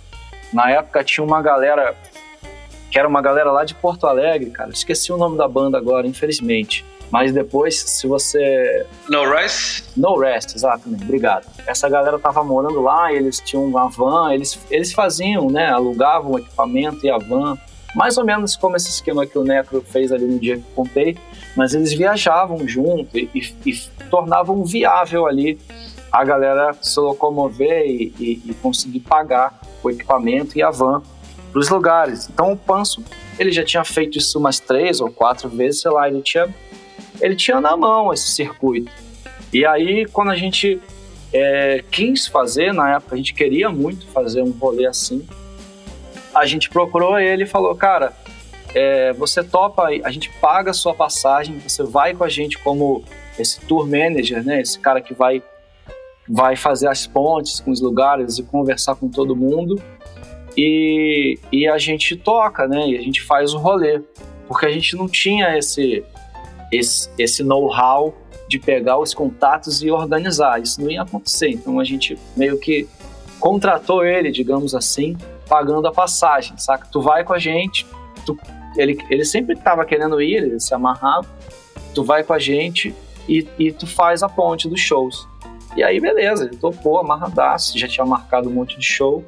Na 0.53 0.69
época 0.69 1.03
tinha 1.03 1.25
uma 1.25 1.41
galera 1.41 1.95
que 2.95 2.99
era 2.99 3.09
uma 3.09 3.21
galera 3.21 3.51
lá 3.51 3.65
de 3.65 3.75
Porto 3.75 4.07
Alegre, 4.07 4.49
cara. 4.51 4.69
Esqueci 4.69 5.11
o 5.11 5.17
nome 5.17 5.37
da 5.37 5.49
banda 5.49 5.77
agora, 5.77 6.07
infelizmente. 6.07 6.85
Mas 7.11 7.33
depois, 7.33 7.77
se 7.77 8.07
você. 8.07 8.85
No 9.09 9.29
Rest? 9.29 9.83
No 9.97 10.17
Rest, 10.17 10.55
exatamente, 10.55 11.03
obrigado. 11.03 11.45
Essa 11.67 11.89
galera 11.89 12.17
tava 12.17 12.41
morando 12.41 12.79
lá, 12.79 13.11
eles 13.11 13.41
tinham 13.41 13.65
uma 13.65 13.89
van, 13.89 14.33
eles, 14.33 14.57
eles 14.71 14.93
faziam, 14.93 15.51
né? 15.51 15.67
Alugavam 15.67 16.31
o 16.31 16.39
equipamento 16.39 17.05
e 17.05 17.09
a 17.09 17.17
van. 17.17 17.57
Mais 17.93 18.17
ou 18.17 18.23
menos 18.23 18.55
como 18.55 18.77
esse 18.77 18.87
esquema 18.87 19.25
que 19.25 19.37
o 19.37 19.43
Necro 19.43 19.81
fez 19.81 20.13
ali 20.13 20.25
no 20.25 20.39
dia 20.39 20.55
que 20.55 20.63
eu 20.63 20.73
contei, 20.73 21.17
mas 21.53 21.73
eles 21.73 21.91
viajavam 21.91 22.65
junto 22.65 23.17
e, 23.17 23.29
e, 23.35 23.71
e 23.71 23.77
tornavam 24.09 24.63
viável 24.63 25.27
ali 25.27 25.59
a 26.09 26.23
galera 26.23 26.73
se 26.81 26.97
locomover 26.97 27.85
e, 27.85 28.13
e, 28.17 28.41
e 28.45 28.53
conseguir 28.61 29.01
pagar 29.01 29.59
o 29.83 29.89
equipamento 29.89 30.57
e 30.57 30.63
a 30.63 30.71
van 30.71 31.03
para 31.55 31.61
os 31.61 31.69
lugares. 31.69 32.29
Então 32.29 32.51
o 32.51 32.57
Panso, 32.57 33.01
ele 33.39 33.49
já 33.49 33.63
tinha 33.63 33.85
feito 33.85 34.17
isso 34.17 34.37
umas 34.37 34.59
três 34.59 34.99
ou 34.99 35.09
quatro 35.09 35.47
vezes, 35.47 35.79
sei 35.79 35.91
lá, 35.91 36.05
ele 36.05 36.21
tinha, 36.21 36.53
ele 37.21 37.33
tinha 37.33 37.61
na 37.61 37.77
mão 37.77 38.11
esse 38.11 38.27
circuito. 38.27 38.91
E 39.53 39.65
aí, 39.65 40.05
quando 40.07 40.31
a 40.31 40.35
gente 40.35 40.81
é, 41.31 41.81
quis 41.89 42.27
fazer, 42.27 42.73
na 42.73 42.95
época 42.95 43.15
a 43.15 43.17
gente 43.17 43.33
queria 43.33 43.69
muito 43.69 44.05
fazer 44.07 44.41
um 44.41 44.51
rolê 44.51 44.85
assim, 44.85 45.25
a 46.33 46.45
gente 46.45 46.69
procurou 46.69 47.17
ele 47.17 47.43
e 47.43 47.47
falou, 47.47 47.73
cara, 47.73 48.11
é, 48.73 49.13
você 49.13 49.41
topa, 49.41 49.87
a 50.03 50.11
gente 50.11 50.29
paga 50.41 50.71
a 50.71 50.73
sua 50.73 50.93
passagem, 50.93 51.57
você 51.59 51.83
vai 51.83 52.13
com 52.13 52.25
a 52.25 52.29
gente 52.29 52.57
como 52.57 53.01
esse 53.39 53.61
tour 53.61 53.87
manager, 53.87 54.43
né? 54.43 54.59
Esse 54.59 54.77
cara 54.77 54.99
que 54.99 55.13
vai 55.13 55.41
vai 56.27 56.55
fazer 56.55 56.89
as 56.89 57.05
pontes 57.05 57.59
com 57.59 57.69
os 57.69 57.79
lugares 57.79 58.39
e 58.39 58.43
conversar 58.43 58.95
com 58.95 59.07
todo 59.07 59.35
mundo 59.35 59.79
e, 60.57 61.37
e 61.51 61.67
a 61.67 61.77
gente 61.77 62.15
toca, 62.15 62.67
né? 62.67 62.87
E 62.87 62.97
a 62.97 63.01
gente 63.01 63.21
faz 63.21 63.53
o 63.53 63.57
rolê. 63.57 64.01
Porque 64.47 64.65
a 64.65 64.71
gente 64.71 64.95
não 64.95 65.07
tinha 65.07 65.57
esse, 65.57 66.03
esse, 66.71 67.09
esse 67.17 67.43
know-how 67.43 68.15
de 68.47 68.59
pegar 68.59 68.99
os 68.99 69.13
contatos 69.13 69.81
e 69.81 69.89
organizar. 69.89 70.61
Isso 70.61 70.81
não 70.81 70.89
ia 70.89 71.01
acontecer. 71.01 71.49
Então 71.49 71.79
a 71.79 71.83
gente 71.83 72.17
meio 72.37 72.59
que 72.59 72.87
contratou 73.39 74.05
ele, 74.05 74.31
digamos 74.31 74.73
assim, 74.73 75.17
pagando 75.47 75.87
a 75.87 75.91
passagem, 75.91 76.57
saca? 76.57 76.87
Tu 76.91 77.01
vai 77.01 77.23
com 77.23 77.33
a 77.33 77.39
gente, 77.39 77.85
tu, 78.25 78.37
ele, 78.77 78.97
ele 79.09 79.25
sempre 79.25 79.53
estava 79.53 79.85
querendo 79.85 80.21
ir, 80.21 80.35
ele 80.35 80.59
se 80.59 80.73
amarrava, 80.73 81.27
tu 81.93 82.03
vai 82.03 82.23
com 82.23 82.33
a 82.33 82.39
gente 82.39 82.93
e, 83.27 83.47
e 83.57 83.71
tu 83.71 83.85
faz 83.87 84.23
a 84.23 84.29
ponte 84.29 84.67
dos 84.67 84.79
shows. 84.79 85.27
E 85.75 85.83
aí, 85.83 85.99
beleza, 85.99 86.45
ele 86.45 86.55
topou, 86.55 86.99
amarradaço, 86.99 87.77
já 87.77 87.87
tinha 87.87 88.05
marcado 88.05 88.49
um 88.49 88.53
monte 88.53 88.79
de 88.79 88.85
show. 88.85 89.23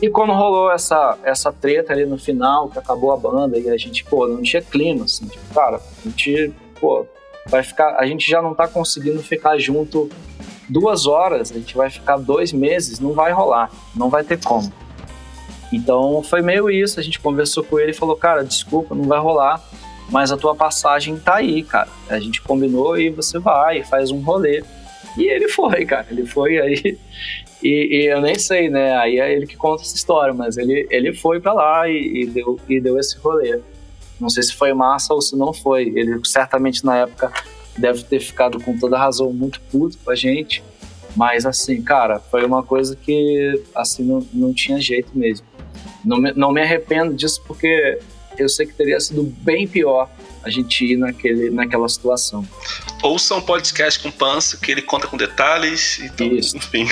E 0.00 0.08
quando 0.08 0.32
rolou 0.32 0.70
essa, 0.70 1.18
essa 1.24 1.52
treta 1.52 1.92
ali 1.92 2.06
no 2.06 2.16
final, 2.16 2.68
que 2.68 2.78
acabou 2.78 3.12
a 3.12 3.16
banda, 3.16 3.58
e 3.58 3.68
a 3.68 3.76
gente, 3.76 4.04
pô, 4.04 4.28
não 4.28 4.42
tinha 4.42 4.62
clima, 4.62 5.04
assim, 5.04 5.26
tipo, 5.26 5.54
cara, 5.54 5.76
a 5.76 6.08
gente, 6.08 6.52
pô, 6.80 7.04
vai 7.46 7.62
ficar, 7.64 7.96
a 7.96 8.06
gente 8.06 8.30
já 8.30 8.40
não 8.40 8.54
tá 8.54 8.68
conseguindo 8.68 9.20
ficar 9.22 9.58
junto 9.58 10.08
duas 10.68 11.06
horas, 11.06 11.50
a 11.50 11.54
gente 11.54 11.76
vai 11.76 11.90
ficar 11.90 12.16
dois 12.16 12.52
meses, 12.52 13.00
não 13.00 13.12
vai 13.12 13.32
rolar, 13.32 13.70
não 13.96 14.08
vai 14.08 14.22
ter 14.22 14.38
como. 14.42 14.72
Então 15.72 16.22
foi 16.22 16.42
meio 16.42 16.70
isso, 16.70 17.00
a 17.00 17.02
gente 17.02 17.18
conversou 17.18 17.64
com 17.64 17.78
ele 17.78 17.90
e 17.90 17.94
falou, 17.94 18.16
cara, 18.16 18.44
desculpa, 18.44 18.94
não 18.94 19.04
vai 19.04 19.18
rolar, 19.18 19.60
mas 20.10 20.30
a 20.30 20.36
tua 20.36 20.54
passagem 20.54 21.18
tá 21.18 21.36
aí, 21.36 21.62
cara. 21.62 21.88
A 22.08 22.18
gente 22.20 22.40
combinou 22.40 22.96
e 22.98 23.10
você 23.10 23.38
vai, 23.38 23.82
faz 23.82 24.10
um 24.10 24.20
rolê. 24.20 24.62
E 25.16 25.24
ele 25.24 25.48
foi, 25.48 25.84
cara, 25.84 26.06
ele 26.10 26.24
foi 26.24 26.58
aí 26.58 26.98
e, 27.62 28.02
e, 28.02 28.06
eu 28.06 28.20
nem 28.20 28.38
sei, 28.38 28.68
né? 28.68 28.96
Aí 28.96 29.18
é 29.18 29.32
ele 29.32 29.46
que 29.46 29.56
conta 29.56 29.82
essa 29.82 29.96
história, 29.96 30.32
mas 30.32 30.56
ele, 30.56 30.86
ele 30.90 31.12
foi 31.12 31.40
para 31.40 31.52
lá 31.52 31.88
e, 31.88 32.22
e, 32.22 32.26
deu, 32.26 32.58
e 32.68 32.80
deu 32.80 32.98
esse 32.98 33.18
rolê. 33.18 33.60
Não 34.20 34.28
sei 34.28 34.42
se 34.42 34.54
foi 34.54 34.72
massa 34.72 35.14
ou 35.14 35.20
se 35.20 35.36
não 35.36 35.52
foi. 35.52 35.92
Ele 35.94 36.20
certamente 36.24 36.84
na 36.84 36.98
época 36.98 37.32
deve 37.76 38.02
ter 38.04 38.20
ficado 38.20 38.60
com 38.60 38.78
toda 38.78 38.98
razão 38.98 39.32
muito 39.32 39.60
puto 39.72 39.98
com 40.04 40.10
a 40.10 40.14
gente. 40.14 40.62
Mas 41.16 41.46
assim, 41.46 41.82
cara, 41.82 42.20
foi 42.20 42.44
uma 42.44 42.62
coisa 42.62 42.94
que 42.94 43.62
assim 43.74 44.04
não, 44.04 44.24
não 44.32 44.52
tinha 44.52 44.80
jeito 44.80 45.10
mesmo. 45.16 45.46
Não 46.04 46.18
me, 46.18 46.32
não 46.32 46.52
me 46.52 46.62
arrependo 46.62 47.14
disso 47.14 47.42
porque 47.46 47.98
eu 48.42 48.48
sei 48.48 48.66
que 48.66 48.72
teria 48.72 48.98
sido 49.00 49.22
bem 49.22 49.66
pior 49.66 50.08
a 50.44 50.50
gente 50.50 50.84
ir 50.84 50.96
naquele, 50.96 51.50
naquela 51.50 51.88
situação. 51.88 52.46
Ouça 53.02 53.34
um 53.34 53.40
podcast 53.40 54.00
com 54.00 54.08
o 54.08 54.12
Panso, 54.12 54.60
que 54.60 54.70
ele 54.70 54.82
conta 54.82 55.06
com 55.06 55.16
detalhes. 55.16 56.00
Então, 56.00 56.26
Isso. 56.28 56.56
enfim. 56.56 56.86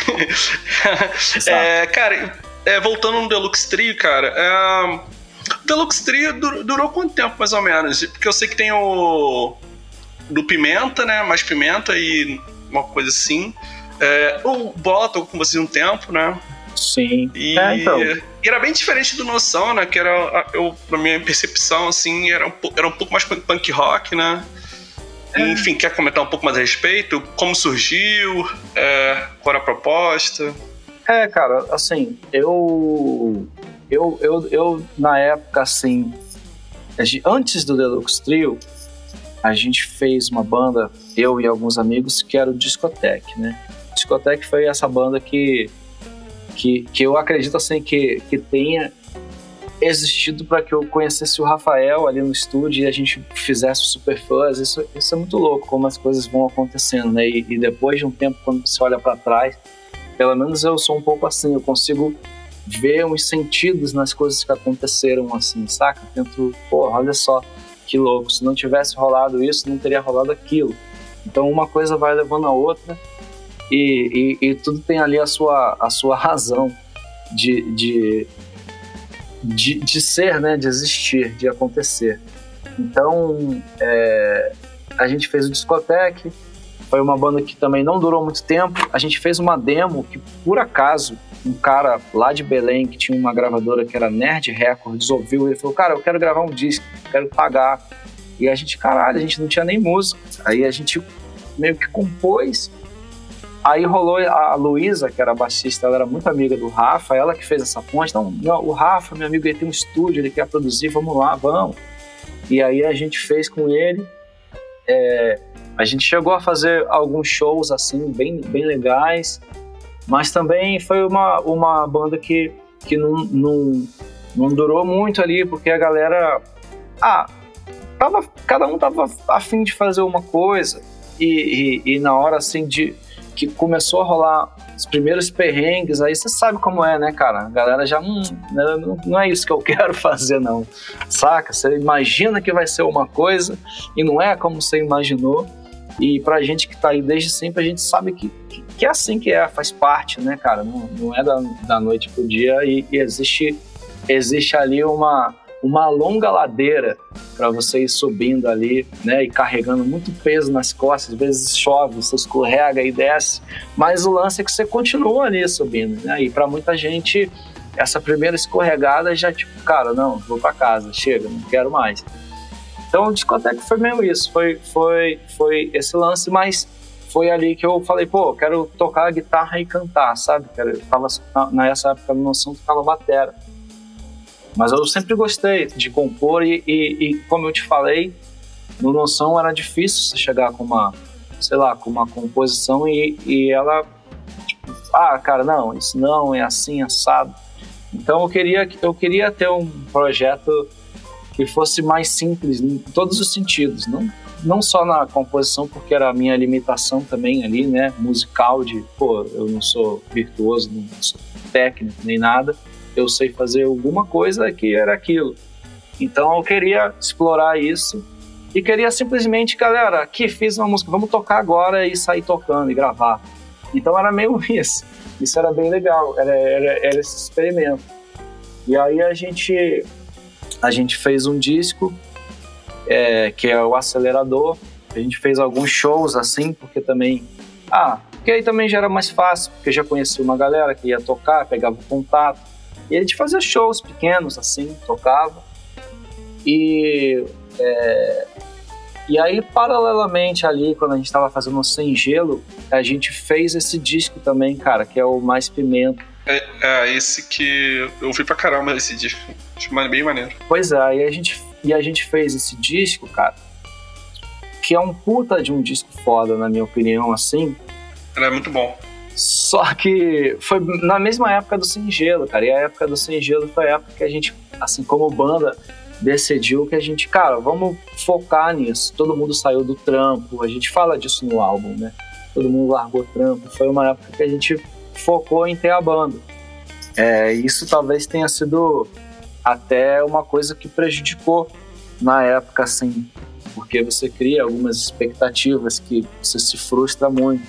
é, 1.47 1.86
cara, 1.86 2.38
é, 2.64 2.80
voltando 2.80 3.20
no 3.20 3.28
Deluxe 3.28 3.68
Trio, 3.68 3.97
cara. 3.97 4.28
É, 4.28 5.01
o 5.64 5.66
Deluxe 5.66 6.05
Trio 6.05 6.38
dur, 6.38 6.64
durou 6.64 6.88
quanto 6.90 7.14
tempo, 7.14 7.36
mais 7.38 7.53
ou 7.53 7.62
menos? 7.62 8.05
Porque 8.05 8.28
eu 8.28 8.32
sei 8.32 8.49
que 8.49 8.57
tem 8.57 8.72
o. 8.72 9.57
Do 10.28 10.42
Pimenta, 10.42 11.05
né? 11.05 11.22
Mais 11.22 11.42
Pimenta 11.42 11.97
e 11.97 12.40
uma 12.68 12.82
coisa 12.82 13.09
assim. 13.09 13.55
É, 14.01 14.40
o 14.44 14.72
Bola 14.72 15.09
tocou 15.09 15.26
com 15.26 15.38
vocês 15.38 15.62
um 15.62 15.66
tempo, 15.66 16.12
né? 16.12 16.38
Sim. 16.74 17.30
E, 17.34 17.59
é, 17.59 17.76
então. 17.76 18.01
E 18.47 18.49
era 18.49 18.61
bem 18.61 18.72
diferente 18.72 19.16
do 19.16 19.24
Noção, 19.24 19.74
né? 19.74 19.84
Que 19.84 19.99
era, 19.99 20.49
eu, 20.55 20.72
na 20.88 20.97
minha 20.97 21.18
percepção, 21.18 21.88
assim, 21.88 22.30
era 22.30 22.47
um, 22.47 22.53
era 22.76 22.86
um 22.86 22.92
pouco 22.92 23.12
mais 23.12 23.24
punk 23.24 23.72
rock, 23.72 24.14
né? 24.14 24.44
É. 25.34 25.51
Enfim, 25.51 25.74
quer 25.74 25.92
comentar 25.97 26.22
um 26.22 26.28
pouco 26.28 26.44
mais 26.44 26.57
a 26.57 26.61
respeito? 26.61 27.20
Como 27.34 27.57
surgiu? 27.57 28.49
É, 28.76 29.26
qual 29.40 29.53
era 29.53 29.59
a 29.61 29.64
proposta? 29.66 30.55
É, 31.09 31.26
cara, 31.26 31.66
assim, 31.72 32.20
eu. 32.32 33.49
Eu, 33.90 34.16
eu, 34.22 34.49
eu 34.53 34.86
na 34.97 35.18
época, 35.18 35.62
assim. 35.62 36.14
Antes 37.24 37.64
do 37.64 37.76
Deluxe 37.76 38.22
Trio, 38.22 38.61
a 39.42 39.55
gente 39.55 39.88
fez 39.88 40.28
uma 40.30 40.44
banda, 40.44 40.88
eu 41.16 41.40
e 41.40 41.47
alguns 41.49 41.78
amigos, 41.78 42.22
que 42.22 42.38
era 42.38 42.49
o 42.49 42.55
Discotech, 42.55 43.26
né? 43.40 43.61
Discotech 43.97 44.47
foi 44.47 44.66
essa 44.66 44.86
banda 44.86 45.18
que 45.18 45.68
que, 46.57 46.82
que 46.92 47.02
eu 47.04 47.16
acredito 47.16 47.57
assim 47.57 47.82
que, 47.82 48.20
que 48.28 48.38
tenha 48.38 48.92
existido 49.80 50.44
para 50.44 50.62
que 50.62 50.72
eu 50.72 50.86
conhecesse 50.86 51.40
o 51.40 51.44
Rafael 51.44 52.09
ali 52.09 52.22
no 52.22 52.32
estúdio 52.32 52.84
e 52.84 52.86
a 52.86 52.90
gente 52.90 53.22
fizesse 53.34 53.82
o 53.82 53.84
Superfãs. 53.84 54.59
Isso, 54.59 54.84
isso 54.94 55.14
é 55.14 55.18
muito 55.18 55.36
louco, 55.36 55.66
como 55.66 55.86
as 55.86 55.98
coisas 55.98 56.26
vão 56.26 56.46
acontecendo, 56.46 57.12
né? 57.12 57.28
E, 57.28 57.44
e 57.48 57.59
depois 57.59 57.98
de 57.98 58.07
um 58.07 58.11
tempo, 58.11 58.38
quando 58.44 58.66
você 58.66 58.82
olha 58.82 58.98
para 58.98 59.16
trás, 59.16 59.57
pelo 60.16 60.34
menos 60.34 60.64
eu 60.64 60.78
sou 60.78 60.96
um 60.96 61.02
pouco 61.02 61.26
assim, 61.26 61.52
eu 61.52 61.61
consigo 61.61 62.14
ver 62.66 63.04
uns 63.04 63.28
sentidos 63.28 63.92
nas 63.92 64.12
coisas 64.12 64.42
que 64.42 64.50
aconteceram, 64.50 65.32
assim, 65.34 65.66
saca? 65.66 66.00
Tento, 66.14 66.54
pô, 66.70 66.88
olha 66.88 67.12
só 67.12 67.42
que 67.86 67.98
louco, 67.98 68.30
se 68.30 68.42
não 68.42 68.54
tivesse 68.54 68.96
rolado 68.96 69.44
isso, 69.44 69.68
não 69.68 69.78
teria 69.78 70.00
rolado 70.00 70.32
aquilo. 70.32 70.74
Então 71.24 71.48
uma 71.50 71.66
coisa 71.68 71.96
vai 71.96 72.14
levando 72.14 72.46
a 72.46 72.50
outra 72.50 72.98
e, 73.70 74.36
e, 74.40 74.48
e, 74.48 74.54
tudo 74.54 74.78
tem 74.78 74.98
ali 74.98 75.18
a 75.18 75.26
sua, 75.26 75.76
a 75.80 75.90
sua 75.90 76.16
razão 76.16 76.72
de, 77.34 77.62
de, 77.72 78.26
de, 79.42 79.74
de 79.80 80.00
ser, 80.00 80.40
né? 80.40 80.56
de 80.56 80.68
existir, 80.68 81.32
de 81.34 81.48
acontecer. 81.48 82.20
Então, 82.78 83.62
é, 83.80 84.52
a 84.98 85.08
gente 85.08 85.28
fez 85.28 85.46
o 85.46 85.50
Discotec, 85.50 86.30
foi 86.88 87.00
uma 87.00 87.16
banda 87.16 87.42
que 87.42 87.56
também 87.56 87.82
não 87.82 87.98
durou 87.98 88.22
muito 88.22 88.42
tempo. 88.42 88.88
A 88.92 88.98
gente 88.98 89.18
fez 89.18 89.38
uma 89.38 89.56
demo 89.56 90.04
que, 90.04 90.18
por 90.44 90.58
acaso, 90.58 91.18
um 91.44 91.52
cara 91.52 92.00
lá 92.14 92.32
de 92.32 92.42
Belém, 92.42 92.86
que 92.86 92.96
tinha 92.96 93.18
uma 93.18 93.32
gravadora 93.32 93.84
que 93.84 93.96
era 93.96 94.08
Nerd 94.08 94.52
Records, 94.52 95.10
ouviu 95.10 95.50
e 95.50 95.56
falou: 95.56 95.74
Cara, 95.74 95.94
eu 95.94 96.00
quero 96.00 96.18
gravar 96.18 96.42
um 96.42 96.50
disco, 96.50 96.84
quero 97.10 97.28
pagar. 97.28 97.84
E 98.38 98.48
a 98.48 98.54
gente, 98.54 98.78
caralho, 98.78 99.18
a 99.18 99.20
gente 99.20 99.40
não 99.40 99.48
tinha 99.48 99.64
nem 99.64 99.78
música. 99.78 100.20
Aí 100.44 100.64
a 100.64 100.70
gente 100.70 101.02
meio 101.58 101.74
que 101.74 101.88
compôs 101.88 102.70
Aí 103.66 103.84
rolou 103.84 104.18
a 104.18 104.54
Luísa, 104.54 105.10
que 105.10 105.20
era 105.20 105.34
baixista, 105.34 105.88
ela 105.88 105.96
era 105.96 106.06
muito 106.06 106.28
amiga 106.28 106.56
do 106.56 106.68
Rafa, 106.68 107.16
ela 107.16 107.34
que 107.34 107.44
fez 107.44 107.62
essa 107.62 107.82
ponte. 107.82 108.10
Então, 108.10 108.32
o 108.62 108.70
Rafa, 108.70 109.16
meu 109.16 109.26
amigo, 109.26 109.44
ele 109.44 109.58
tem 109.58 109.66
um 109.66 109.72
estúdio, 109.72 110.20
ele 110.20 110.30
quer 110.30 110.46
produzir, 110.46 110.86
vamos 110.86 111.16
lá, 111.16 111.34
vamos. 111.34 111.74
E 112.48 112.62
aí 112.62 112.84
a 112.84 112.92
gente 112.92 113.18
fez 113.18 113.48
com 113.48 113.68
ele. 113.68 114.06
É, 114.86 115.40
a 115.76 115.84
gente 115.84 116.04
chegou 116.04 116.32
a 116.32 116.40
fazer 116.40 116.86
alguns 116.88 117.26
shows 117.26 117.72
assim, 117.72 118.12
bem, 118.12 118.40
bem 118.40 118.64
legais, 118.64 119.40
mas 120.06 120.30
também 120.30 120.78
foi 120.78 121.04
uma, 121.04 121.40
uma 121.40 121.88
banda 121.88 122.16
que, 122.18 122.52
que 122.86 122.96
não, 122.96 123.24
não, 123.24 123.88
não 124.36 124.46
durou 124.46 124.86
muito 124.86 125.20
ali, 125.20 125.44
porque 125.44 125.70
a 125.70 125.76
galera. 125.76 126.40
Ah, 127.02 127.26
tava, 127.98 128.22
cada 128.46 128.68
um 128.68 128.78
tava 128.78 129.10
afim 129.26 129.64
de 129.64 129.72
fazer 129.72 130.02
uma 130.02 130.22
coisa, 130.22 130.80
e, 131.18 131.82
e, 131.84 131.96
e 131.96 131.98
na 131.98 132.16
hora 132.16 132.36
assim 132.36 132.64
de 132.64 132.94
que 133.37 133.47
começou 133.47 134.01
a 134.01 134.05
rolar 134.05 134.49
os 134.74 134.87
primeiros 134.87 135.30
perrengues, 135.30 136.01
aí 136.01 136.16
você 136.16 136.28
sabe 136.28 136.59
como 136.59 136.82
é, 136.82 136.99
né, 136.99 137.12
cara? 137.12 137.43
A 137.43 137.49
galera 137.51 137.87
já 137.87 138.01
hum, 138.01 138.22
não, 138.51 138.99
não 139.05 139.20
é 139.20 139.28
isso 139.28 139.47
que 139.47 139.53
eu 139.53 139.59
quero 139.62 139.93
fazer, 139.95 140.41
não. 140.41 140.66
Saca? 141.09 141.53
Você 141.53 141.76
imagina 141.76 142.41
que 142.41 142.53
vai 142.53 142.66
ser 142.66 142.82
uma 142.82 143.07
coisa 143.07 143.59
e 143.97 144.03
não 144.03 144.20
é 144.20 144.34
como 144.34 144.61
você 144.61 144.78
imaginou. 144.78 145.47
E 146.01 146.20
pra 146.20 146.43
gente 146.43 146.68
que 146.68 146.76
tá 146.76 146.91
aí 146.91 147.01
desde 147.01 147.30
sempre, 147.30 147.62
a 147.62 147.66
gente 147.66 147.80
sabe 147.80 148.12
que, 148.12 148.28
que, 148.49 148.62
que 148.62 148.87
é 148.87 148.91
assim 148.91 149.18
que 149.18 149.32
é, 149.32 149.47
faz 149.49 149.70
parte, 149.70 150.20
né, 150.20 150.37
cara? 150.37 150.64
Não, 150.64 150.89
não 150.99 151.14
é 151.14 151.22
da, 151.22 151.41
da 151.66 151.80
noite 151.80 152.09
pro 152.11 152.26
dia 152.26 152.64
e, 152.64 152.84
e 152.91 152.99
existe, 152.99 153.59
existe 154.09 154.57
ali 154.57 154.84
uma 154.84 155.34
uma 155.66 155.88
longa 155.88 156.30
ladeira 156.30 156.96
para 157.36 157.50
você 157.50 157.84
ir 157.84 157.88
subindo 157.88 158.48
ali, 158.48 158.86
né, 159.04 159.24
e 159.24 159.28
carregando 159.28 159.84
muito 159.84 160.12
peso 160.22 160.52
nas 160.52 160.72
costas, 160.72 161.14
às 161.14 161.18
vezes 161.18 161.58
chove, 161.58 161.96
você 161.96 162.14
escorrega 162.14 162.82
e 162.82 162.92
desce, 162.92 163.42
mas 163.76 164.06
o 164.06 164.12
lance 164.12 164.40
é 164.40 164.44
que 164.44 164.52
você 164.52 164.64
continua 164.64 165.24
ali 165.24 165.46
subindo, 165.48 166.04
né, 166.04 166.22
e 166.22 166.30
para 166.30 166.46
muita 166.46 166.76
gente 166.76 167.30
essa 167.76 168.00
primeira 168.00 168.36
escorregada 168.36 169.14
já 169.14 169.32
tipo, 169.32 169.62
cara, 169.62 169.92
não, 169.92 170.18
vou 170.18 170.38
para 170.38 170.52
casa, 170.52 170.92
chega, 170.94 171.28
não 171.28 171.40
quero 171.42 171.70
mais. 171.70 172.02
Então 172.88 173.08
o 173.08 173.12
discoteca 173.12 173.60
foi 173.60 173.76
meio 173.76 174.02
isso, 174.02 174.32
foi, 174.32 174.56
foi, 174.56 175.20
foi 175.36 175.70
esse 175.74 175.94
lance, 175.94 176.30
mas 176.30 176.66
foi 177.10 177.30
ali 177.30 177.54
que 177.54 177.66
eu 177.66 177.80
falei, 177.80 178.06
pô, 178.06 178.34
quero 178.34 178.70
tocar 178.78 179.12
guitarra 179.12 179.60
e 179.60 179.66
cantar, 179.66 180.16
sabe? 180.16 180.46
Eu 180.56 180.80
tava, 180.82 181.08
nessa 181.52 181.90
época, 181.90 182.14
no 182.14 182.22
noção, 182.22 182.54
tocava 182.54 182.82
batera. 182.82 183.34
Mas 184.57 184.72
eu 184.72 184.84
sempre 184.86 185.14
gostei 185.14 185.66
de 185.66 185.90
compor 185.90 186.42
e, 186.42 186.64
e, 186.66 187.11
e, 187.11 187.14
como 187.28 187.46
eu 187.46 187.52
te 187.52 187.62
falei, 187.62 188.12
no 188.80 188.92
Noção 188.92 189.38
era 189.38 189.52
difícil 189.52 190.02
você 190.04 190.16
chegar 190.16 190.52
com 190.52 190.64
uma, 190.64 190.94
sei 191.38 191.57
lá, 191.59 191.76
com 191.76 191.90
uma 191.90 192.07
composição 192.07 192.88
e, 192.88 193.18
e 193.26 193.52
ela, 193.52 193.84
tipo, 194.46 194.72
ah, 194.94 195.18
cara, 195.18 195.44
não, 195.44 195.76
isso 195.76 195.98
não, 195.98 196.34
é 196.34 196.40
assim, 196.40 196.82
assado. 196.82 197.34
Então 197.92 198.22
eu 198.22 198.28
queria, 198.28 198.68
eu 198.80 198.94
queria 198.94 199.30
ter 199.30 199.50
um 199.50 199.68
projeto 199.92 200.50
que 201.34 201.46
fosse 201.46 201.82
mais 201.82 202.09
simples 202.09 202.61
em 202.61 202.78
todos 202.78 203.20
os 203.20 203.32
sentidos, 203.32 203.86
não, 203.86 204.11
não 204.42 204.62
só 204.62 204.86
na 204.86 205.07
composição, 205.07 205.68
porque 205.68 205.94
era 205.94 206.09
a 206.09 206.14
minha 206.14 206.34
limitação 206.34 207.02
também 207.02 207.44
ali, 207.44 207.66
né, 207.66 207.92
musical 207.98 208.64
de, 208.64 208.82
pô, 208.96 209.22
eu 209.34 209.46
não 209.46 209.61
sou 209.61 210.02
virtuoso, 210.12 210.70
não 210.72 210.84
sou 211.00 211.20
técnico 211.52 211.96
nem 212.04 212.18
nada, 212.18 212.57
eu 212.97 213.09
sei 213.09 213.30
fazer 213.30 213.64
alguma 213.64 214.05
coisa 214.05 214.51
que 214.51 214.74
era 214.74 214.94
aquilo. 214.94 215.34
Então 216.01 216.36
eu 216.36 216.42
queria 216.42 216.92
explorar 217.01 217.59
isso 217.59 218.05
e 218.55 218.62
queria 218.62 218.90
simplesmente, 218.90 219.57
galera, 219.57 220.03
aqui 220.03 220.28
fiz 220.28 220.57
uma 220.57 220.66
música, 220.66 220.90
vamos 220.90 221.11
tocar 221.11 221.38
agora 221.38 221.86
e 221.86 221.94
sair 221.97 222.22
tocando 222.22 222.70
e 222.70 222.74
gravar. 222.74 223.20
Então 223.74 223.99
era 223.99 224.11
meio 224.11 224.40
isso. 224.51 224.84
Isso 225.20 225.38
era 225.38 225.53
bem 225.53 225.70
legal, 225.70 226.18
era, 226.18 226.34
era, 226.34 226.86
era 226.86 227.01
esse 227.01 227.16
experimento. 227.16 227.82
E 228.66 228.76
aí 228.76 229.01
a 229.01 229.14
gente, 229.14 229.84
a 230.61 230.70
gente 230.70 230.97
fez 230.97 231.26
um 231.26 231.38
disco 231.38 231.92
é, 232.86 233.30
que 233.30 233.49
é 233.49 233.62
o 233.62 233.74
Acelerador. 233.74 234.57
A 234.94 234.99
gente 234.99 235.18
fez 235.18 235.38
alguns 235.38 235.70
shows 235.70 236.16
assim, 236.16 236.53
porque 236.53 236.80
também. 236.80 237.26
Ah, 237.70 238.01
porque 238.12 238.30
aí 238.30 238.42
também 238.42 238.68
já 238.68 238.78
era 238.78 238.88
mais 238.88 239.11
fácil, 239.11 239.53
porque 239.53 239.70
já 239.70 239.84
conhecia 239.84 240.24
uma 240.24 240.36
galera 240.36 240.74
que 240.74 240.88
ia 240.88 241.01
tocar, 241.01 241.47
pegava 241.47 241.76
o 241.76 241.84
contato. 241.84 242.40
E 242.91 242.97
a 242.97 243.01
gente 243.01 243.16
fazia 243.16 243.41
shows 243.41 243.80
pequenos, 243.80 244.39
assim, 244.39 244.76
tocava. 244.87 245.43
E, 246.47 247.24
é, 247.59 248.26
e 249.09 249.18
aí, 249.18 249.41
paralelamente 249.41 250.47
ali, 250.47 250.74
quando 250.74 250.95
a 250.95 250.97
gente 250.97 251.07
estava 251.07 251.30
fazendo 251.30 251.59
o 251.59 251.64
Sem 251.64 251.95
Gelo, 251.95 252.43
a 252.70 252.82
gente 252.82 253.12
fez 253.12 253.55
esse 253.55 253.78
disco 253.78 254.20
também, 254.20 254.57
cara, 254.57 254.84
que 254.84 254.99
é 254.99 255.05
o 255.05 255.20
Mais 255.20 255.49
Pimenta. 255.49 256.03
É, 256.26 256.45
é 256.62 256.93
esse 256.93 257.28
que 257.28 257.89
eu 258.01 258.09
ouvi 258.09 258.24
pra 258.24 258.34
caramba 258.34 258.74
esse 258.76 258.97
disco. 258.97 259.20
Acho 259.57 259.72
bem 259.89 260.03
maneiro. 260.03 260.32
Pois 260.49 260.72
é, 260.72 260.97
e 260.97 261.05
a 261.05 261.11
gente, 261.11 261.41
e 261.62 261.72
a 261.72 261.80
gente 261.80 262.05
fez 262.05 262.34
esse 262.34 262.57
disco, 262.57 263.09
cara, 263.09 263.34
que 264.61 264.74
é 264.74 264.80
um 264.80 264.93
puta 264.93 265.41
de 265.41 265.53
um 265.53 265.62
disco 265.62 265.89
foda, 266.03 266.37
na 266.37 266.49
minha 266.49 266.64
opinião, 266.64 267.12
assim. 267.12 267.55
Ele 268.16 268.26
é 268.26 268.30
muito 268.30 268.51
bom. 268.51 268.76
Só 269.16 269.74
que 269.74 270.36
foi 270.40 270.60
na 270.60 270.98
mesma 270.98 271.32
época 271.32 271.56
do 271.56 271.64
Sem 271.64 271.90
Gelo, 271.90 272.28
cara. 272.28 272.44
E 272.44 272.50
a 272.50 272.60
época 272.60 272.86
do 272.86 272.96
Sem 272.96 273.20
Gelo 273.20 273.48
foi 273.48 273.66
a 273.66 273.76
época 273.76 273.92
que 273.96 274.04
a 274.04 274.08
gente, 274.08 274.34
assim 274.60 274.84
como 274.84 275.08
banda, 275.08 275.56
decidiu 276.02 276.66
que 276.66 276.74
a 276.74 276.80
gente, 276.80 277.08
cara, 277.08 277.38
vamos 277.38 277.78
focar 278.04 278.54
nisso. 278.54 278.92
Todo 278.94 279.16
mundo 279.16 279.32
saiu 279.32 279.64
do 279.64 279.74
trampo, 279.74 280.42
a 280.44 280.46
gente 280.46 280.70
fala 280.70 280.98
disso 280.98 281.24
no 281.24 281.40
álbum, 281.40 281.74
né? 281.78 281.92
Todo 282.34 282.50
mundo 282.50 282.72
largou 282.72 283.04
trampo. 283.04 283.48
Foi 283.48 283.66
uma 283.66 283.88
época 283.88 284.12
que 284.14 284.22
a 284.22 284.28
gente 284.28 284.62
focou 284.92 285.46
em 285.46 285.56
ter 285.56 285.70
a 285.70 285.80
banda. 285.80 286.18
É, 286.94 287.32
isso 287.32 287.66
talvez 287.66 288.06
tenha 288.06 288.28
sido 288.28 288.86
até 289.42 290.04
uma 290.04 290.22
coisa 290.22 290.54
que 290.54 290.68
prejudicou 290.68 291.48
na 292.00 292.22
época, 292.22 292.64
assim, 292.64 293.08
porque 293.54 293.82
você 293.82 294.10
cria 294.10 294.42
algumas 294.42 294.76
expectativas 294.76 295.78
que 295.78 296.06
você 296.22 296.38
se 296.38 296.58
frustra 296.58 297.08
muito. 297.08 297.46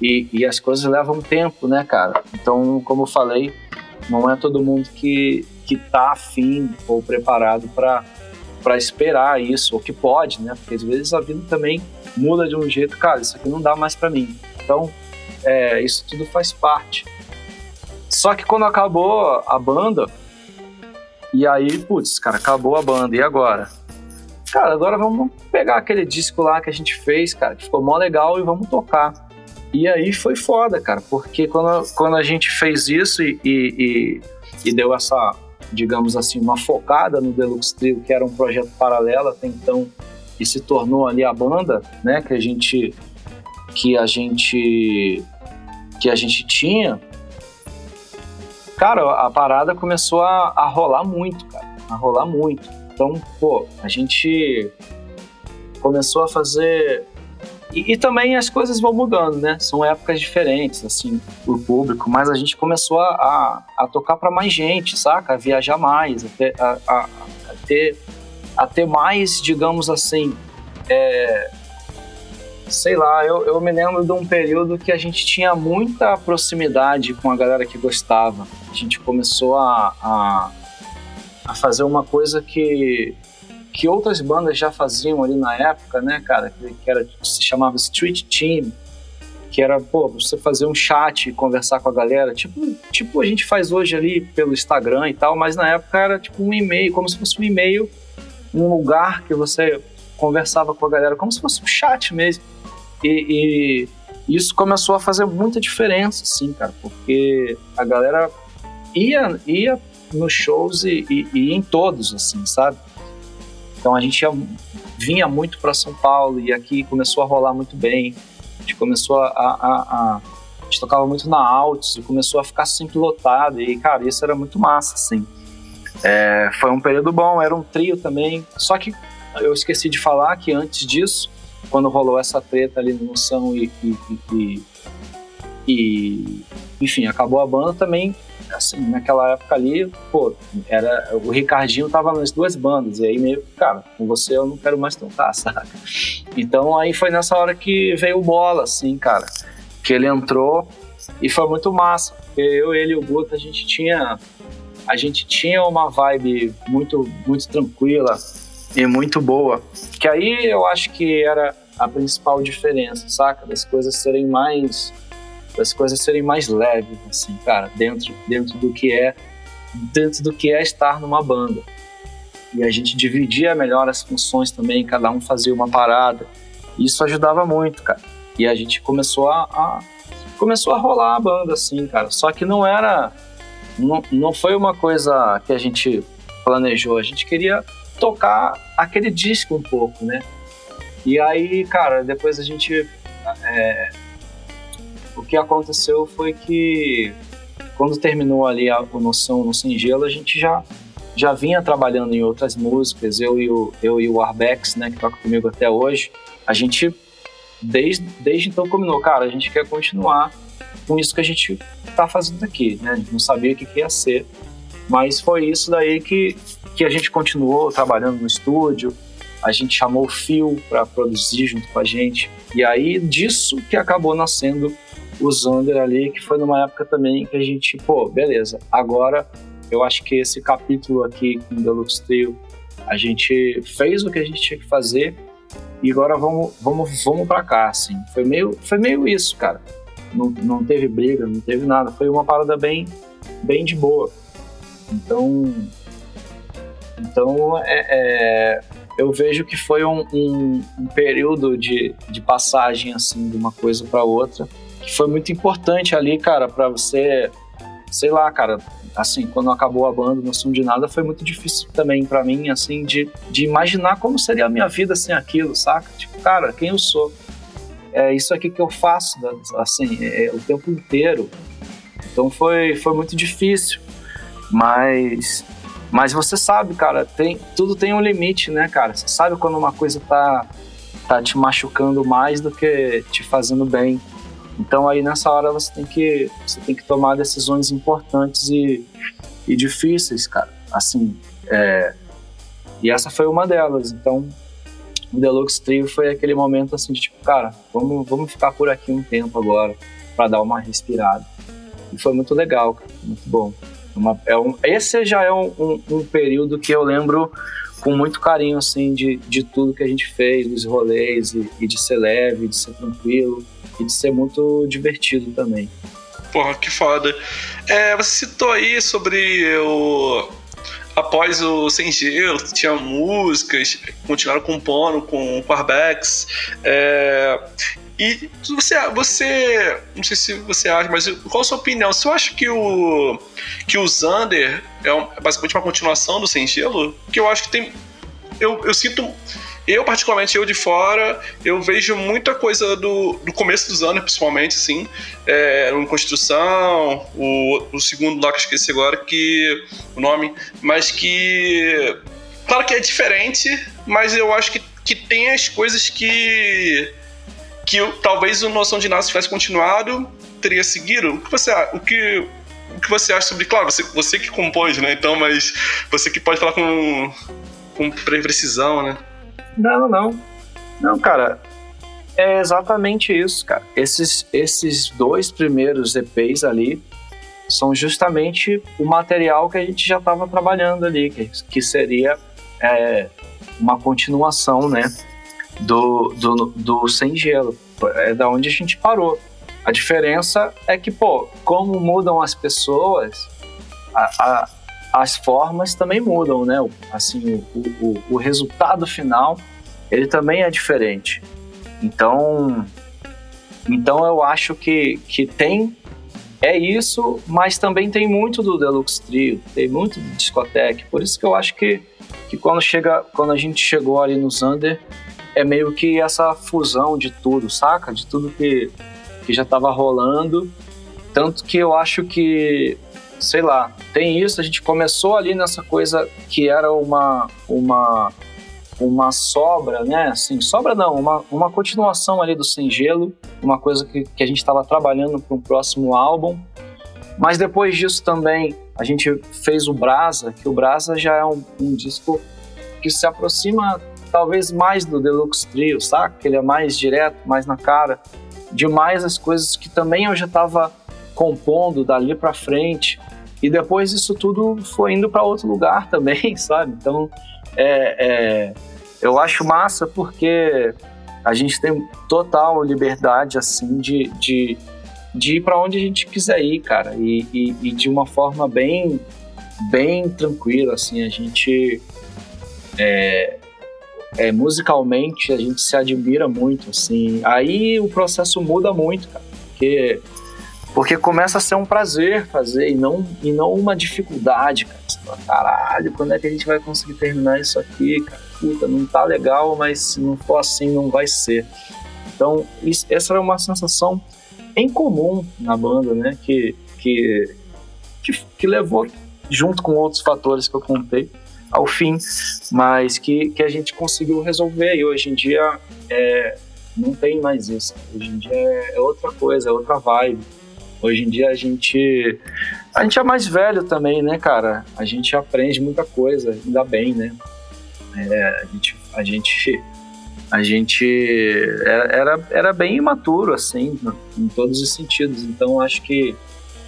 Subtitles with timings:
[0.00, 2.22] E, e as coisas levam tempo, né, cara?
[2.34, 3.52] Então, como eu falei,
[4.10, 8.04] não é todo mundo que, que tá afim ou preparado para
[8.62, 10.52] para esperar isso, ou que pode, né?
[10.56, 11.80] Porque às vezes a vida também
[12.16, 14.36] muda de um jeito, cara, isso aqui não dá mais para mim.
[14.60, 14.90] Então,
[15.44, 17.04] é, isso tudo faz parte.
[18.10, 20.06] Só que quando acabou a banda,
[21.32, 23.68] e aí, putz, cara, acabou a banda, e agora?
[24.52, 27.96] Cara, agora vamos pegar aquele disco lá que a gente fez, cara, que ficou mó
[27.96, 29.25] legal e vamos tocar.
[29.72, 34.20] E aí foi foda, cara, porque quando, quando a gente fez isso e, e,
[34.64, 35.34] e, e deu essa,
[35.72, 39.86] digamos assim, uma focada no Deluxe Trio, que era um projeto paralelo até então,
[40.38, 42.94] e se tornou ali a banda, né, que a gente
[43.74, 45.22] que a gente
[46.00, 47.00] que a gente tinha,
[48.76, 52.68] cara, a parada começou a, a rolar muito, cara, a rolar muito.
[52.92, 54.70] Então, pô, a gente
[55.80, 57.04] começou a fazer
[57.72, 59.58] e, e, também as coisas vão mudando, né?
[59.58, 64.30] São épocas diferentes, assim, o público, mas a gente começou a, a, a tocar para
[64.30, 65.34] mais gente, saca?
[65.34, 67.08] A viajar mais, a ter, a, a,
[67.66, 67.96] ter,
[68.56, 70.36] a ter mais, digamos assim,
[70.88, 71.50] é,
[72.68, 77.14] sei lá, eu, eu me lembro de um período que a gente tinha muita proximidade
[77.14, 78.46] com a galera que gostava.
[78.70, 80.50] A gente começou a, a,
[81.44, 83.16] a fazer uma coisa que
[83.76, 87.76] que outras bandas já faziam ali na época, né, cara, que, que era se chamava
[87.76, 88.72] Street Team,
[89.50, 93.26] que era, pô, você fazer um chat e conversar com a galera, tipo, tipo a
[93.26, 96.90] gente faz hoje ali pelo Instagram e tal, mas na época era tipo um e-mail,
[96.90, 97.88] como se fosse um e-mail,
[98.54, 99.78] um lugar que você
[100.16, 102.42] conversava com a galera, como se fosse um chat mesmo.
[103.04, 103.88] E,
[104.26, 108.30] e isso começou a fazer muita diferença, assim, cara, porque a galera
[108.94, 109.78] ia, ia
[110.14, 112.78] nos shows e, e, e em todos, assim, sabe?
[113.78, 114.24] Então a gente
[114.98, 118.14] vinha muito para São Paulo e aqui começou a rolar muito bem.
[118.58, 120.20] A gente começou a, a, a,
[120.60, 124.24] a gente tocava muito na Altos e começou a ficar sempre lotado e cara, isso
[124.24, 125.26] era muito massa, assim.
[126.02, 128.46] É, foi um período bom, era um trio também.
[128.56, 128.92] Só que
[129.36, 131.30] eu esqueci de falar que antes disso,
[131.70, 133.96] quando rolou essa treta ali no Noção e, e,
[134.32, 134.62] e,
[135.68, 136.44] e,
[136.80, 138.14] enfim, acabou a banda também
[138.54, 140.34] assim, naquela época ali, pô,
[140.68, 144.56] era, o Ricardinho tava nas duas bandas, e aí meio, cara, com você eu não
[144.56, 145.66] quero mais tocar, saca?
[146.36, 149.26] Então aí foi nessa hora que veio o Bola, assim, cara,
[149.82, 150.68] que ele entrou
[151.20, 154.18] e foi muito massa, porque eu, ele e o Guto, a gente tinha,
[154.86, 158.18] a gente tinha uma vibe muito, muito tranquila
[158.74, 159.62] e muito boa,
[159.98, 163.46] que aí eu acho que era a principal diferença, saca?
[163.46, 164.92] Das coisas serem mais
[165.56, 169.14] das coisas serem mais leves, assim, cara, dentro, dentro do que é
[169.92, 171.62] dentro do que é estar numa banda.
[172.54, 176.26] E a gente dividia melhor as funções também, cada um fazia uma parada.
[176.78, 178.00] Isso ajudava muito, cara.
[178.38, 179.80] E a gente começou a, a
[180.38, 182.10] começou a rolar a banda assim, cara.
[182.10, 183.12] Só que não era
[183.78, 186.02] não, não foi uma coisa que a gente
[186.44, 187.64] planejou, a gente queria
[187.98, 190.22] tocar aquele disco um pouco, né?
[191.04, 192.88] E aí, cara, depois a gente
[193.44, 193.90] é,
[195.16, 197.12] o que aconteceu foi que
[197.76, 200.62] quando terminou ali a, o Noção no Sem a gente já,
[201.14, 204.98] já vinha trabalhando em outras músicas, eu e o, eu e o Arbex, né, que
[204.98, 206.10] toca comigo até hoje,
[206.46, 206.94] a gente
[207.60, 210.32] desde, desde então combinou, cara, a gente quer continuar
[210.86, 211.58] com isso que a gente
[211.94, 214.26] tá fazendo aqui, né, a gente não sabia o que, que ia ser,
[214.88, 216.36] mas foi isso daí que,
[216.74, 218.92] que a gente continuou trabalhando no estúdio,
[219.42, 223.76] a gente chamou o Phil para produzir junto com a gente, e aí disso que
[223.76, 224.74] acabou nascendo
[225.20, 229.26] o Zander ali, que foi numa época também que a gente, pô, beleza, agora
[229.70, 232.36] eu acho que esse capítulo aqui com Deluxe Trio,
[232.86, 235.16] a gente fez o que a gente tinha que fazer
[235.82, 237.96] e agora vamos, vamos, vamos pra cá, assim.
[238.14, 239.60] Foi meio, foi meio isso, cara.
[240.14, 241.90] Não, não teve briga, não teve nada.
[241.90, 242.86] Foi uma parada bem,
[243.42, 244.10] bem de boa.
[244.92, 245.52] Então,
[246.98, 248.60] então é, é
[248.98, 253.84] eu vejo que foi um, um, um, período de, de passagem, assim, de uma coisa
[253.84, 254.48] para outra
[254.86, 257.28] que foi muito importante ali, cara, para você,
[257.90, 258.58] sei lá, cara,
[258.94, 262.48] assim, quando acabou a banda, não som de nada, foi muito difícil também para mim,
[262.48, 265.90] assim, de, de imaginar como seria a minha vida sem aquilo, saca?
[265.98, 267.12] Tipo, cara, quem eu sou?
[267.92, 269.18] É isso aqui que eu faço,
[269.56, 271.28] assim, é, o tempo inteiro.
[272.12, 273.80] Então foi, foi muito difícil,
[274.50, 275.44] mas
[275.90, 278.94] Mas você sabe, cara, tem, tudo tem um limite, né, cara?
[278.94, 280.46] Você sabe quando uma coisa tá,
[281.08, 284.00] tá te machucando mais do que te fazendo bem.
[284.58, 288.86] Então aí nessa hora você tem que, você tem que tomar decisões importantes e,
[289.46, 290.52] e difíceis, cara.
[290.72, 291.94] Assim, é,
[292.82, 293.92] e essa foi uma delas.
[293.92, 294.26] Então
[295.12, 298.90] o Deluxe Trio foi aquele momento assim de tipo, cara, vamos, vamos ficar por aqui
[298.90, 299.74] um tempo agora
[300.16, 301.24] para dar uma respirada.
[301.92, 303.52] E foi muito legal, muito bom.
[303.94, 307.32] Uma, é um, esse já é um, um, um, período que eu lembro
[307.80, 311.66] com muito carinho, assim, de, de tudo que a gente fez, dos rolês, e, e
[311.66, 313.42] de ser leve, de ser tranquilo,
[313.78, 315.70] e de ser muito divertido também.
[316.32, 317.16] Porra, que foda.
[317.68, 320.28] É, você citou aí sobre o.
[320.94, 326.26] Após o Sem Gelo, tinha músicas, continuaram compondo com Quarbacks.
[326.64, 327.38] É,
[327.98, 331.92] e você, você, não sei se você acha, mas qual a sua opinião?
[331.92, 333.18] Você acha que o
[333.66, 336.94] que o Zander é, um, é basicamente uma continuação do Sem Gelo?
[337.10, 337.72] Que eu acho que tem,
[338.38, 339.10] eu, eu sinto,
[339.66, 344.56] eu particularmente eu de fora, eu vejo muita coisa do, do começo do Zander, principalmente,
[344.56, 344.88] assim,
[345.26, 349.64] é, em construção, o, o segundo lá que eu esqueci agora, que
[349.94, 351.96] o nome, mas que
[352.46, 356.94] claro que é diferente, mas eu acho que que tem as coisas que
[357.66, 360.08] que talvez o Noção de Nada tivesse continuado,
[360.40, 361.14] teria seguido.
[361.14, 362.24] O que você, o que,
[362.76, 363.44] o que você acha sobre.
[363.44, 364.92] Claro, você, você que compôs, né?
[364.92, 365.52] Então, mas
[365.90, 367.12] você que pode falar com,
[367.74, 368.96] com precisão, né?
[369.56, 370.18] Não, não,
[370.80, 370.98] não.
[370.98, 371.40] Cara.
[372.18, 373.62] É exatamente isso, cara.
[373.76, 376.82] Esses, esses dois primeiros EPs ali
[377.46, 382.16] são justamente o material que a gente já estava trabalhando ali, que, que seria
[382.62, 383.10] é,
[383.60, 384.90] uma continuação, né?
[385.60, 387.56] do, do, do sem gelo.
[387.96, 389.18] É da onde a gente parou.
[389.64, 393.28] A diferença é que, pô, como mudam as pessoas,
[393.94, 394.48] a, a,
[395.00, 396.56] as formas também mudam, né?
[396.92, 399.38] Assim, o, o, o resultado final,
[399.90, 401.22] ele também é diferente.
[401.82, 402.64] Então,
[403.68, 405.76] então eu acho que, que tem
[406.40, 410.84] é isso, mas também tem muito do Deluxe Trio, tem muito do Discotec.
[410.90, 411.80] Por isso que eu acho que,
[412.28, 414.80] que quando, chega, quando a gente chegou ali no Zander,
[415.34, 417.92] é meio que essa fusão de tudo, saca?
[417.92, 418.70] De tudo que,
[419.24, 420.50] que já estava rolando.
[421.12, 422.76] Tanto que eu acho que,
[423.18, 424.40] sei lá, tem isso.
[424.40, 428.12] A gente começou ali nessa coisa que era uma, uma,
[428.80, 430.08] uma sobra, né?
[430.08, 433.12] Assim, sobra não, uma, uma continuação ali do Sem Gelo,
[433.42, 436.38] uma coisa que, que a gente estava trabalhando para um próximo álbum.
[437.18, 441.42] Mas depois disso também a gente fez o Brasa, que o Brasa já é um,
[441.60, 442.20] um disco
[442.82, 443.80] que se aproxima
[444.12, 446.16] talvez mais do Deluxe Trio, saca?
[446.18, 447.98] Que ele é mais direto, mais na cara.
[448.52, 450.70] Demais as coisas que também eu já estava
[451.16, 453.00] compondo dali para frente.
[453.42, 456.76] E depois isso tudo foi indo para outro lugar também, sabe?
[456.78, 457.10] Então,
[457.56, 458.54] é, é,
[459.02, 460.72] eu acho massa porque
[461.24, 464.56] a gente tem total liberdade, assim, de, de,
[465.12, 466.94] de ir para onde a gente quiser ir, cara.
[466.94, 469.00] E, e, e, de uma forma bem,
[469.70, 471.02] bem tranquila, assim.
[471.02, 471.82] A gente...
[472.78, 473.38] É,
[474.18, 477.20] é, musicalmente a gente se admira muito, assim.
[477.24, 480.00] Aí o processo muda muito, cara, porque
[480.76, 484.78] porque começa a ser um prazer fazer e não e não uma dificuldade, cara.
[484.86, 488.20] Você fala, caralho, quando é que a gente vai conseguir terminar isso aqui, cara?
[488.38, 491.46] Puta, não tá legal, mas se não for assim não vai ser.
[492.14, 493.98] Então, isso, essa era uma sensação
[494.54, 497.34] em comum na banda, né, que que
[498.02, 498.86] que, que levou
[499.30, 501.10] junto com outros fatores que eu contei
[501.50, 501.96] ao fim,
[502.52, 506.36] mas que, que a gente conseguiu resolver e hoje em dia é,
[506.76, 507.74] não tem mais isso.
[507.94, 510.35] Hoje em dia é outra coisa, é outra vibe.
[510.82, 512.18] Hoje em dia a gente
[512.74, 514.64] a gente é mais velho também, né, cara?
[514.76, 517.14] A gente aprende muita coisa, ainda bem, né?
[517.96, 519.62] É, a gente a gente
[520.30, 523.78] a gente era, era bem imaturo assim,
[524.18, 525.22] em todos os sentidos.
[525.22, 526.14] Então acho que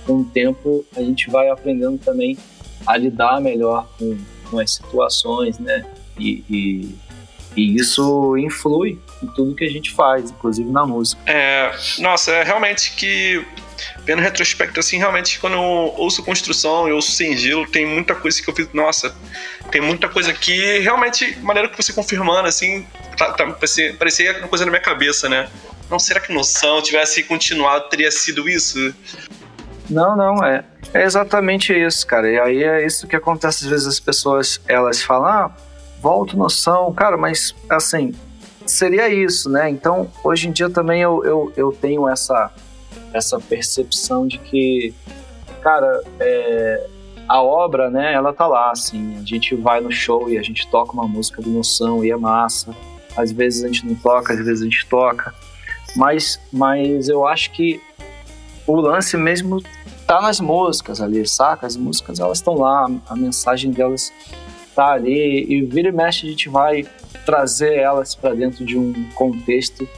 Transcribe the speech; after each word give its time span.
com 0.07 0.21
o 0.21 0.25
tempo 0.25 0.85
a 0.97 1.01
gente 1.01 1.31
vai 1.31 1.49
aprendendo 1.51 1.99
também 1.99 2.39
a 2.87 2.97
lidar 2.97 3.41
melhor 3.41 3.89
com 3.99 4.17
com 4.51 4.59
as 4.59 4.73
situações, 4.73 5.59
né? 5.59 5.85
E, 6.19 6.45
e, 6.51 6.95
e, 7.57 7.77
isso 7.77 8.37
influi 8.37 8.99
em 9.23 9.27
tudo 9.29 9.55
que 9.55 9.65
a 9.65 9.71
gente 9.71 9.91
faz, 9.93 10.31
inclusive 10.31 10.71
na 10.71 10.87
música. 10.87 11.21
É, 11.27 11.71
nossa, 11.99 12.33
é 12.33 12.43
realmente 12.43 12.95
que 12.97 13.45
vendo 14.05 14.21
retrospecto 14.21 14.81
assim, 14.81 14.99
realmente 14.99 15.39
quando 15.39 15.55
eu 15.55 15.61
ouço 15.61 16.23
construção, 16.23 16.89
eu 16.89 16.97
ouço 16.97 17.13
sem 17.13 17.37
gelo, 17.37 17.67
tem 17.67 17.87
muita 17.87 18.15
coisa 18.15 18.43
que 18.43 18.49
eu 18.49 18.55
fiz, 18.55 18.69
nossa, 18.73 19.15
tem 19.71 19.81
muita 19.81 20.09
coisa 20.09 20.33
que 20.33 20.79
realmente, 20.79 21.39
maneira 21.41 21.69
que 21.69 21.77
você 21.77 21.93
confirmando 21.93 22.49
assim, 22.49 22.87
tá, 23.17 23.33
tá, 23.33 23.47
parecia, 23.47 23.95
parecia 23.95 24.39
uma 24.39 24.49
coisa 24.49 24.65
na 24.65 24.71
minha 24.71 24.83
cabeça, 24.83 25.29
né? 25.29 25.49
Não, 25.91 25.99
será 25.99 26.21
que 26.21 26.33
noção 26.33 26.83
tivesse 26.83 27.23
continuado 27.23 27.89
teria 27.89 28.11
sido 28.11 28.49
isso? 28.49 28.95
Não, 29.89 30.15
não, 30.15 30.45
é. 30.45 30.65
É 30.93 31.03
exatamente 31.03 31.73
isso, 31.73 32.07
cara. 32.07 32.31
E 32.31 32.39
aí 32.39 32.63
é 32.63 32.85
isso 32.85 33.07
que 33.07 33.17
acontece 33.17 33.65
às 33.65 33.71
vezes 33.71 33.87
as 33.87 34.01
pessoas, 34.01 34.61
elas 34.67 35.03
falam, 35.03 35.29
ah, 35.29 35.57
volta 36.01 36.37
noção, 36.37 36.93
cara, 36.93 37.17
mas 37.17 37.55
assim, 37.71 38.15
seria 38.67 39.09
isso, 39.09 39.49
né? 39.49 39.69
Então, 39.69 40.11
hoje 40.23 40.49
em 40.49 40.53
dia 40.53 40.69
também 40.69 41.01
eu, 41.01 41.25
eu, 41.25 41.53
eu 41.57 41.73
tenho 41.73 42.09
essa, 42.09 42.53
essa 43.13 43.39
percepção 43.41 44.27
de 44.27 44.39
que, 44.39 44.95
cara, 45.61 46.03
é, 46.21 46.87
a 47.29 47.43
obra, 47.43 47.91
né, 47.91 48.15
ela 48.15 48.33
tá 48.33 48.47
lá, 48.47 48.71
assim, 48.71 49.17
a 49.17 49.25
gente 49.25 49.55
vai 49.55 49.81
no 49.81 49.93
show 49.93 50.31
e 50.31 50.39
a 50.39 50.43
gente 50.43 50.67
toca 50.69 50.93
uma 50.93 51.07
música 51.07 51.43
do 51.43 51.51
Noção 51.51 52.05
e 52.05 52.11
é 52.11 52.17
massa. 52.17 52.75
Às 53.17 53.33
vezes 53.33 53.65
a 53.65 53.67
gente 53.67 53.87
não 53.87 53.95
toca, 53.95 54.33
às 54.33 54.39
vezes 54.39 54.63
a 54.63 54.65
gente 54.65 54.87
toca. 54.87 55.35
Mas, 55.97 56.41
mas 56.53 57.09
eu 57.09 57.27
acho 57.27 57.51
que 57.51 57.81
o 58.67 58.77
lance 58.77 59.17
mesmo 59.17 59.63
tá 60.07 60.21
nas 60.21 60.41
músicas 60.41 61.01
ali, 61.01 61.27
saca? 61.27 61.67
As 61.67 61.77
músicas 61.77 62.21
elas 62.21 62.39
estão 62.39 62.55
lá, 62.55 62.87
a 63.09 63.17
mensagem 63.17 63.71
delas 63.71 64.13
tá 64.75 64.93
ali 64.93 65.45
e 65.53 65.63
vira 65.63 65.89
e 65.89 65.93
mexe 65.93 66.27
a 66.27 66.31
gente 66.31 66.49
vai 66.49 66.87
trazer 67.27 67.75
elas 67.75 68.15
para 68.15 68.33
dentro 68.35 68.65
de 68.65 68.79
um 68.79 68.93
contexto 69.15 69.89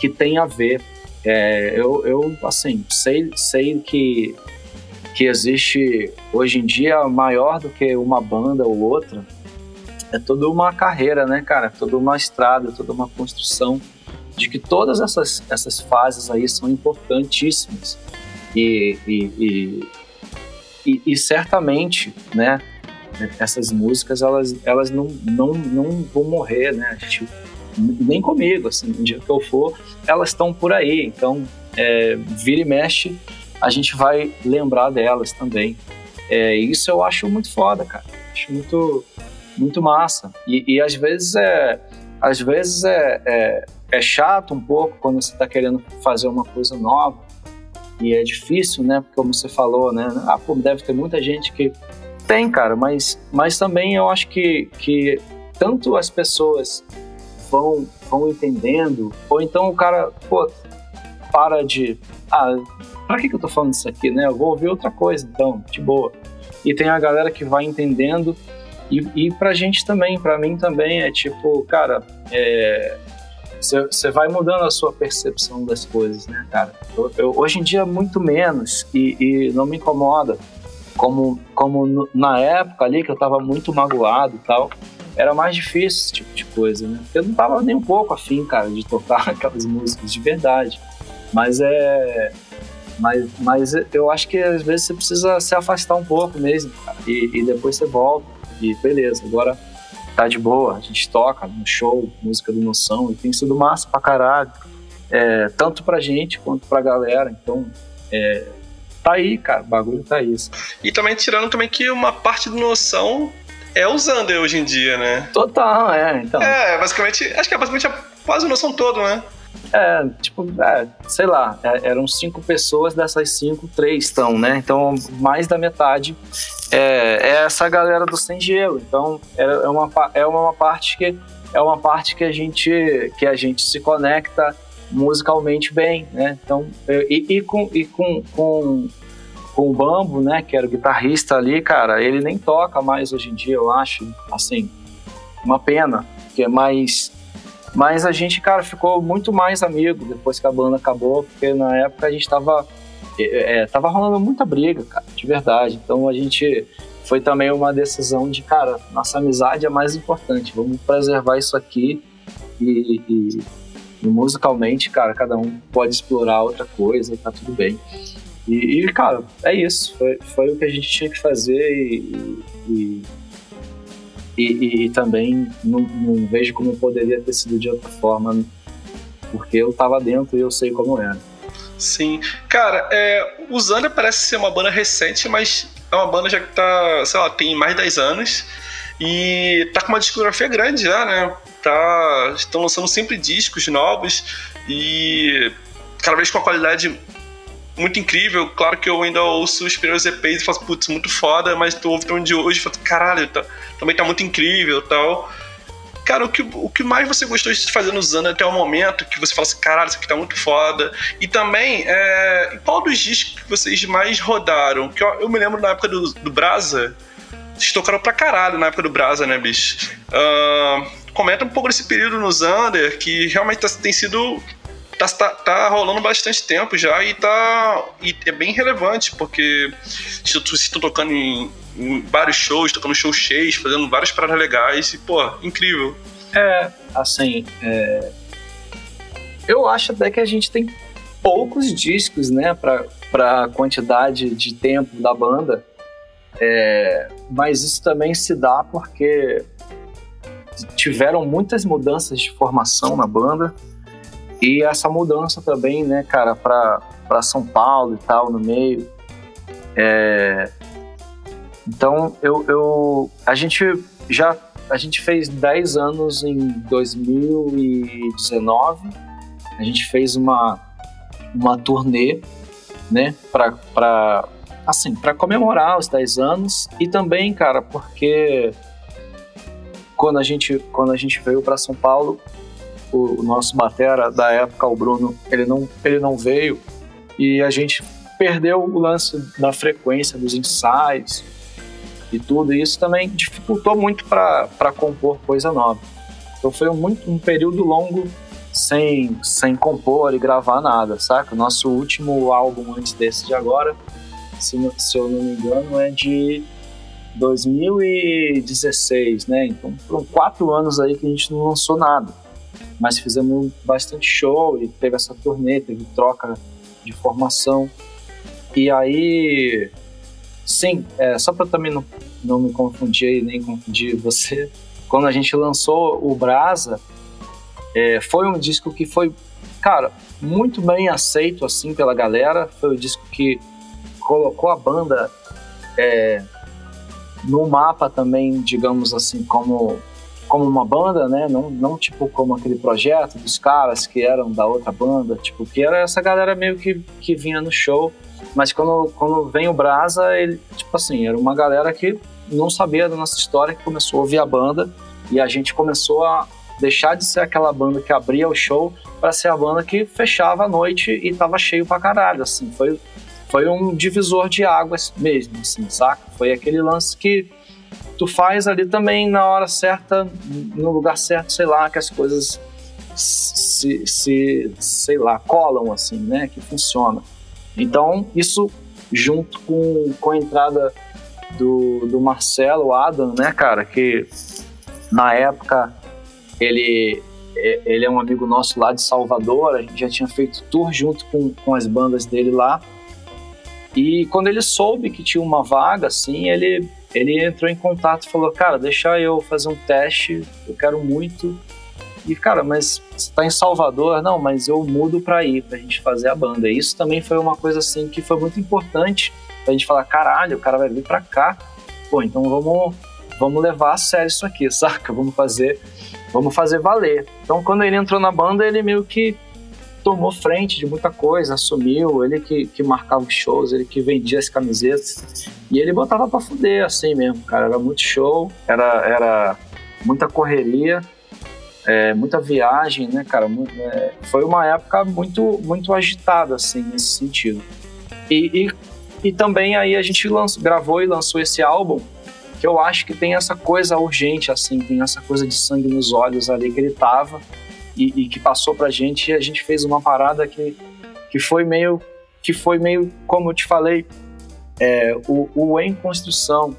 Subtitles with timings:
[0.00, 0.82] que tem a ver.
[1.24, 4.34] É, eu, eu, assim, sei, sei que,
[5.14, 9.24] que existe hoje em dia maior do que uma banda ou outra.
[10.12, 11.70] É toda uma carreira, né, cara?
[11.70, 13.80] Toda uma estrada, toda uma construção
[14.36, 17.98] de que todas essas, essas fases aí são importantíssimas.
[18.54, 19.82] E, e,
[20.86, 22.60] e, e, certamente, né,
[23.38, 26.96] essas músicas, elas, elas não, não, não vão morrer, né?
[27.08, 27.32] Tipo,
[27.78, 31.04] nem comigo, assim, no dia que eu for, elas estão por aí.
[31.06, 31.44] Então,
[31.76, 33.16] é, vira e mexe,
[33.60, 35.76] a gente vai lembrar delas também.
[36.28, 38.04] É, isso eu acho muito foda, cara.
[38.32, 39.04] Acho muito,
[39.56, 40.32] muito massa.
[40.46, 41.80] E, e às vezes é,
[42.20, 46.76] às vezes é, é, é chato um pouco quando você está querendo fazer uma coisa
[46.76, 47.18] nova.
[48.00, 49.04] E é difícil, né?
[49.14, 50.08] Como você falou, né?
[50.26, 51.72] Ah, pô, deve ter muita gente que
[52.26, 55.20] tem, cara, mas, mas também eu acho que, que
[55.58, 56.84] tanto as pessoas
[57.54, 60.50] vão, vão entendendo, ou então o cara, pô,
[61.30, 61.96] para de.
[62.30, 62.56] Ah,
[63.06, 64.26] pra que, que eu tô falando isso aqui, né?
[64.26, 66.10] Eu vou ouvir outra coisa, então, de boa.
[66.64, 68.36] E tem a galera que vai entendendo,
[68.90, 72.02] e, e pra gente também, pra mim também, é tipo, cara,
[73.60, 76.72] você é, vai mudando a sua percepção das coisas, né, cara?
[76.96, 80.36] Eu, eu, hoje em dia, muito menos, e, e não me incomoda
[80.96, 84.70] como, como na época ali que eu tava muito magoado e tal,
[85.16, 86.98] era mais difícil esse tipo de coisa, né?
[87.14, 90.80] Eu não tava nem um pouco afim, cara, de tocar aquelas músicas de verdade.
[91.32, 92.32] Mas é.
[92.98, 96.96] Mas, mas eu acho que às vezes você precisa se afastar um pouco mesmo, cara,
[97.06, 98.26] e, e depois você volta.
[98.60, 99.58] E beleza, agora
[100.14, 103.88] tá de boa, a gente toca no show, música do Noção, e tem sido massa
[103.88, 104.52] pra caralho.
[105.10, 107.30] É, tanto pra gente quanto pra galera.
[107.30, 107.66] Então,
[108.12, 108.46] é,
[109.02, 110.50] tá aí, cara, o bagulho tá isso.
[110.82, 113.32] E também tirando também que uma parte do noção
[113.74, 115.28] é o Zander hoje em dia, né?
[115.32, 116.40] Total, é, então.
[116.40, 117.88] É, basicamente, acho que é basicamente
[118.24, 119.22] quase a noção toda, né?
[119.72, 124.56] É, tipo, é, sei lá, é, eram cinco pessoas, dessas cinco, três estão, né?
[124.56, 126.16] Então, mais da metade
[126.70, 128.78] é, é essa galera do sem gelo.
[128.78, 131.16] Então, é, é, uma, é uma parte que
[131.52, 134.56] é uma parte que a gente que a gente se conecta
[134.90, 136.38] musicalmente bem, né?
[136.44, 138.88] Então, e, e, com, e com, com,
[139.54, 143.30] com o Bambo, né, que era o guitarrista ali, cara, ele nem toca mais hoje
[143.30, 144.70] em dia, eu acho, assim,
[145.44, 146.04] uma pena,
[146.34, 147.12] que é mais...
[147.74, 151.76] Mas a gente, cara, ficou muito mais amigo depois que a banda acabou, porque na
[151.76, 152.66] época a gente tava...
[153.18, 155.80] É, é tava rolando muita briga, cara, de verdade.
[155.82, 156.66] Então a gente
[157.04, 162.02] foi também uma decisão de, cara, nossa amizade é mais importante, vamos preservar isso aqui
[162.60, 163.38] e, e
[164.04, 167.80] e musicalmente, cara, cada um pode explorar outra coisa, tá tudo bem.
[168.46, 169.94] E, e cara, é isso.
[169.96, 173.02] Foi, foi o que a gente tinha que fazer e, e,
[174.36, 178.44] e, e também não, não, vejo como poderia ter sido de outra forma,
[179.32, 181.18] porque eu tava dentro e eu sei como era.
[181.78, 182.20] Sim.
[182.48, 186.52] Cara, é, o Zander parece ser uma banda recente, mas é uma banda já que
[186.54, 188.44] tá, sei lá, tem mais de 10 anos
[189.00, 191.34] e tá com uma discografia grande já, né?
[191.62, 194.24] Tá, estão lançando sempre discos novos
[194.68, 195.50] e
[196.02, 196.98] cada vez com uma qualidade
[197.76, 198.48] muito incrível.
[198.50, 201.90] Claro que eu ainda ouço os primeiros EPs e falo, putz, muito foda, mas tu
[201.90, 203.44] ouve um de hoje e falo, caralho, tá,
[203.78, 205.32] também tá muito incrível tal.
[206.04, 209.06] Cara, o que, o que mais você gostou de fazer no Zana até o momento,
[209.06, 210.92] que você fala assim, caralho, isso aqui tá muito foda.
[211.18, 214.90] E também, é, qual dos discos que vocês mais rodaram?
[214.90, 216.94] Que eu, eu me lembro na época do, do Brasa,
[217.56, 219.90] vocês tocaram pra caralho na época do Brasa, né, bicho?
[220.08, 224.42] Uh, comenta um pouco desse período no Zander, que realmente tá, tem sido.
[224.98, 227.84] Tá, tá, tá, rolando bastante tempo já e tá.
[228.02, 229.72] E é bem relevante, porque
[230.24, 234.98] vocês estão tocando em, em, vários shows, tocando shows cheios, fazendo várias paradas legais e,
[234.98, 235.96] pô, incrível.
[236.34, 237.44] É, assim.
[237.62, 238.12] É...
[239.46, 240.72] Eu acho até que a gente tem
[241.22, 245.64] poucos discos, né, pra quantidade de tempo da banda.
[246.40, 249.44] É, mas isso também se dá porque
[250.74, 253.54] tiveram muitas mudanças de formação na banda
[254.44, 258.86] e essa mudança também, né, cara, para São Paulo e tal no meio.
[259.74, 260.52] É,
[261.66, 263.64] então eu, eu a gente
[264.08, 264.36] já
[264.68, 266.36] a gente fez 10 anos em
[266.68, 268.90] 2019.
[269.58, 270.60] A gente fez uma
[271.34, 272.20] uma turnê,
[272.90, 274.28] né, para
[274.66, 278.50] assim, para comemorar os 10 anos e também, cara, porque
[279.96, 282.20] quando a gente, quando a gente veio para São Paulo,
[282.94, 286.58] o, o, nosso batera da época, o Bruno, ele não, ele não veio
[287.18, 287.82] e a gente
[288.16, 291.24] perdeu o lance da frequência dos ensaios
[292.12, 295.80] e tudo, e isso também dificultou muito para compor coisa nova.
[296.38, 298.06] Então foi um, muito, um período longo
[298.52, 301.34] sem, sem compor e gravar nada, saca?
[301.34, 303.74] Nosso último álbum antes desse de agora,
[304.38, 306.44] se, se eu não me engano, é de
[307.16, 309.46] 2016, né?
[309.46, 312.22] Então foram quatro anos aí que a gente não lançou nada.
[312.80, 316.34] Mas fizemos bastante show e teve essa turnê, teve troca
[316.84, 317.70] de formação.
[318.54, 319.70] E aí,
[320.44, 321.84] sim, é, só para também não,
[322.22, 324.50] não me confundir e nem confundir você,
[324.88, 326.80] quando a gente lançou o Brasa,
[327.74, 329.12] é, foi um disco que foi,
[329.60, 329.90] cara,
[330.20, 332.46] muito bem aceito assim pela galera.
[332.60, 333.40] Foi o disco que
[333.98, 335.10] colocou a banda
[335.76, 336.22] é,
[337.24, 339.78] no mapa também, digamos assim, como
[340.34, 341.28] como uma banda, né?
[341.30, 345.64] Não, não tipo como aquele projeto dos caras que eram da outra banda, tipo, que
[345.64, 347.92] era essa galera meio que, que vinha no show.
[348.34, 351.96] Mas quando, quando vem o Brasa, ele, tipo assim, era uma galera que
[352.32, 354.74] não sabia da nossa história, que começou a ouvir a banda
[355.08, 356.26] e a gente começou a
[356.58, 360.46] deixar de ser aquela banda que abria o show para ser a banda que fechava
[360.46, 362.50] a noite e tava cheio pra caralho, assim.
[362.50, 362.76] Foi,
[363.28, 366.02] foi um divisor de águas mesmo, assim, saca?
[366.18, 367.30] Foi aquele lance que
[367.96, 370.06] tu faz ali também na hora certa,
[370.54, 372.40] no lugar certo, sei lá, que as coisas
[372.94, 376.28] se, se sei lá, colam assim, né?
[376.28, 377.02] Que funciona.
[377.56, 378.50] Então, isso
[378.92, 380.72] junto com, com a entrada
[381.38, 384.06] do, do Marcelo Adam, né, cara, que
[384.90, 385.74] na época
[386.40, 387.02] ele,
[387.36, 391.04] ele é um amigo nosso lá de Salvador, a gente já tinha feito tour junto
[391.06, 392.60] com, com as bandas dele lá.
[393.74, 398.10] E quando ele soube que tinha uma vaga, assim, ele ele entrou em contato e
[398.10, 401.38] falou: Cara, deixa eu fazer um teste, eu quero muito.
[402.06, 404.02] E, cara, mas você tá em Salvador?
[404.02, 406.48] Não, mas eu mudo pra ir, pra gente fazer a banda.
[406.48, 409.12] E isso também foi uma coisa, assim, que foi muito importante
[409.44, 411.36] pra gente falar: caralho, o cara vai vir pra cá.
[411.90, 412.74] Pô, então vamos,
[413.18, 414.92] vamos levar a sério isso aqui, saca?
[414.92, 415.58] Vamos fazer,
[416.12, 417.06] vamos fazer valer.
[417.22, 419.16] Então, quando ele entrou na banda, ele meio que
[419.84, 424.18] tomou frente de muita coisa, assumiu, ele que, que marcava os shows, ele que vendia
[424.18, 425.28] as camisetas.
[425.50, 427.44] E ele botava pra fuder, assim mesmo, cara.
[427.46, 429.38] Era muito show, era, era
[429.84, 430.80] muita correria,
[431.66, 433.30] é, muita viagem, né, cara?
[433.58, 437.42] É, foi uma época muito, muito agitada, assim, nesse sentido.
[438.10, 438.48] E,
[439.02, 441.78] e, e também aí a gente lançou, gravou e lançou esse álbum,
[442.40, 445.92] que eu acho que tem essa coisa urgente, assim, tem essa coisa de sangue nos
[445.92, 447.20] olhos ali que ele tava
[447.76, 450.56] e, e, que passou pra gente e a gente fez uma parada que,
[451.10, 451.80] que foi meio
[452.22, 453.86] que foi meio como eu te falei
[454.60, 456.56] é, o, o em construção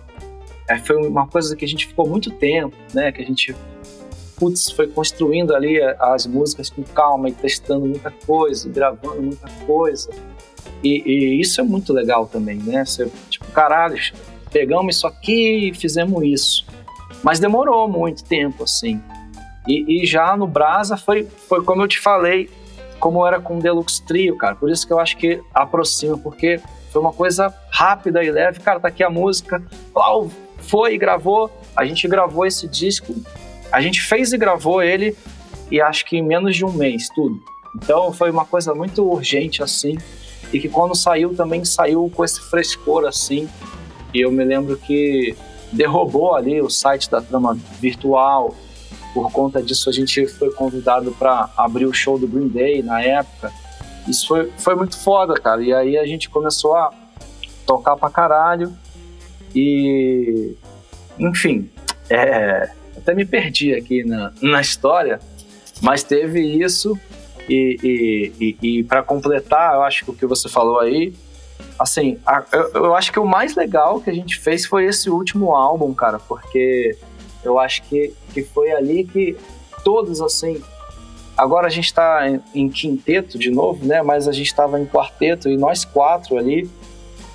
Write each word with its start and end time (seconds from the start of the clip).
é, 0.68 0.78
foi 0.78 0.96
uma 0.98 1.28
coisa 1.28 1.56
que 1.56 1.64
a 1.64 1.68
gente 1.68 1.88
ficou 1.88 2.08
muito 2.08 2.30
tempo 2.32 2.76
né 2.94 3.12
que 3.12 3.22
a 3.22 3.26
gente 3.26 3.56
putz, 4.38 4.70
foi 4.72 4.88
construindo 4.88 5.56
ali 5.56 5.82
as 6.00 6.26
músicas 6.26 6.70
com 6.70 6.84
calma 6.84 7.30
e 7.30 7.32
testando 7.32 7.86
muita 7.86 8.12
coisa 8.12 8.70
gravando 8.70 9.22
muita 9.22 9.50
coisa. 9.66 10.10
E, 10.84 11.02
e 11.06 11.40
isso 11.40 11.62
é 11.62 11.64
muito 11.64 11.94
legal 11.94 12.28
também 12.28 12.58
né 12.58 12.86
Você, 12.86 13.10
tipo 13.30 13.46
caralho 13.52 13.98
pegamos 14.52 14.96
isso 14.96 15.08
aqui 15.08 15.70
e 15.70 15.74
fizemos 15.74 16.24
isso. 16.24 16.66
Mas 17.24 17.40
demorou 17.40 17.88
muito 17.88 18.24
tempo 18.24 18.64
assim 18.64 19.02
e, 19.68 20.02
e, 20.02 20.06
já 20.06 20.36
no 20.38 20.48
Brasa 20.48 20.98
foi, 20.98 21.28
foi 21.48 21.64
como 21.64 21.82
eu 21.82 21.88
te 21.88 22.00
falei, 22.00 22.50
como 23.00 23.26
era 23.26 23.40
com 23.40 23.58
o 23.58 23.62
Deluxe 23.62 24.04
Trio, 24.04 24.38
cara. 24.38 24.56
Por 24.56 24.70
isso 24.70 24.86
que 24.86 24.94
eu 24.94 25.00
acho 25.00 25.18
que 25.18 25.42
aproxima, 25.54 26.18
porque 26.18 26.60
foi 26.92 27.02
uma 27.02 27.14
coisa 27.14 27.54
rápida 27.72 28.24
e 28.24 28.32
leve. 28.32 28.60
Cara, 28.60 28.80
tá 28.80 28.88
aqui 28.88 29.04
a 29.04 29.10
música. 29.10 29.62
Uau, 29.96 30.30
foi 30.60 30.96
e 30.96 30.98
gravou. 30.98 31.52
A 31.76 31.86
gente 31.86 32.08
gravou 32.08 32.46
esse 32.46 32.68
disco. 32.68 33.14
A 33.72 33.82
gente 33.82 34.02
fez 34.02 34.32
e 34.32 34.38
gravou 34.38 34.82
ele 34.82 35.16
e 35.70 35.82
acho 35.82 36.06
que 36.06 36.18
em 36.18 36.22
menos 36.22 36.56
de 36.56 36.64
um 36.64 36.72
mês, 36.72 37.10
tudo. 37.10 37.42
Então 37.76 38.14
foi 38.14 38.32
uma 38.32 38.46
coisa 38.46 38.74
muito 38.74 39.04
urgente 39.06 39.62
assim. 39.62 39.98
E 40.54 40.60
que 40.60 40.70
quando 40.70 40.96
saiu 40.96 41.36
também 41.36 41.66
saiu 41.66 42.10
com 42.16 42.24
esse 42.24 42.40
frescor 42.50 43.06
assim. 43.06 43.50
E 44.14 44.22
eu 44.22 44.32
me 44.32 44.46
lembro 44.46 44.78
que 44.78 45.36
derrubou 45.72 46.34
ali 46.34 46.62
o 46.62 46.70
site 46.70 47.10
da 47.10 47.22
trama 47.22 47.58
virtual, 47.82 48.56
por 49.16 49.32
conta 49.32 49.64
disso, 49.64 49.90
a 49.90 49.94
gente 49.94 50.28
foi 50.28 50.52
convidado 50.52 51.14
para 51.14 51.50
abrir 51.56 51.86
o 51.86 51.94
show 51.94 52.20
do 52.20 52.28
Green 52.28 52.50
Day 52.50 52.84
na 52.84 53.02
época. 53.02 53.50
Isso 54.06 54.28
foi, 54.28 54.52
foi 54.58 54.76
muito 54.76 55.00
foda, 55.00 55.36
cara. 55.36 55.64
E 55.64 55.74
aí 55.74 55.98
a 55.98 56.06
gente 56.06 56.30
começou 56.30 56.76
a 56.76 56.94
tocar 57.66 57.96
pra 57.96 58.10
caralho. 58.10 58.74
E. 59.56 60.54
Enfim, 61.18 61.70
é, 62.10 62.70
até 62.98 63.14
me 63.14 63.24
perdi 63.24 63.74
aqui 63.74 64.04
na, 64.04 64.34
na 64.42 64.60
história, 64.60 65.22
mas 65.82 66.04
teve 66.04 66.42
isso. 66.42 67.00
E, 67.48 67.78
e, 67.82 68.58
e, 68.62 68.80
e 68.80 68.84
para 68.84 69.02
completar, 69.02 69.76
eu 69.76 69.84
acho 69.84 70.04
que 70.04 70.12
o 70.12 70.14
que 70.14 70.26
você 70.26 70.50
falou 70.50 70.82
aí, 70.82 71.14
assim, 71.80 72.18
a, 72.26 72.44
eu, 72.52 72.72
eu 72.74 72.96
acho 72.96 73.14
que 73.14 73.20
o 73.20 73.26
mais 73.26 73.56
legal 73.56 74.02
que 74.02 74.10
a 74.10 74.14
gente 74.14 74.38
fez 74.38 74.66
foi 74.66 74.88
esse 74.88 75.10
último 75.10 75.56
álbum, 75.56 75.94
cara, 75.94 76.20
porque 76.20 76.98
eu 77.47 77.59
acho 77.59 77.84
que, 77.84 78.13
que 78.34 78.43
foi 78.43 78.72
ali 78.72 79.03
que 79.03 79.38
todos, 79.84 80.22
assim. 80.22 80.61
Agora 81.38 81.67
a 81.67 81.69
gente 81.69 81.85
está 81.85 82.30
em, 82.30 82.41
em, 82.53 82.69
quinteto 82.69 83.38
de 83.38 83.51
novo, 83.51 83.85
né? 83.85 84.01
Mas 84.01 84.27
a 84.27 84.31
gente 84.31 84.47
estava 84.47 84.80
em 84.80 84.85
quarteto 84.85 85.49
e 85.49 85.57
nós 85.57 85.84
quatro 85.85 86.38
ali, 86.38 86.69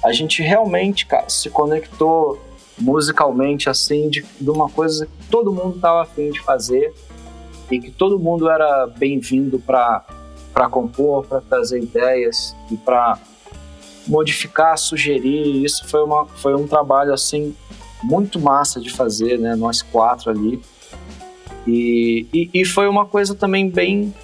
a 0.02 0.12
gente 0.12 0.42
realmente, 0.42 1.06
cara, 1.06 1.28
se 1.28 1.50
conectou 1.50 2.40
musicalmente, 2.78 3.68
assim, 3.68 4.08
de, 4.08 4.24
de 4.40 4.50
uma 4.50 4.68
coisa 4.68 5.06
que 5.06 5.26
todo 5.30 5.52
mundo 5.52 5.76
estava 5.76 6.02
afim 6.02 6.30
de 6.30 6.40
fazer 6.40 6.94
e 7.70 7.78
que 7.78 7.90
todo 7.90 8.18
mundo 8.18 8.48
era 8.48 8.86
bem-vindo 8.86 9.58
para 9.58 10.02
compor, 10.70 11.26
para 11.26 11.40
trazer 11.42 11.82
ideias 11.82 12.56
e 12.70 12.76
para 12.76 13.18
modificar, 14.06 14.76
sugerir. 14.78 15.62
Isso 15.62 15.86
foi, 15.86 16.02
uma, 16.02 16.26
foi 16.26 16.54
um 16.54 16.66
trabalho 16.66 17.12
assim 17.12 17.54
muito 18.02 18.40
massa 18.40 18.81
de 18.81 18.90
fazer, 18.90 19.39
né? 19.39 19.55
Nós 19.55 19.82
quatro 19.82 20.31
ali. 20.31 20.60
E, 21.66 22.27
e, 22.32 22.51
e, 22.55 22.64
foi 22.64 22.89
uma 22.89 23.05
coisa 23.05 23.35
também 23.35 23.68
bem, 23.68 24.14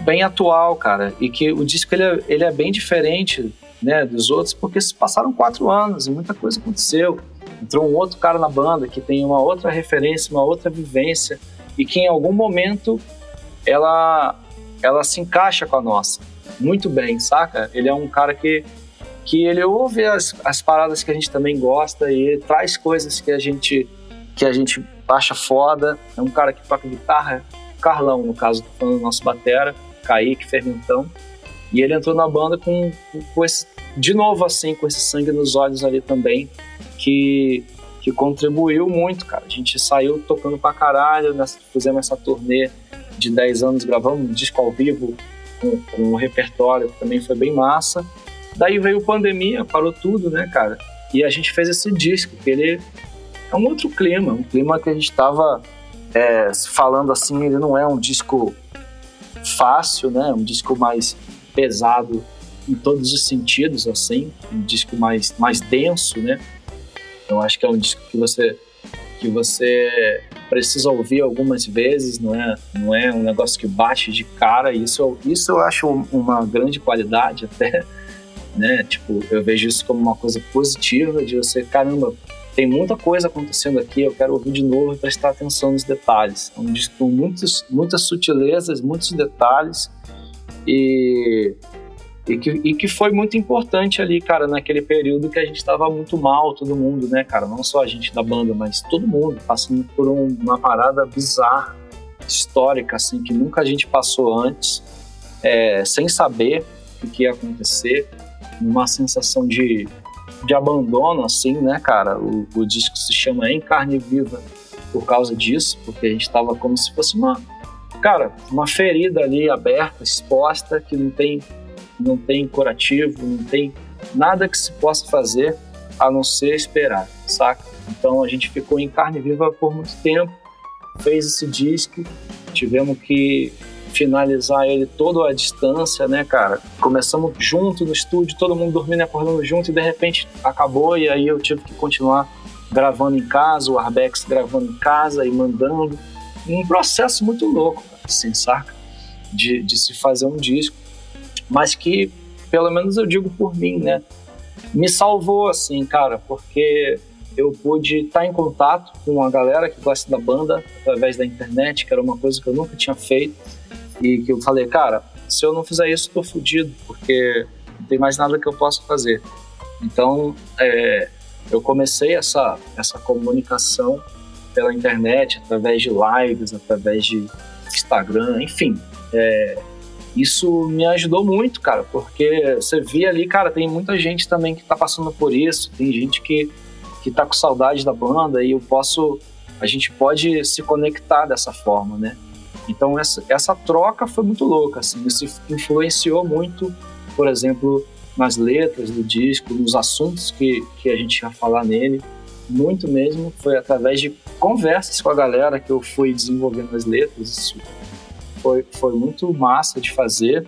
bem 0.00 0.22
atual, 0.22 0.76
cara. 0.76 1.14
E 1.20 1.28
que 1.30 1.52
o 1.52 1.64
disco 1.64 1.94
ele 1.94 2.02
é, 2.02 2.24
ele 2.28 2.44
é 2.44 2.52
bem 2.52 2.70
diferente 2.70 3.52
né, 3.82 4.04
dos 4.04 4.30
outros, 4.30 4.52
porque 4.52 4.80
se 4.80 4.94
passaram 4.94 5.32
quatro 5.32 5.70
anos 5.70 6.06
e 6.06 6.10
muita 6.10 6.34
coisa 6.34 6.60
aconteceu. 6.60 7.18
Entrou 7.62 7.88
um 7.88 7.96
outro 7.96 8.18
cara 8.18 8.38
na 8.38 8.48
banda 8.48 8.86
que 8.86 9.00
tem 9.00 9.24
uma 9.24 9.40
outra 9.40 9.70
referência, 9.70 10.32
uma 10.32 10.44
outra 10.44 10.70
vivência 10.70 11.40
e 11.76 11.84
que 11.84 12.00
em 12.00 12.06
algum 12.06 12.32
momento 12.32 13.00
ela 13.66 14.38
ela 14.80 15.02
se 15.02 15.20
encaixa 15.20 15.66
com 15.66 15.76
a 15.76 15.82
nossa 15.82 16.20
muito 16.60 16.88
bem, 16.88 17.18
saca? 17.18 17.70
Ele 17.72 17.88
é 17.88 17.94
um 17.94 18.08
cara 18.08 18.34
que 18.34 18.64
que 19.28 19.44
ele 19.44 19.62
ouve 19.62 20.06
as, 20.06 20.34
as 20.42 20.62
paradas 20.62 21.02
que 21.02 21.10
a 21.10 21.14
gente 21.14 21.30
também 21.30 21.58
gosta 21.58 22.10
e 22.10 22.38
traz 22.38 22.78
coisas 22.78 23.20
que 23.20 23.30
a 23.30 23.38
gente 23.38 23.86
que 24.34 24.44
a 24.44 24.52
gente 24.52 24.82
acha 25.06 25.34
foda. 25.34 25.98
É 26.16 26.22
um 26.22 26.30
cara 26.30 26.50
que 26.50 26.66
toca 26.66 26.88
guitarra, 26.88 27.44
Carlão, 27.78 28.22
no 28.22 28.32
caso, 28.32 28.64
do 28.80 28.98
nosso 28.98 29.22
batera, 29.22 29.74
Kaique 30.02 30.48
Fermentão. 30.48 31.10
E 31.70 31.82
ele 31.82 31.92
entrou 31.92 32.14
na 32.14 32.26
banda 32.26 32.56
com, 32.56 32.90
com 33.34 33.44
esse, 33.44 33.66
de 33.96 34.14
novo 34.14 34.46
assim, 34.46 34.74
com 34.74 34.86
esse 34.86 35.00
sangue 35.00 35.30
nos 35.30 35.54
olhos 35.54 35.84
ali 35.84 36.00
também, 36.00 36.48
que, 36.96 37.64
que 38.00 38.10
contribuiu 38.10 38.88
muito, 38.88 39.26
cara. 39.26 39.44
A 39.44 39.50
gente 39.50 39.78
saiu 39.78 40.22
tocando 40.26 40.56
pra 40.56 40.72
caralho, 40.72 41.34
nessa, 41.34 41.58
fizemos 41.70 42.06
essa 42.06 42.16
turnê 42.16 42.70
de 43.18 43.30
10 43.30 43.62
anos, 43.62 43.84
gravamos 43.84 44.30
um 44.30 44.32
disco 44.32 44.62
ao 44.62 44.70
vivo 44.70 45.14
com, 45.60 45.82
com 45.82 46.02
um 46.12 46.14
repertório 46.14 46.88
que 46.88 46.98
também 46.98 47.20
foi 47.20 47.36
bem 47.36 47.52
massa. 47.52 48.06
Daí 48.58 48.78
veio 48.78 49.00
pandemia, 49.00 49.64
parou 49.64 49.92
tudo, 49.92 50.28
né, 50.30 50.50
cara? 50.52 50.76
E 51.14 51.24
a 51.24 51.30
gente 51.30 51.52
fez 51.52 51.68
esse 51.68 51.90
disco, 51.92 52.36
que 52.36 52.50
ele 52.50 52.80
é 53.50 53.56
um 53.56 53.64
outro 53.64 53.88
clima, 53.88 54.32
um 54.32 54.42
clima 54.42 54.78
que 54.78 54.90
a 54.90 54.92
gente 54.94 55.10
estava 55.10 55.62
é, 56.12 56.50
falando 56.68 57.12
assim, 57.12 57.46
ele 57.46 57.58
não 57.58 57.78
é 57.78 57.86
um 57.86 57.98
disco 57.98 58.54
fácil, 59.56 60.10
né? 60.10 60.32
Um 60.32 60.42
disco 60.42 60.76
mais 60.76 61.16
pesado 61.54 62.24
em 62.68 62.74
todos 62.74 63.12
os 63.12 63.26
sentidos, 63.26 63.86
assim, 63.86 64.32
um 64.52 64.60
disco 64.60 64.96
mais, 64.96 65.34
mais 65.38 65.60
denso, 65.60 66.20
né? 66.20 66.38
Eu 67.28 67.40
acho 67.40 67.58
que 67.58 67.64
é 67.64 67.68
um 67.68 67.78
disco 67.78 68.00
que 68.10 68.16
você 68.16 68.58
que 69.20 69.28
você 69.28 70.22
precisa 70.48 70.88
ouvir 70.90 71.20
algumas 71.20 71.66
vezes, 71.66 72.20
não 72.20 72.34
é, 72.34 72.54
não 72.74 72.94
é 72.94 73.12
um 73.12 73.22
negócio 73.22 73.58
que 73.58 73.66
bate 73.66 74.12
de 74.12 74.22
cara. 74.22 74.72
Isso, 74.72 75.18
isso 75.24 75.50
eu 75.50 75.58
acho 75.58 75.88
uma 76.12 76.44
grande 76.46 76.78
qualidade 76.78 77.44
até, 77.44 77.84
né? 78.58 78.84
Tipo, 78.84 79.24
eu 79.30 79.42
vejo 79.42 79.68
isso 79.68 79.84
como 79.86 80.00
uma 80.00 80.16
coisa 80.16 80.40
positiva 80.52 81.24
de 81.24 81.36
você, 81.36 81.62
caramba, 81.62 82.12
tem 82.58 82.66
muita 82.66 82.96
coisa 82.96 83.28
acontecendo 83.28 83.78
aqui, 83.78 84.02
eu 84.02 84.12
quero 84.12 84.32
ouvir 84.32 84.50
de 84.50 84.64
novo 84.64 84.92
e 84.92 84.96
prestar 84.96 85.30
atenção 85.30 85.70
nos 85.70 85.84
detalhes. 85.84 86.52
É 86.56 86.60
um 86.60 86.72
disco 86.72 86.92
com 86.98 87.08
muitos, 87.08 87.64
muitas 87.70 88.02
sutilezas, 88.02 88.80
muitos 88.80 89.12
detalhes 89.12 89.88
e, 90.66 91.54
e, 92.26 92.36
que, 92.36 92.50
e 92.50 92.74
que 92.74 92.88
foi 92.88 93.12
muito 93.12 93.36
importante 93.36 94.02
ali, 94.02 94.20
cara, 94.20 94.48
naquele 94.48 94.82
período 94.82 95.28
que 95.28 95.38
a 95.38 95.46
gente 95.46 95.58
estava 95.58 95.88
muito 95.88 96.18
mal, 96.18 96.52
todo 96.52 96.74
mundo, 96.74 97.06
né, 97.06 97.22
cara? 97.22 97.46
Não 97.46 97.62
só 97.62 97.84
a 97.84 97.86
gente 97.86 98.12
da 98.12 98.24
banda, 98.24 98.52
mas 98.52 98.82
todo 98.90 99.06
mundo 99.06 99.40
passando 99.46 99.84
por 99.94 100.08
um, 100.08 100.26
uma 100.40 100.58
parada 100.58 101.06
bizarra, 101.06 101.76
histórica, 102.26 102.96
assim, 102.96 103.22
que 103.22 103.32
nunca 103.32 103.60
a 103.60 103.64
gente 103.64 103.86
passou 103.86 104.36
antes, 104.36 104.82
é, 105.44 105.84
sem 105.84 106.08
saber 106.08 106.64
o 107.02 107.06
que 107.06 107.22
ia 107.22 107.30
acontecer, 107.30 108.08
uma 108.60 108.86
sensação 108.86 109.46
de, 109.46 109.86
de 110.46 110.54
abandono, 110.54 111.24
assim, 111.24 111.52
né, 111.52 111.80
cara? 111.82 112.18
O, 112.18 112.46
o 112.54 112.66
disco 112.66 112.96
se 112.96 113.12
chama 113.12 113.50
Em 113.50 113.60
Carne 113.60 113.98
Viva 113.98 114.42
por 114.92 115.04
causa 115.04 115.34
disso, 115.34 115.78
porque 115.84 116.06
a 116.06 116.10
gente 116.10 116.22
estava 116.22 116.54
como 116.54 116.76
se 116.76 116.94
fosse 116.94 117.16
uma 117.16 117.40
cara, 118.00 118.32
uma 118.50 118.66
ferida 118.66 119.20
ali 119.20 119.50
aberta, 119.50 120.04
exposta, 120.04 120.80
que 120.80 120.96
não 120.96 121.10
tem, 121.10 121.42
não 121.98 122.16
tem 122.16 122.46
curativo, 122.46 123.26
não 123.26 123.44
tem 123.44 123.72
nada 124.14 124.48
que 124.48 124.56
se 124.56 124.72
possa 124.72 125.06
fazer 125.06 125.56
a 125.98 126.10
não 126.10 126.22
ser 126.22 126.54
esperar, 126.54 127.08
saca? 127.26 127.64
Então 127.88 128.22
a 128.22 128.28
gente 128.28 128.50
ficou 128.50 128.78
em 128.78 128.88
carne 128.88 129.20
viva 129.20 129.50
por 129.52 129.74
muito 129.74 129.94
tempo, 130.02 130.32
fez 131.00 131.26
esse 131.26 131.46
disco, 131.46 132.04
tivemos 132.52 132.98
que 132.98 133.52
finalizar 133.92 134.66
ele 134.66 134.86
todo 134.86 135.22
à 135.22 135.32
distância, 135.32 136.06
né, 136.06 136.24
cara? 136.24 136.60
Começamos 136.80 137.32
junto 137.38 137.84
no 137.84 137.92
estúdio, 137.92 138.36
todo 138.38 138.54
mundo 138.54 138.72
dormindo 138.72 139.00
e 139.00 139.02
acordando 139.02 139.44
junto, 139.44 139.70
e 139.70 139.74
de 139.74 139.80
repente 139.80 140.28
acabou, 140.44 140.96
e 140.96 141.08
aí 141.08 141.26
eu 141.26 141.38
tive 141.38 141.62
que 141.62 141.74
continuar 141.74 142.28
gravando 142.70 143.16
em 143.16 143.26
casa, 143.26 143.70
o 143.70 143.78
Arbex 143.78 144.24
gravando 144.24 144.70
em 144.70 144.78
casa 144.78 145.26
e 145.26 145.30
mandando 145.30 145.98
um 146.48 146.66
processo 146.66 147.24
muito 147.24 147.46
louco, 147.46 147.82
assim, 148.04 148.32
saca? 148.34 148.74
De, 149.32 149.62
de 149.62 149.76
se 149.76 149.94
fazer 149.94 150.26
um 150.26 150.36
disco, 150.36 150.76
mas 151.48 151.74
que, 151.74 152.10
pelo 152.50 152.70
menos 152.70 152.96
eu 152.96 153.06
digo 153.06 153.28
por 153.30 153.54
mim, 153.54 153.78
né? 153.78 154.02
Me 154.72 154.88
salvou, 154.88 155.48
assim, 155.48 155.84
cara, 155.84 156.18
porque 156.18 156.98
eu 157.36 157.52
pude 157.52 157.98
estar 157.98 158.26
em 158.26 158.32
contato 158.32 158.92
com 159.04 159.22
a 159.22 159.30
galera 159.30 159.70
que 159.70 159.80
gosta 159.80 160.10
da 160.10 160.18
banda 160.18 160.64
através 160.80 161.16
da 161.16 161.24
internet, 161.24 161.86
que 161.86 161.92
era 161.92 162.02
uma 162.02 162.18
coisa 162.18 162.40
que 162.40 162.48
eu 162.48 162.54
nunca 162.54 162.74
tinha 162.74 162.94
feito, 162.94 163.34
e 164.00 164.18
que 164.18 164.32
eu 164.32 164.40
falei, 164.40 164.66
cara, 164.66 165.02
se 165.28 165.44
eu 165.44 165.52
não 165.52 165.64
fizer 165.64 165.88
isso, 165.88 166.10
tô 166.10 166.22
fudido, 166.22 166.72
porque 166.86 167.46
não 167.78 167.86
tem 167.86 167.98
mais 167.98 168.16
nada 168.16 168.38
que 168.38 168.48
eu 168.48 168.52
possa 168.52 168.82
fazer. 168.82 169.20
Então, 169.82 170.34
é, 170.58 171.08
eu 171.50 171.60
comecei 171.60 172.14
essa, 172.14 172.58
essa 172.76 172.98
comunicação 172.98 174.02
pela 174.54 174.72
internet, 174.72 175.40
através 175.44 175.82
de 175.82 175.90
lives, 175.90 176.52
através 176.52 177.04
de 177.04 177.26
Instagram, 177.66 178.42
enfim. 178.42 178.80
É, 179.12 179.58
isso 180.16 180.66
me 180.68 180.84
ajudou 180.86 181.24
muito, 181.24 181.60
cara, 181.60 181.84
porque 181.84 182.56
você 182.56 182.80
via 182.80 183.08
ali, 183.08 183.26
cara, 183.26 183.50
tem 183.50 183.68
muita 183.68 183.96
gente 183.96 184.28
também 184.28 184.54
que 184.54 184.64
tá 184.64 184.76
passando 184.76 185.12
por 185.12 185.32
isso, 185.32 185.70
tem 185.76 185.92
gente 185.92 186.20
que, 186.22 186.50
que 187.02 187.10
tá 187.10 187.24
com 187.24 187.32
saudade 187.32 187.84
da 187.84 187.92
banda 187.92 188.42
e 188.42 188.50
eu 188.50 188.60
posso, 188.60 189.18
a 189.60 189.66
gente 189.66 189.92
pode 189.92 190.44
se 190.44 190.62
conectar 190.62 191.26
dessa 191.26 191.52
forma, 191.52 191.96
né? 191.96 192.16
Então 192.68 192.98
essa, 192.98 193.24
essa 193.28 193.54
troca 193.54 194.06
foi 194.06 194.24
muito 194.24 194.44
louca, 194.44 194.80
assim, 194.80 195.04
isso 195.06 195.24
influenciou 195.48 196.26
muito, 196.26 196.74
por 197.16 197.26
exemplo, 197.26 197.84
nas 198.16 198.36
letras 198.36 198.90
do 198.90 199.02
disco, 199.02 199.54
nos 199.54 199.74
assuntos 199.74 200.30
que, 200.30 200.60
que 200.78 200.90
a 200.90 200.96
gente 200.96 201.20
ia 201.20 201.30
falar 201.30 201.64
nele 201.64 202.02
muito 202.48 202.88
mesmo. 202.88 203.32
Foi 203.38 203.56
através 203.56 204.00
de 204.00 204.10
conversas 204.38 205.00
com 205.00 205.10
a 205.10 205.14
galera 205.14 205.60
que 205.60 205.70
eu 205.70 205.80
fui 205.80 206.12
desenvolvendo 206.12 206.74
as 206.74 206.84
letras. 206.84 207.28
Isso 207.28 207.56
foi, 208.42 208.64
foi 208.72 208.92
muito 208.94 209.32
massa 209.32 209.80
de 209.80 209.92
fazer. 209.92 210.46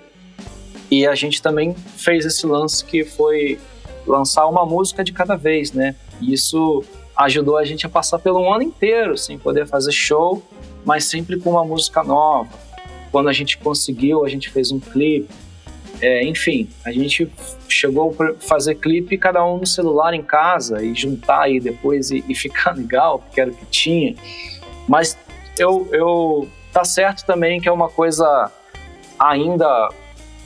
E 0.91 1.07
a 1.07 1.15
gente 1.15 1.41
também 1.41 1.75
fez 1.97 2.25
esse 2.25 2.47
lance 2.47 2.85
que 2.85 3.05
foi 3.05 3.59
lançar 4.07 4.47
uma 4.49 4.67
música 4.67 5.05
de 5.05 5.13
cada 5.13 5.37
vez, 5.37 5.73
né? 5.73 5.95
E 6.21 6.33
isso 6.33 6.83
ajudou 7.17 7.57
a 7.57 7.65
gente 7.65 7.87
a 7.87 7.89
passar 7.89 8.19
pelo 8.19 8.53
ano 8.53 8.63
inteiro 8.63 9.17
sem 9.17 9.39
poder 9.39 9.67
fazer 9.67 9.93
show, 9.93 10.43
mas 10.85 11.05
sempre 11.05 11.39
com 11.39 11.51
uma 11.51 11.65
música 11.65 12.03
nova. 12.03 12.51
Quando 13.11 13.29
a 13.29 13.33
gente 13.33 13.59
conseguiu, 13.59 14.25
a 14.25 14.29
gente 14.29 14.51
fez 14.51 14.71
um 14.71 14.79
clipe 14.79 15.29
é, 16.01 16.25
enfim, 16.25 16.69
a 16.85 16.91
gente 16.91 17.31
chegou 17.69 18.17
a 18.19 18.35
fazer 18.43 18.77
clipe 18.77 19.19
cada 19.19 19.45
um 19.45 19.59
no 19.59 19.67
celular 19.67 20.15
em 20.15 20.23
casa 20.23 20.83
e 20.83 20.95
juntar 20.95 21.43
aí 21.43 21.61
depois 21.61 22.11
e, 22.11 22.25
e 22.27 22.35
ficar 22.35 22.73
legal, 22.77 23.19
porque 23.19 23.41
era 23.41 23.51
o 23.51 23.55
que 23.55 23.67
tinha. 23.67 24.15
Mas 24.89 25.17
eu, 25.59 25.89
eu 25.93 26.49
tá 26.73 26.85
certo 26.85 27.27
também 27.27 27.61
que 27.61 27.69
é 27.69 27.73
uma 27.73 27.89
coisa 27.89 28.51
ainda 29.19 29.91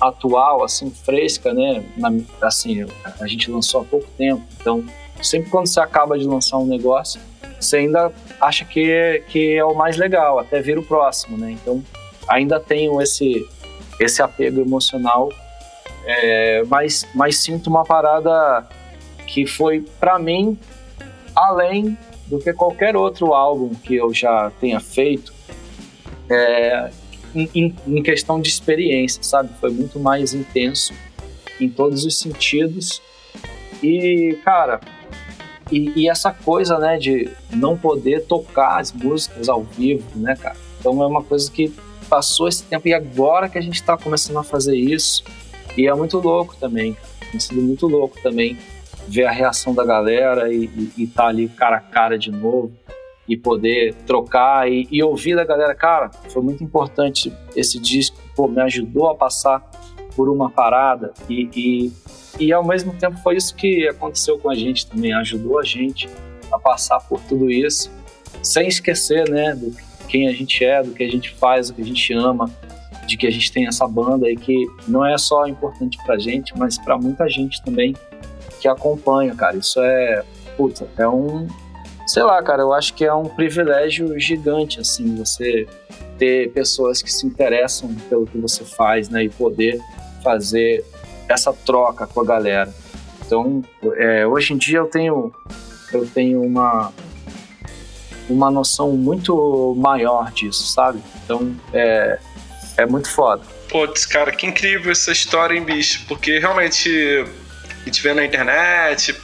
atual, 0.00 0.64
assim, 0.64 0.90
fresca, 0.90 1.54
né? 1.54 1.84
Na, 1.96 2.12
assim, 2.42 2.84
a 3.20 3.26
gente 3.26 3.48
lançou 3.48 3.82
há 3.82 3.84
pouco 3.84 4.08
tempo, 4.18 4.42
então 4.60 4.84
sempre 5.22 5.50
quando 5.50 5.68
você 5.68 5.78
acaba 5.78 6.18
de 6.18 6.26
lançar 6.26 6.58
um 6.58 6.66
negócio, 6.66 7.20
você 7.60 7.78
ainda 7.78 8.12
acha 8.40 8.64
que, 8.64 9.22
que 9.28 9.54
é 9.54 9.64
o 9.64 9.74
mais 9.74 9.96
legal, 9.96 10.38
até 10.38 10.60
vir 10.60 10.78
o 10.78 10.82
próximo, 10.82 11.36
né? 11.36 11.52
Então 11.52 11.82
ainda 12.28 12.58
tenho 12.58 13.00
esse 13.00 13.46
esse 14.00 14.20
apego 14.20 14.60
emocional 14.60 15.28
é, 16.04 16.62
mas, 16.64 17.06
mas 17.14 17.38
sinto 17.38 17.68
uma 17.68 17.82
parada 17.82 18.66
que 19.26 19.46
foi, 19.46 19.80
para 19.98 20.18
mim, 20.18 20.58
além 21.34 21.96
do 22.26 22.38
que 22.38 22.52
qualquer 22.52 22.94
outro 22.94 23.32
álbum 23.32 23.74
que 23.74 23.94
eu 23.94 24.12
já 24.12 24.52
tenha 24.60 24.80
feito, 24.80 25.32
é, 26.30 26.90
em, 27.34 27.74
em, 27.86 28.02
questão 28.02 28.40
de 28.40 28.48
experiência, 28.48 29.22
sabe? 29.22 29.50
Foi 29.60 29.70
muito 29.70 29.98
mais 29.98 30.34
intenso 30.34 30.92
em 31.60 31.68
todos 31.68 32.04
os 32.04 32.18
sentidos. 32.18 33.02
E, 33.82 34.38
cara, 34.44 34.80
e, 35.70 35.92
e, 35.96 36.08
essa 36.08 36.30
coisa, 36.30 36.78
né, 36.78 36.98
de 36.98 37.30
não 37.50 37.76
poder 37.76 38.26
tocar 38.26 38.80
as 38.80 38.92
músicas 38.92 39.48
ao 39.48 39.62
vivo, 39.62 40.04
né, 40.14 40.36
cara? 40.36 40.56
Então 40.78 41.02
é 41.02 41.06
uma 41.06 41.22
coisa 41.22 41.50
que 41.50 41.72
passou 42.08 42.48
esse 42.48 42.62
tempo 42.64 42.86
e 42.86 42.92
agora 42.92 43.48
que 43.48 43.56
a 43.56 43.60
gente 43.60 43.76
está 43.76 43.96
começando 43.96 44.38
a 44.38 44.44
fazer 44.44 44.76
isso, 44.76 45.24
e 45.76 45.88
é 45.88 45.94
muito 45.94 46.18
louco 46.18 46.54
também, 46.56 46.96
tem 47.30 47.40
sido 47.40 47.60
muito 47.62 47.86
louco 47.86 48.18
também 48.22 48.56
ver 49.08 49.24
a 49.24 49.30
reação 49.30 49.74
da 49.74 49.84
galera 49.84 50.52
e 50.52 50.70
estar 50.98 51.24
tá 51.24 51.28
ali 51.28 51.48
cara 51.48 51.76
a 51.76 51.80
cara 51.80 52.18
de 52.18 52.30
novo 52.30 52.72
e 53.28 53.36
poder 53.36 53.94
trocar 54.06 54.70
e, 54.70 54.86
e, 54.90 55.02
ouvir 55.02 55.34
da 55.34 55.44
galera, 55.44 55.74
cara, 55.74 56.10
foi 56.28 56.42
muito 56.42 56.62
importante 56.62 57.32
esse 57.56 57.78
disco, 57.78 58.16
pô, 58.36 58.46
me 58.46 58.60
ajudou 58.60 59.08
a 59.08 59.14
passar 59.14 59.62
por 60.16 60.28
uma 60.28 60.50
parada 60.50 61.12
e, 61.28 61.48
e, 61.54 61.92
e 62.38 62.52
ao 62.52 62.64
mesmo 62.64 62.92
tempo 62.94 63.16
foi 63.18 63.36
isso 63.36 63.54
que 63.54 63.88
aconteceu 63.88 64.38
com 64.38 64.50
a 64.50 64.54
gente 64.54 64.86
também, 64.86 65.12
ajudou 65.14 65.58
a 65.58 65.64
gente 65.64 66.08
a 66.52 66.58
passar 66.58 67.00
por 67.00 67.20
tudo 67.22 67.50
isso, 67.50 67.90
sem 68.42 68.68
esquecer, 68.68 69.28
né, 69.28 69.54
do 69.54 69.74
quem 70.08 70.28
a 70.28 70.32
gente 70.32 70.64
é, 70.64 70.82
do 70.82 70.92
que 70.92 71.02
a 71.02 71.10
gente 71.10 71.34
faz, 71.34 71.68
do 71.68 71.74
que 71.74 71.82
a 71.82 71.84
gente 71.84 72.12
ama, 72.12 72.50
de 73.06 73.16
que 73.16 73.26
a 73.26 73.30
gente 73.30 73.50
tem 73.52 73.66
essa 73.66 73.86
banda 73.86 74.30
e 74.30 74.36
que 74.36 74.66
não 74.86 75.04
é 75.04 75.16
só 75.18 75.46
importante 75.46 75.98
pra 76.04 76.18
gente, 76.18 76.56
mas 76.56 76.78
para 76.78 76.96
muita 76.96 77.28
gente 77.28 77.62
também 77.62 77.94
que 78.60 78.68
acompanha, 78.68 79.34
cara. 79.34 79.56
Isso 79.56 79.80
é, 79.80 80.24
puta, 80.56 80.88
é 80.96 81.08
um, 81.08 81.46
sei 82.06 82.22
lá, 82.22 82.42
cara, 82.42 82.62
eu 82.62 82.72
acho 82.72 82.94
que 82.94 83.04
é 83.04 83.12
um 83.12 83.24
privilégio 83.24 84.18
gigante, 84.18 84.80
assim, 84.80 85.16
você 85.16 85.66
ter 86.18 86.52
pessoas 86.52 87.02
que 87.02 87.12
se 87.12 87.26
interessam 87.26 87.94
pelo 88.08 88.26
que 88.26 88.38
você 88.38 88.64
faz, 88.64 89.08
né, 89.08 89.24
e 89.24 89.28
poder 89.28 89.80
fazer 90.24 90.84
essa 91.28 91.52
troca 91.52 92.06
com 92.06 92.20
a 92.20 92.24
galera. 92.24 92.74
Então, 93.24 93.62
é, 93.96 94.26
hoje 94.26 94.54
em 94.54 94.56
dia 94.56 94.78
eu 94.78 94.86
tenho, 94.86 95.32
eu 95.92 96.06
tenho 96.06 96.42
uma 96.42 96.92
uma 98.28 98.50
noção 98.50 98.92
muito 98.92 99.74
maior 99.76 100.32
disso, 100.32 100.66
sabe? 100.66 100.98
Então, 101.22 101.54
é, 101.72 102.18
é 102.78 102.86
muito 102.86 103.10
foda. 103.10 103.42
Putz, 103.68 104.06
cara, 104.06 104.32
que 104.32 104.46
incrível 104.46 104.90
essa 104.90 105.12
história, 105.12 105.54
hein, 105.54 105.62
bicho? 105.62 106.04
Porque 106.08 106.38
realmente 106.38 106.88
a 107.82 107.84
gente 107.84 108.02
vê 108.02 108.14
na 108.14 108.24
internet, 108.24 109.14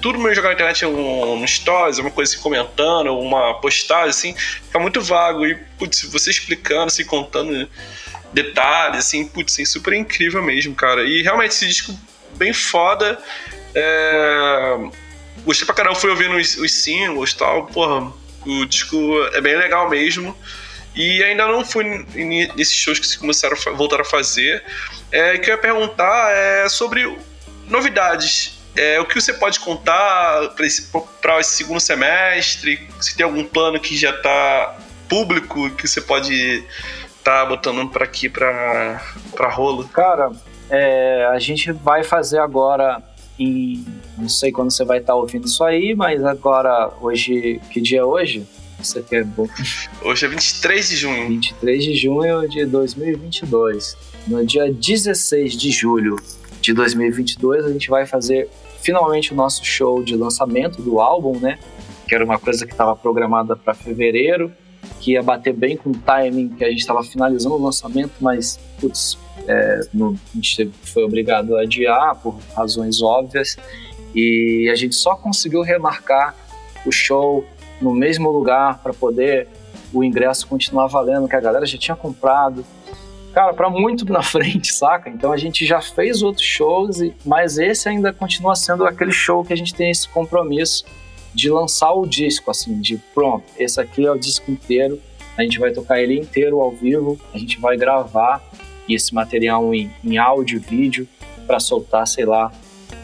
tudo 0.00 0.18
meio 0.18 0.34
jogar 0.34 0.48
na 0.48 0.54
internet 0.54 0.84
um, 0.86 1.34
um 1.34 1.46
stories, 1.46 1.98
uma 1.98 2.10
coisa 2.10 2.32
assim 2.32 2.42
comentando, 2.42 3.16
uma 3.18 3.54
postagem, 3.60 4.10
assim, 4.10 4.34
fica 4.36 4.78
muito 4.78 5.00
vago. 5.00 5.46
E, 5.46 5.54
putz, 5.78 6.02
você 6.10 6.30
explicando, 6.30 6.86
assim, 6.86 7.04
contando 7.04 7.68
detalhes, 8.32 9.06
assim, 9.06 9.26
putz, 9.26 9.54
assim, 9.54 9.64
super 9.64 9.92
incrível 9.92 10.42
mesmo, 10.42 10.74
cara. 10.74 11.04
E 11.04 11.22
realmente 11.22 11.52
esse 11.52 11.66
disco 11.66 11.98
bem 12.36 12.52
foda. 12.52 13.18
É... 13.74 14.76
Gostei 15.44 15.64
pra 15.64 15.74
caramba, 15.74 15.94
fui 15.94 16.10
ouvindo 16.10 16.36
os, 16.36 16.56
os 16.56 16.72
singles 16.82 17.30
e 17.30 17.36
tal, 17.36 17.66
porra, 17.66 18.12
o 18.44 18.64
disco 18.66 18.96
é 19.32 19.40
bem 19.40 19.56
legal 19.56 19.88
mesmo. 19.88 20.36
E 20.94 21.22
ainda 21.22 21.46
não 21.46 21.64
fui 21.64 21.84
nesses 22.56 22.74
shows 22.74 22.98
que 22.98 23.18
começaram 23.18 23.56
a 23.66 23.70
voltar 23.70 24.00
a 24.00 24.04
fazer. 24.04 24.62
É, 25.12 25.38
que 25.38 25.50
eu 25.50 25.54
ia 25.54 25.60
perguntar 25.60 26.32
é 26.32 26.68
sobre 26.68 27.16
novidades. 27.68 28.58
É, 28.76 29.00
o 29.00 29.04
que 29.04 29.14
você 29.20 29.32
pode 29.32 29.60
contar 29.60 30.48
para 30.50 30.66
esse, 30.66 30.88
esse, 31.38 31.54
segundo 31.54 31.80
semestre? 31.80 32.88
Se 33.00 33.16
tem 33.16 33.24
algum 33.24 33.44
plano 33.44 33.78
que 33.78 33.96
já 33.96 34.10
está 34.10 34.78
público 35.08 35.70
que 35.70 35.88
você 35.88 36.00
pode 36.00 36.64
tá 37.24 37.44
botando 37.44 37.88
para 37.88 38.04
aqui 38.04 38.28
para 38.28 39.00
rolo? 39.50 39.86
Cara, 39.88 40.30
é, 40.68 41.26
a 41.26 41.38
gente 41.38 41.72
vai 41.72 42.02
fazer 42.02 42.38
agora 42.38 43.02
em. 43.38 43.84
Não 44.16 44.28
sei 44.28 44.52
quando 44.52 44.70
você 44.70 44.84
vai 44.84 44.98
estar 44.98 45.12
tá 45.12 45.18
ouvindo 45.18 45.46
isso 45.46 45.64
aí, 45.64 45.94
mas 45.94 46.24
agora, 46.24 46.90
hoje. 47.00 47.60
Que 47.70 47.80
dia 47.80 48.00
é 48.00 48.04
hoje? 48.04 48.46
Isso 48.80 48.98
aqui 48.98 49.16
é 49.16 49.24
bom. 49.24 49.46
Hoje 50.02 50.24
é 50.24 50.28
23 50.28 50.88
de 50.88 50.96
junho. 50.96 51.28
23 51.28 51.84
de 51.84 51.94
junho 51.94 52.48
de 52.48 52.64
2022. 52.64 53.96
No 54.26 54.44
dia 54.44 54.72
16 54.72 55.56
de 55.56 55.70
julho 55.70 56.16
de 56.60 56.72
2022, 56.72 57.64
a 57.64 57.72
gente 57.72 57.90
vai 57.90 58.06
fazer 58.06 58.48
finalmente 58.80 59.32
o 59.32 59.36
nosso 59.36 59.64
show 59.64 60.02
de 60.02 60.16
lançamento 60.16 60.80
do 60.80 61.00
álbum, 61.00 61.38
né? 61.38 61.58
Que 62.08 62.14
era 62.14 62.24
uma 62.24 62.38
coisa 62.38 62.66
que 62.66 62.72
estava 62.72 62.96
programada 62.96 63.54
para 63.54 63.74
fevereiro, 63.74 64.52
que 65.00 65.12
ia 65.12 65.22
bater 65.22 65.54
bem 65.54 65.76
com 65.76 65.90
o 65.90 65.94
timing 65.94 66.50
que 66.50 66.64
a 66.64 66.70
gente 66.70 66.80
estava 66.80 67.02
finalizando 67.02 67.54
o 67.54 67.62
lançamento, 67.62 68.12
mas, 68.20 68.58
putz, 68.80 69.18
é, 69.46 69.80
no, 69.92 70.12
a 70.32 70.36
gente 70.36 70.70
foi 70.82 71.04
obrigado 71.04 71.56
a 71.56 71.62
adiar 71.62 72.16
por 72.16 72.38
razões 72.54 73.02
óbvias 73.02 73.56
e 74.14 74.68
a 74.70 74.74
gente 74.74 74.94
só 74.94 75.14
conseguiu 75.14 75.62
remarcar 75.62 76.34
o 76.84 76.92
show 76.92 77.44
no 77.80 77.92
mesmo 77.92 78.30
lugar 78.30 78.78
para 78.82 78.92
poder 78.92 79.48
o 79.92 80.04
ingresso 80.04 80.46
continuar 80.46 80.86
valendo, 80.86 81.28
que 81.28 81.36
a 81.36 81.40
galera 81.40 81.66
já 81.66 81.78
tinha 81.78 81.96
comprado. 81.96 82.64
Cara, 83.32 83.54
para 83.54 83.70
muito 83.70 84.04
na 84.10 84.22
frente, 84.22 84.72
saca? 84.72 85.08
Então 85.08 85.32
a 85.32 85.36
gente 85.36 85.64
já 85.64 85.80
fez 85.80 86.22
outros 86.22 86.46
shows, 86.46 86.98
mas 87.24 87.58
esse 87.58 87.88
ainda 87.88 88.12
continua 88.12 88.54
sendo 88.54 88.84
aquele 88.84 89.12
show 89.12 89.44
que 89.44 89.52
a 89.52 89.56
gente 89.56 89.74
tem 89.74 89.90
esse 89.90 90.08
compromisso 90.08 90.84
de 91.34 91.50
lançar 91.50 91.92
o 91.92 92.06
disco, 92.06 92.50
assim, 92.50 92.80
de 92.80 92.96
pronto, 93.14 93.44
esse 93.58 93.80
aqui 93.80 94.06
é 94.06 94.10
o 94.10 94.18
disco 94.18 94.50
inteiro, 94.50 95.00
a 95.36 95.42
gente 95.42 95.58
vai 95.58 95.72
tocar 95.72 96.00
ele 96.00 96.18
inteiro 96.18 96.60
ao 96.60 96.70
vivo, 96.70 97.18
a 97.32 97.38
gente 97.38 97.58
vai 97.60 97.76
gravar 97.76 98.42
esse 98.88 99.14
material 99.14 99.72
em, 99.74 99.90
em 100.04 100.18
áudio, 100.18 100.60
vídeo, 100.60 101.08
para 101.46 101.60
soltar, 101.60 102.06
sei 102.06 102.24
lá, 102.24 102.52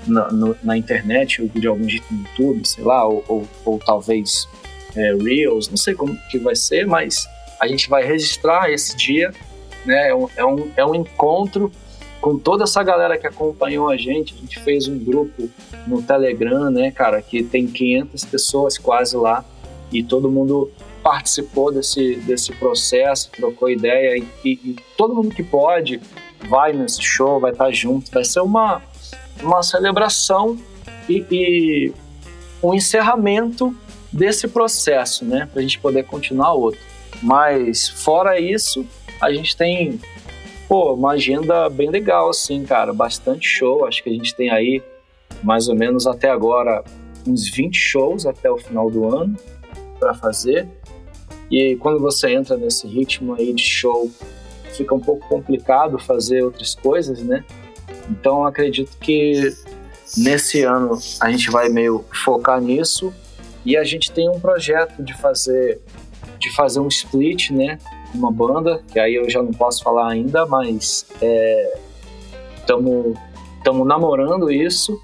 na, 0.06 0.30
no, 0.30 0.56
na 0.62 0.76
internet, 0.76 1.42
ou 1.42 1.48
de 1.48 1.66
algum 1.66 1.88
jeito 1.88 2.06
no 2.12 2.20
YouTube, 2.20 2.66
sei 2.66 2.84
lá, 2.84 3.06
ou, 3.06 3.24
ou, 3.28 3.48
ou 3.64 3.78
talvez 3.78 4.48
é, 4.94 5.14
Reels, 5.14 5.68
não 5.68 5.76
sei 5.76 5.94
como 5.94 6.16
que 6.30 6.38
vai 6.38 6.56
ser, 6.56 6.86
mas 6.86 7.28
a 7.60 7.66
gente 7.66 7.88
vai 7.88 8.04
registrar 8.04 8.70
esse 8.70 8.96
dia, 8.96 9.32
né? 9.84 10.10
É 10.10 10.14
um, 10.14 10.28
é 10.36 10.44
um, 10.44 10.72
é 10.76 10.86
um 10.86 10.94
encontro 10.94 11.70
com 12.26 12.36
toda 12.36 12.64
essa 12.64 12.82
galera 12.82 13.16
que 13.16 13.24
acompanhou 13.24 13.88
a 13.88 13.96
gente. 13.96 14.34
A 14.34 14.38
gente 14.38 14.58
fez 14.58 14.88
um 14.88 14.98
grupo 14.98 15.48
no 15.86 16.02
Telegram, 16.02 16.68
né, 16.70 16.90
cara, 16.90 17.22
que 17.22 17.40
tem 17.44 17.68
500 17.68 18.24
pessoas 18.24 18.76
quase 18.76 19.16
lá 19.16 19.44
e 19.92 20.02
todo 20.02 20.28
mundo 20.28 20.68
participou 21.04 21.70
desse, 21.70 22.16
desse 22.16 22.52
processo, 22.54 23.30
trocou 23.30 23.70
ideia 23.70 24.18
e, 24.18 24.26
e, 24.44 24.52
e 24.70 24.76
todo 24.96 25.14
mundo 25.14 25.32
que 25.32 25.44
pode 25.44 26.00
vai 26.48 26.72
nesse 26.72 27.00
show, 27.00 27.38
vai 27.38 27.52
estar 27.52 27.70
junto. 27.70 28.10
Vai 28.10 28.24
ser 28.24 28.40
uma, 28.40 28.82
uma 29.40 29.62
celebração 29.62 30.58
e, 31.08 31.24
e 31.30 31.92
um 32.60 32.74
encerramento 32.74 33.72
desse 34.12 34.48
processo, 34.48 35.24
né, 35.24 35.48
para 35.52 35.60
a 35.60 35.62
gente 35.62 35.78
poder 35.78 36.02
continuar 36.02 36.54
outro. 36.54 36.80
Mas 37.22 37.88
fora 37.88 38.40
isso, 38.40 38.84
a 39.20 39.32
gente 39.32 39.56
tem 39.56 40.00
pô, 40.68 40.94
uma 40.94 41.12
agenda 41.12 41.68
bem 41.68 41.90
legal, 41.90 42.28
assim, 42.28 42.64
cara, 42.64 42.92
bastante 42.92 43.48
show. 43.48 43.84
Acho 43.86 44.02
que 44.02 44.10
a 44.10 44.12
gente 44.12 44.34
tem 44.34 44.50
aí 44.50 44.82
mais 45.42 45.68
ou 45.68 45.74
menos 45.74 46.06
até 46.06 46.30
agora 46.30 46.82
uns 47.26 47.48
20 47.50 47.74
shows 47.74 48.26
até 48.26 48.50
o 48.50 48.56
final 48.56 48.90
do 48.90 49.08
ano 49.08 49.36
para 49.98 50.14
fazer. 50.14 50.68
E 51.50 51.76
quando 51.76 52.00
você 52.00 52.32
entra 52.32 52.56
nesse 52.56 52.86
ritmo 52.86 53.34
aí 53.34 53.52
de 53.52 53.62
show, 53.62 54.10
fica 54.72 54.94
um 54.94 55.00
pouco 55.00 55.26
complicado 55.28 55.98
fazer 55.98 56.42
outras 56.42 56.74
coisas, 56.74 57.22
né? 57.22 57.44
Então 58.10 58.44
acredito 58.44 58.96
que 58.98 59.54
nesse 60.16 60.62
ano 60.62 60.98
a 61.20 61.30
gente 61.30 61.50
vai 61.50 61.68
meio 61.68 62.04
focar 62.24 62.60
nisso 62.60 63.12
e 63.64 63.76
a 63.76 63.84
gente 63.84 64.10
tem 64.12 64.28
um 64.28 64.38
projeto 64.38 65.02
de 65.02 65.14
fazer 65.14 65.80
de 66.38 66.54
fazer 66.54 66.80
um 66.80 66.88
split, 66.88 67.50
né? 67.50 67.78
Uma 68.16 68.32
banda, 68.32 68.82
que 68.90 68.98
aí 68.98 69.14
eu 69.14 69.28
já 69.28 69.42
não 69.42 69.52
posso 69.52 69.82
falar 69.82 70.10
ainda, 70.10 70.46
mas 70.46 71.06
estamos 72.60 73.16
é, 73.66 73.84
namorando 73.84 74.50
isso. 74.50 75.00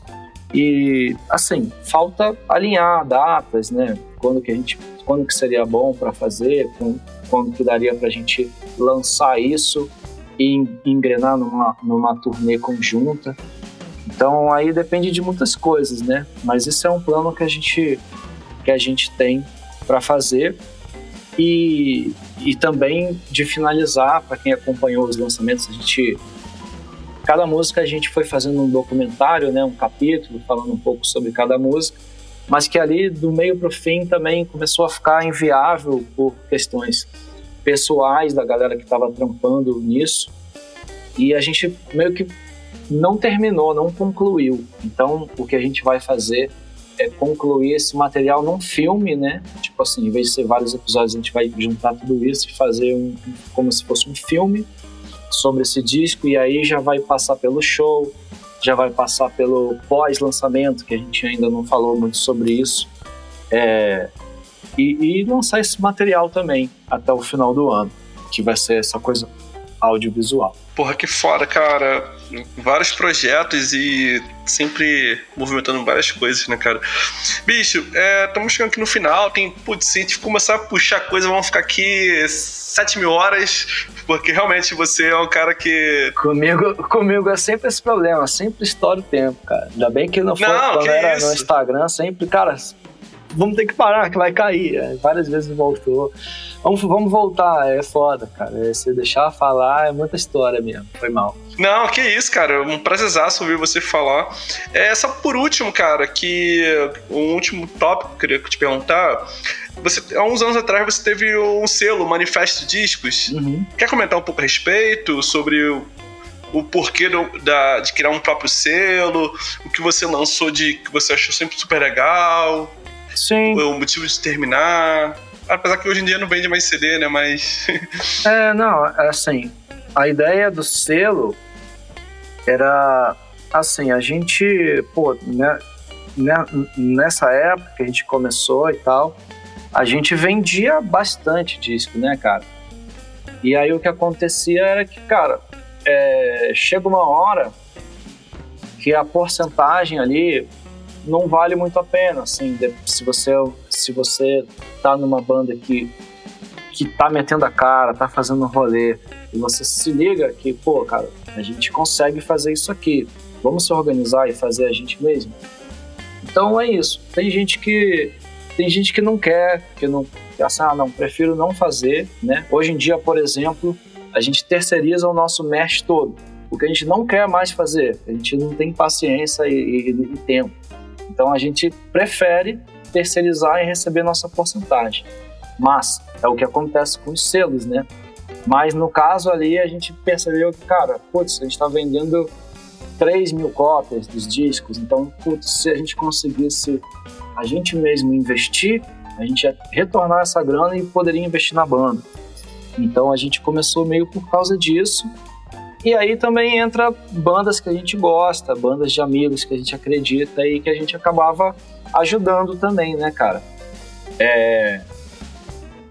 E 0.54 1.16
assim, 1.28 1.70
falta 1.82 2.36
alinhar 2.48 3.06
datas, 3.06 3.70
né? 3.70 3.98
Quando 4.18 4.40
que 4.40 4.50
a 4.50 4.54
gente, 4.54 4.78
quando 5.04 5.26
que 5.26 5.34
seria 5.34 5.64
bom 5.64 5.92
para 5.94 6.12
fazer, 6.12 6.70
quando 7.28 7.52
que 7.52 7.64
daria 7.64 7.94
para 7.94 8.08
a 8.08 8.10
gente 8.10 8.50
lançar 8.78 9.40
isso 9.40 9.90
e 10.38 10.66
engrenar 10.84 11.36
numa, 11.36 11.76
numa 11.82 12.16
turnê 12.16 12.58
conjunta. 12.58 13.36
Então 14.06 14.52
aí 14.52 14.72
depende 14.72 15.10
de 15.10 15.22
muitas 15.22 15.54
coisas, 15.54 16.02
né? 16.02 16.26
Mas 16.44 16.66
isso 16.66 16.86
é 16.86 16.90
um 16.90 17.00
plano 17.00 17.32
que 17.34 17.42
a 17.42 17.48
gente 17.48 17.98
que 18.64 18.70
a 18.70 18.78
gente 18.78 19.10
tem 19.16 19.44
para 19.86 20.00
fazer 20.00 20.56
e, 21.38 22.12
e 22.40 22.54
também 22.54 23.20
de 23.30 23.44
finalizar 23.44 24.22
para 24.22 24.36
quem 24.36 24.52
acompanhou 24.52 25.04
os 25.04 25.16
lançamentos 25.16 25.68
a 25.68 25.72
gente 25.72 26.18
cada 27.24 27.46
música 27.46 27.80
a 27.80 27.86
gente 27.86 28.08
foi 28.08 28.24
fazendo 28.24 28.60
um 28.62 28.68
documentário 28.68 29.50
né 29.50 29.64
um 29.64 29.74
capítulo 29.74 30.40
falando 30.46 30.72
um 30.72 30.78
pouco 30.78 31.06
sobre 31.06 31.32
cada 31.32 31.58
música 31.58 31.98
mas 32.48 32.68
que 32.68 32.78
ali 32.78 33.08
do 33.08 33.32
meio 33.32 33.56
para 33.56 33.68
o 33.68 33.72
fim 33.72 34.04
também 34.04 34.44
começou 34.44 34.84
a 34.84 34.88
ficar 34.88 35.24
inviável 35.24 36.04
por 36.16 36.34
questões 36.50 37.06
pessoais 37.64 38.34
da 38.34 38.44
galera 38.44 38.76
que 38.76 38.82
estava 38.82 39.10
trampando 39.12 39.80
nisso 39.80 40.30
e 41.16 41.34
a 41.34 41.40
gente 41.40 41.74
meio 41.92 42.12
que 42.12 42.26
não 42.90 43.16
terminou, 43.16 43.74
não 43.74 43.92
concluiu. 43.92 44.64
Então, 44.84 45.28
o 45.38 45.46
que 45.46 45.56
a 45.56 45.60
gente 45.60 45.82
vai 45.82 46.00
fazer 46.00 46.50
é, 46.98 47.08
concluir 47.08 47.74
esse 47.74 47.96
material 47.96 48.42
num 48.42 48.60
filme, 48.60 49.16
né? 49.16 49.42
Tipo 49.60 49.82
assim, 49.82 50.06
em 50.06 50.10
vez 50.10 50.28
de 50.28 50.34
ser 50.34 50.44
vários 50.44 50.74
episódios, 50.74 51.14
a 51.14 51.16
gente 51.16 51.32
vai 51.32 51.52
juntar 51.56 51.94
tudo 51.94 52.24
isso 52.24 52.48
e 52.48 52.54
fazer 52.54 52.94
um, 52.94 53.14
como 53.52 53.70
se 53.70 53.84
fosse 53.84 54.08
um 54.08 54.14
filme 54.14 54.66
sobre 55.30 55.62
esse 55.62 55.82
disco 55.82 56.28
e 56.28 56.36
aí 56.36 56.62
já 56.62 56.78
vai 56.78 57.00
passar 57.00 57.36
pelo 57.36 57.60
show, 57.62 58.12
já 58.62 58.74
vai 58.74 58.90
passar 58.90 59.30
pelo 59.30 59.76
pós-lançamento, 59.88 60.84
que 60.84 60.94
a 60.94 60.98
gente 60.98 61.26
ainda 61.26 61.48
não 61.48 61.64
falou 61.64 61.98
muito 61.98 62.16
sobre 62.16 62.52
isso, 62.52 62.88
é, 63.50 64.08
e, 64.78 65.20
e 65.20 65.24
lançar 65.24 65.60
esse 65.60 65.80
material 65.80 66.30
também 66.30 66.70
até 66.88 67.12
o 67.12 67.20
final 67.20 67.52
do 67.52 67.70
ano, 67.70 67.90
que 68.30 68.42
vai 68.42 68.56
ser 68.56 68.78
essa 68.78 68.98
coisa 68.98 69.28
audiovisual. 69.82 70.56
Porra, 70.74 70.94
que 70.94 71.06
foda, 71.06 71.46
cara. 71.46 72.10
Vários 72.56 72.92
projetos 72.92 73.74
e 73.74 74.22
sempre 74.46 75.20
movimentando 75.36 75.84
várias 75.84 76.10
coisas, 76.10 76.48
né, 76.48 76.56
cara? 76.56 76.80
Bicho, 77.44 77.84
estamos 78.26 78.46
é, 78.46 78.48
chegando 78.48 78.68
aqui 78.68 78.80
no 78.80 78.86
final. 78.86 79.30
Tem, 79.30 79.50
putz, 79.50 79.86
se 79.86 79.98
a 79.98 80.02
gente 80.02 80.18
começar 80.18 80.54
a 80.54 80.58
puxar 80.58 81.00
coisa, 81.00 81.28
vamos 81.28 81.46
ficar 81.46 81.60
aqui 81.60 82.26
sete 82.28 82.98
mil 82.98 83.10
horas, 83.10 83.86
porque 84.06 84.32
realmente 84.32 84.74
você 84.74 85.08
é 85.08 85.16
um 85.16 85.28
cara 85.28 85.54
que. 85.54 86.10
Comigo, 86.16 86.74
comigo 86.88 87.28
é 87.28 87.36
sempre 87.36 87.68
esse 87.68 87.82
problema, 87.82 88.26
sempre 88.26 88.64
estoura 88.64 89.00
o 89.00 89.02
tempo, 89.02 89.44
cara. 89.46 89.68
Ainda 89.70 89.90
bem 89.90 90.08
que 90.08 90.22
não 90.22 90.34
foi 90.34 90.48
não, 90.48 90.74
quando 90.74 90.88
era 90.88 91.18
isso? 91.18 91.26
no 91.26 91.34
Instagram, 91.34 91.88
sempre, 91.88 92.26
cara, 92.26 92.56
vamos 93.32 93.56
ter 93.56 93.66
que 93.66 93.74
parar, 93.74 94.10
que 94.10 94.18
vai 94.18 94.32
cair. 94.32 94.76
É, 94.76 94.94
várias 94.96 95.28
vezes 95.28 95.54
voltou. 95.56 96.12
Vamos, 96.62 96.80
vamos 96.82 97.10
voltar, 97.10 97.68
é 97.68 97.82
foda, 97.82 98.30
cara. 98.38 98.68
É, 98.68 98.72
se 98.72 98.92
deixar 98.94 99.30
falar 99.32 99.88
é 99.88 99.92
muita 99.92 100.14
história 100.14 100.60
mesmo. 100.60 100.86
Foi 100.94 101.08
mal. 101.08 101.36
Não, 101.58 101.88
que 101.88 102.00
isso, 102.00 102.30
cara. 102.30 102.62
Um 102.62 102.78
prazerzaço 102.78 103.42
ouvir 103.42 103.56
você 103.56 103.80
falar. 103.80 104.28
É, 104.72 104.94
só 104.94 105.08
por 105.08 105.34
último, 105.34 105.72
cara, 105.72 106.06
que 106.06 106.64
um 107.10 107.34
último 107.34 107.66
tópico 107.66 108.10
que 108.10 108.14
eu 108.14 108.20
queria 108.20 108.38
te 108.38 108.58
perguntar. 108.58 109.26
Você, 109.82 110.16
há 110.16 110.22
uns 110.22 110.42
anos 110.42 110.56
atrás 110.56 110.84
você 110.84 111.02
teve 111.02 111.36
um 111.36 111.66
selo, 111.66 112.06
Manifesto 112.06 112.66
Discos. 112.66 113.28
Uhum. 113.30 113.66
Quer 113.76 113.88
comentar 113.88 114.18
um 114.18 114.22
pouco 114.22 114.40
a 114.40 114.44
respeito 114.44 115.20
sobre 115.22 115.62
o, 115.64 115.84
o 116.52 116.62
porquê 116.62 117.08
do, 117.08 117.26
da, 117.40 117.80
de 117.80 117.92
criar 117.92 118.10
um 118.10 118.20
próprio 118.20 118.48
selo, 118.48 119.34
o 119.64 119.70
que 119.70 119.80
você 119.80 120.06
lançou 120.06 120.50
de 120.50 120.74
que 120.74 120.92
você 120.92 121.14
achou 121.14 121.32
sempre 121.32 121.58
super 121.58 121.80
legal? 121.80 122.72
Sim. 123.14 123.54
O 123.60 123.78
motivo 123.78 124.06
de 124.06 124.20
terminar. 124.20 125.16
Apesar 125.48 125.76
que 125.76 125.88
hoje 125.88 126.00
em 126.00 126.04
dia 126.04 126.18
não 126.18 126.28
vende 126.28 126.48
mais 126.48 126.64
CD, 126.64 126.98
né? 126.98 127.08
Mas. 127.08 127.66
é, 128.24 128.54
não, 128.54 128.86
é 128.86 129.08
assim. 129.08 129.50
A 129.94 130.08
ideia 130.08 130.50
do 130.50 130.62
selo 130.62 131.34
era 132.46 133.16
assim, 133.52 133.90
a 133.90 134.00
gente, 134.00 134.82
pô, 134.94 135.16
né, 135.22 135.58
né, 136.16 136.34
nessa 136.76 137.30
época 137.30 137.72
que 137.76 137.82
a 137.82 137.86
gente 137.86 138.04
começou 138.04 138.70
e 138.70 138.76
tal, 138.76 139.16
a 139.72 139.84
gente 139.84 140.14
vendia 140.14 140.80
bastante 140.80 141.60
disco, 141.60 141.98
né, 141.98 142.16
cara? 142.16 142.44
E 143.42 143.56
aí 143.56 143.72
o 143.72 143.80
que 143.80 143.88
acontecia 143.88 144.64
era 144.64 144.84
que, 144.84 145.00
cara, 145.02 145.40
é, 145.84 146.52
chega 146.54 146.88
uma 146.88 147.06
hora 147.06 147.52
que 148.78 148.94
a 148.94 149.04
porcentagem 149.04 149.98
ali 149.98 150.48
não 151.04 151.26
vale 151.26 151.54
muito 151.54 151.78
a 151.78 151.84
pena, 151.84 152.22
assim, 152.22 152.58
se 152.86 153.04
você 153.04 153.32
se 153.68 153.92
você 153.92 154.44
tá 154.82 154.96
numa 154.96 155.20
banda 155.20 155.54
que 155.56 155.90
que 156.72 156.86
tá 156.86 157.10
metendo 157.10 157.44
a 157.44 157.50
cara, 157.50 157.92
tá 157.92 158.08
fazendo 158.08 158.42
um 158.42 158.46
rolê 158.46 158.98
e 159.32 159.38
você 159.38 159.62
se 159.62 159.92
liga 159.92 160.32
que, 160.32 160.52
pô, 160.52 160.84
cara, 160.84 161.08
a 161.36 161.42
gente 161.42 161.70
consegue 161.70 162.20
fazer 162.20 162.52
isso 162.52 162.72
aqui. 162.72 163.06
Vamos 163.42 163.66
se 163.66 163.72
organizar 163.72 164.28
e 164.28 164.32
fazer 164.32 164.66
a 164.66 164.72
gente 164.72 165.02
mesmo. 165.02 165.32
Então 166.24 166.58
é 166.60 166.66
isso. 166.66 167.00
Tem 167.12 167.30
gente 167.30 167.58
que 167.58 168.12
tem 168.56 168.68
gente 168.68 168.92
que 168.92 169.00
não 169.00 169.16
quer, 169.16 169.62
que 169.76 169.86
não, 169.86 170.06
assim, 170.40 170.62
ah, 170.62 170.74
não, 170.74 170.90
prefiro 170.90 171.34
não 171.34 171.54
fazer, 171.54 172.08
né? 172.22 172.46
Hoje 172.50 172.72
em 172.72 172.76
dia, 172.76 172.98
por 172.98 173.18
exemplo, 173.18 173.76
a 174.12 174.20
gente 174.20 174.44
terceiriza 174.44 175.08
o 175.08 175.14
nosso 175.14 175.42
mesh 175.42 175.80
todo, 175.82 176.14
porque 176.50 176.66
a 176.66 176.68
gente 176.68 176.84
não 176.84 177.06
quer 177.06 177.26
mais 177.26 177.50
fazer, 177.50 177.98
a 178.06 178.10
gente 178.12 178.36
não 178.36 178.54
tem 178.54 178.72
paciência 178.72 179.48
e, 179.48 179.54
e, 179.54 179.90
e 179.90 180.16
tempo. 180.18 180.50
Então 181.12 181.30
a 181.30 181.38
gente 181.38 181.70
prefere 181.92 182.58
terceirizar 182.90 183.62
e 183.62 183.66
receber 183.66 184.02
nossa 184.02 184.28
porcentagem. 184.28 185.04
Mas 185.58 186.00
é 186.22 186.26
o 186.26 186.34
que 186.34 186.44
acontece 186.44 186.98
com 186.98 187.10
os 187.10 187.28
selos, 187.28 187.66
né? 187.66 187.86
Mas 188.46 188.72
no 188.72 188.88
caso 188.88 189.30
ali 189.30 189.58
a 189.58 189.66
gente 189.66 189.92
percebeu 189.92 190.50
que, 190.50 190.64
cara, 190.64 190.98
putz, 191.12 191.38
a 191.40 191.44
gente 191.44 191.52
está 191.52 191.68
vendendo 191.68 192.28
3 192.98 193.32
mil 193.32 193.50
cópias 193.50 194.06
dos 194.06 194.26
discos, 194.26 194.78
então, 194.78 195.12
putz, 195.22 195.62
se 195.62 195.70
a 195.70 195.74
gente 195.74 195.94
conseguisse 195.94 196.80
a 197.36 197.44
gente 197.44 197.76
mesmo 197.76 198.12
investir, 198.14 198.82
a 199.18 199.26
gente 199.26 199.44
ia 199.44 199.56
retornar 199.70 200.22
essa 200.22 200.42
grana 200.42 200.76
e 200.76 200.82
poderia 200.82 201.24
investir 201.24 201.54
na 201.54 201.66
banda. 201.66 202.02
Então 202.78 203.12
a 203.12 203.16
gente 203.16 203.40
começou 203.40 203.84
meio 203.84 204.06
por 204.06 204.28
causa 204.30 204.56
disso 204.56 205.06
e 205.84 205.94
aí 205.94 206.16
também 206.16 206.58
entra 206.58 206.94
bandas 207.10 207.58
que 207.58 207.68
a 207.68 207.72
gente 207.72 207.96
gosta, 207.96 208.54
bandas 208.54 208.92
de 208.92 209.00
amigos 209.00 209.44
que 209.44 209.54
a 209.54 209.56
gente 209.56 209.74
acredita 209.74 210.46
e 210.46 210.60
que 210.60 210.70
a 210.70 210.74
gente 210.74 210.94
acabava 210.94 211.56
ajudando 211.94 212.56
também, 212.56 212.96
né, 212.96 213.10
cara? 213.10 213.42
É... 214.18 214.80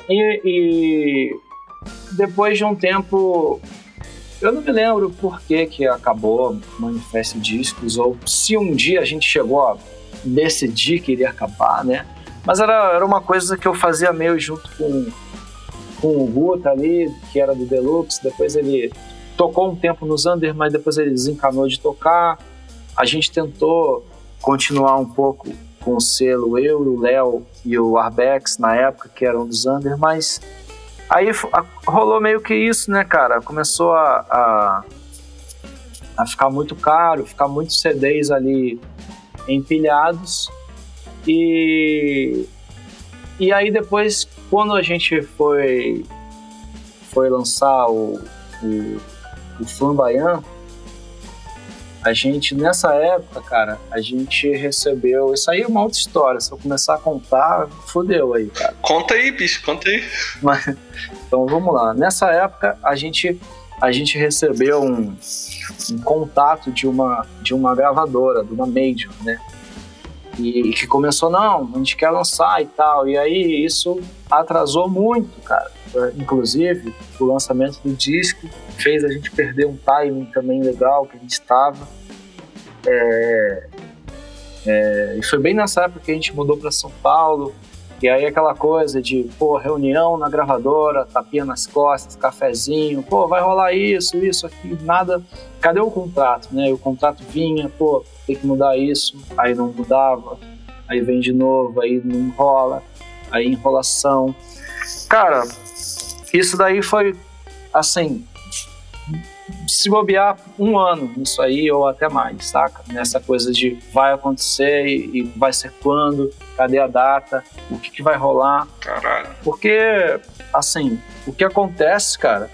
E, 0.10 0.42
e 0.46 1.40
depois 2.14 2.58
de 2.58 2.64
um 2.64 2.74
tempo, 2.74 3.60
eu 4.42 4.52
não 4.52 4.62
me 4.62 4.72
lembro 4.72 5.10
por 5.10 5.42
que, 5.42 5.66
que 5.66 5.86
acabou 5.86 6.58
Manifesto 6.80 7.38
Discos, 7.40 7.98
ou 7.98 8.18
se 8.26 8.58
um 8.58 8.74
dia 8.74 9.02
a 9.02 9.06
gente 9.06 9.26
chegou 9.26 9.62
a 9.62 9.78
decidir 10.24 11.02
que 11.02 11.12
iria 11.12 11.30
acabar, 11.30 11.84
né? 11.84 12.06
Mas 12.46 12.60
era, 12.60 12.94
era 12.94 13.06
uma 13.06 13.22
coisa 13.22 13.58
que 13.58 13.68
eu 13.68 13.74
fazia 13.74 14.12
meio 14.12 14.40
junto 14.40 14.70
com, 14.78 15.12
com 16.00 16.24
o 16.24 16.28
Guta 16.28 16.70
ali, 16.70 17.14
que 17.32 17.40
era 17.40 17.54
do 17.54 17.66
Deluxe, 17.66 18.24
depois 18.24 18.56
ele 18.56 18.92
tocou 19.42 19.72
um 19.72 19.76
tempo 19.76 20.06
no 20.06 20.16
Zander, 20.16 20.54
mas 20.54 20.72
depois 20.72 21.00
ele 21.00 21.10
desencanou 21.10 21.68
de 21.68 21.80
tocar. 21.80 22.38
A 22.96 23.06
gente 23.06 23.32
tentou 23.32 24.06
continuar 24.40 24.98
um 24.98 25.06
pouco 25.06 25.50
com 25.80 25.96
o 25.96 26.00
selo, 26.00 26.60
eu, 26.60 26.80
o 26.80 27.00
Léo 27.00 27.44
e 27.66 27.80
o 27.80 27.98
Arbex 27.98 28.60
na 28.60 28.76
época, 28.76 29.10
que 29.10 29.26
eram 29.26 29.48
do 29.48 29.52
Zander, 29.52 29.98
mas 29.98 30.40
aí 31.10 31.32
rolou 31.88 32.22
meio 32.22 32.40
que 32.40 32.54
isso, 32.54 32.92
né, 32.92 33.04
cara? 33.04 33.42
Começou 33.42 33.94
a, 33.94 34.26
a, 34.30 34.84
a 36.18 36.26
ficar 36.28 36.52
muito 36.52 36.76
caro, 36.76 37.26
ficar 37.26 37.48
muitos 37.48 37.82
CDs 37.82 38.30
ali 38.30 38.80
empilhados 39.48 40.52
e 41.26 42.46
e 43.40 43.52
aí 43.52 43.72
depois 43.72 44.28
quando 44.52 44.74
a 44.76 44.84
gente 44.84 45.24
foi 45.24 46.06
foi 47.10 47.28
lançar 47.28 47.88
o, 47.88 48.20
o 48.62 49.11
o 49.62 49.66
Flamboyant, 49.66 50.44
a 52.04 52.14
gente, 52.14 52.56
nessa 52.56 52.94
época, 52.96 53.42
cara, 53.42 53.80
a 53.92 54.02
gente 54.02 54.50
recebeu. 54.50 55.34
Isso 55.34 55.52
aí 55.52 55.62
é 55.62 55.68
uma 55.68 55.84
outra 55.84 56.00
história. 56.00 56.40
Se 56.40 56.52
eu 56.52 56.58
começar 56.58 56.96
a 56.96 56.98
contar, 56.98 57.68
fodeu 57.86 58.34
aí, 58.34 58.48
cara. 58.48 58.74
Conta 58.82 59.14
aí, 59.14 59.32
bicho, 59.32 59.64
conta 59.64 59.88
aí. 59.88 60.04
Mas, 60.42 60.76
então 61.28 61.46
vamos 61.46 61.74
lá. 61.74 61.94
Nessa 61.94 62.32
época, 62.32 62.76
a 62.82 62.96
gente, 62.96 63.40
a 63.80 63.92
gente 63.92 64.18
recebeu 64.18 64.82
um, 64.82 65.16
um 65.92 66.02
contato 66.04 66.72
de 66.72 66.88
uma, 66.88 67.28
de 67.44 67.54
uma 67.54 67.76
gravadora, 67.76 68.44
de 68.44 68.52
uma 68.52 68.66
major, 68.66 69.14
né? 69.22 69.40
E, 70.40 70.70
e 70.70 70.74
que 70.74 70.88
começou, 70.88 71.30
não, 71.30 71.70
a 71.72 71.78
gente 71.78 71.96
quer 71.96 72.10
lançar 72.10 72.64
e 72.64 72.66
tal. 72.66 73.08
E 73.08 73.16
aí 73.16 73.64
isso 73.64 74.02
atrasou 74.28 74.90
muito, 74.90 75.40
cara 75.42 75.81
inclusive 76.16 76.94
o 77.20 77.26
lançamento 77.26 77.80
do 77.84 77.94
disco 77.94 78.48
fez 78.78 79.04
a 79.04 79.10
gente 79.10 79.32
perder 79.32 79.68
um 79.68 79.78
timing 79.78 80.26
também 80.26 80.62
legal 80.62 81.06
que 81.06 81.18
a 81.18 81.20
gente 81.20 81.34
estava. 81.34 81.88
É, 82.86 83.68
é, 84.66 85.16
e 85.18 85.24
foi 85.24 85.40
bem 85.40 85.54
nessa 85.54 85.84
época 85.84 86.02
que 86.06 86.12
a 86.12 86.14
gente 86.14 86.36
mudou 86.36 86.58
para 86.58 86.72
São 86.72 86.92
Paulo. 87.02 87.54
E 88.02 88.10
aí 88.10 88.26
aquela 88.26 88.56
coisa 88.56 89.00
de, 89.00 89.30
pô, 89.38 89.58
reunião 89.58 90.18
na 90.18 90.28
gravadora, 90.28 91.06
tapinha 91.06 91.46
nas 91.46 91.68
costas, 91.68 92.16
cafezinho, 92.16 93.04
pô, 93.04 93.28
vai 93.28 93.42
rolar 93.42 93.74
isso, 93.74 94.18
isso 94.18 94.48
aqui, 94.48 94.76
nada. 94.82 95.22
Cadê 95.60 95.80
o 95.80 95.92
contrato, 95.92 96.50
né? 96.52 96.72
O 96.74 96.80
contrato 96.80 97.24
vinha, 97.30 97.70
pô, 97.70 98.04
tem 98.26 98.36
que 98.36 98.48
mudar 98.48 98.76
isso, 98.76 99.16
aí 99.38 99.54
não 99.54 99.68
mudava, 99.68 100.40
aí 100.88 101.00
vem 101.00 101.20
de 101.20 101.32
novo, 101.32 101.80
aí 101.80 102.02
não 102.04 102.20
enrola, 102.20 102.82
aí 103.30 103.46
enrolação. 103.46 104.34
Cara, 105.08 105.44
isso 106.34 106.58
daí 106.58 106.82
foi, 106.82 107.16
assim, 107.74 108.26
se 109.68 109.90
bobear 109.90 110.38
um 110.58 110.78
ano 110.78 111.12
nisso 111.16 111.42
aí 111.42 111.72
ou 111.72 111.88
até 111.88 112.10
mais, 112.10 112.48
saca? 112.48 112.84
Nessa 112.88 113.20
coisa 113.20 113.52
de 113.52 113.78
vai 113.94 114.14
acontecer 114.14 114.86
e, 114.86 115.20
e 115.20 115.24
vai 115.36 115.54
ser 115.54 115.72
quando, 115.82 116.32
cadê 116.56 116.80
a 116.80 116.88
data, 116.88 117.44
o 117.70 117.78
que, 117.78 117.90
que 117.90 118.04
vai 118.04 118.18
rolar. 118.18 118.68
Caralho. 118.80 119.30
Porque, 119.44 120.20
assim, 120.54 121.00
o 121.26 121.34
que 121.34 121.44
acontece, 121.44 122.18
cara, 122.18 122.50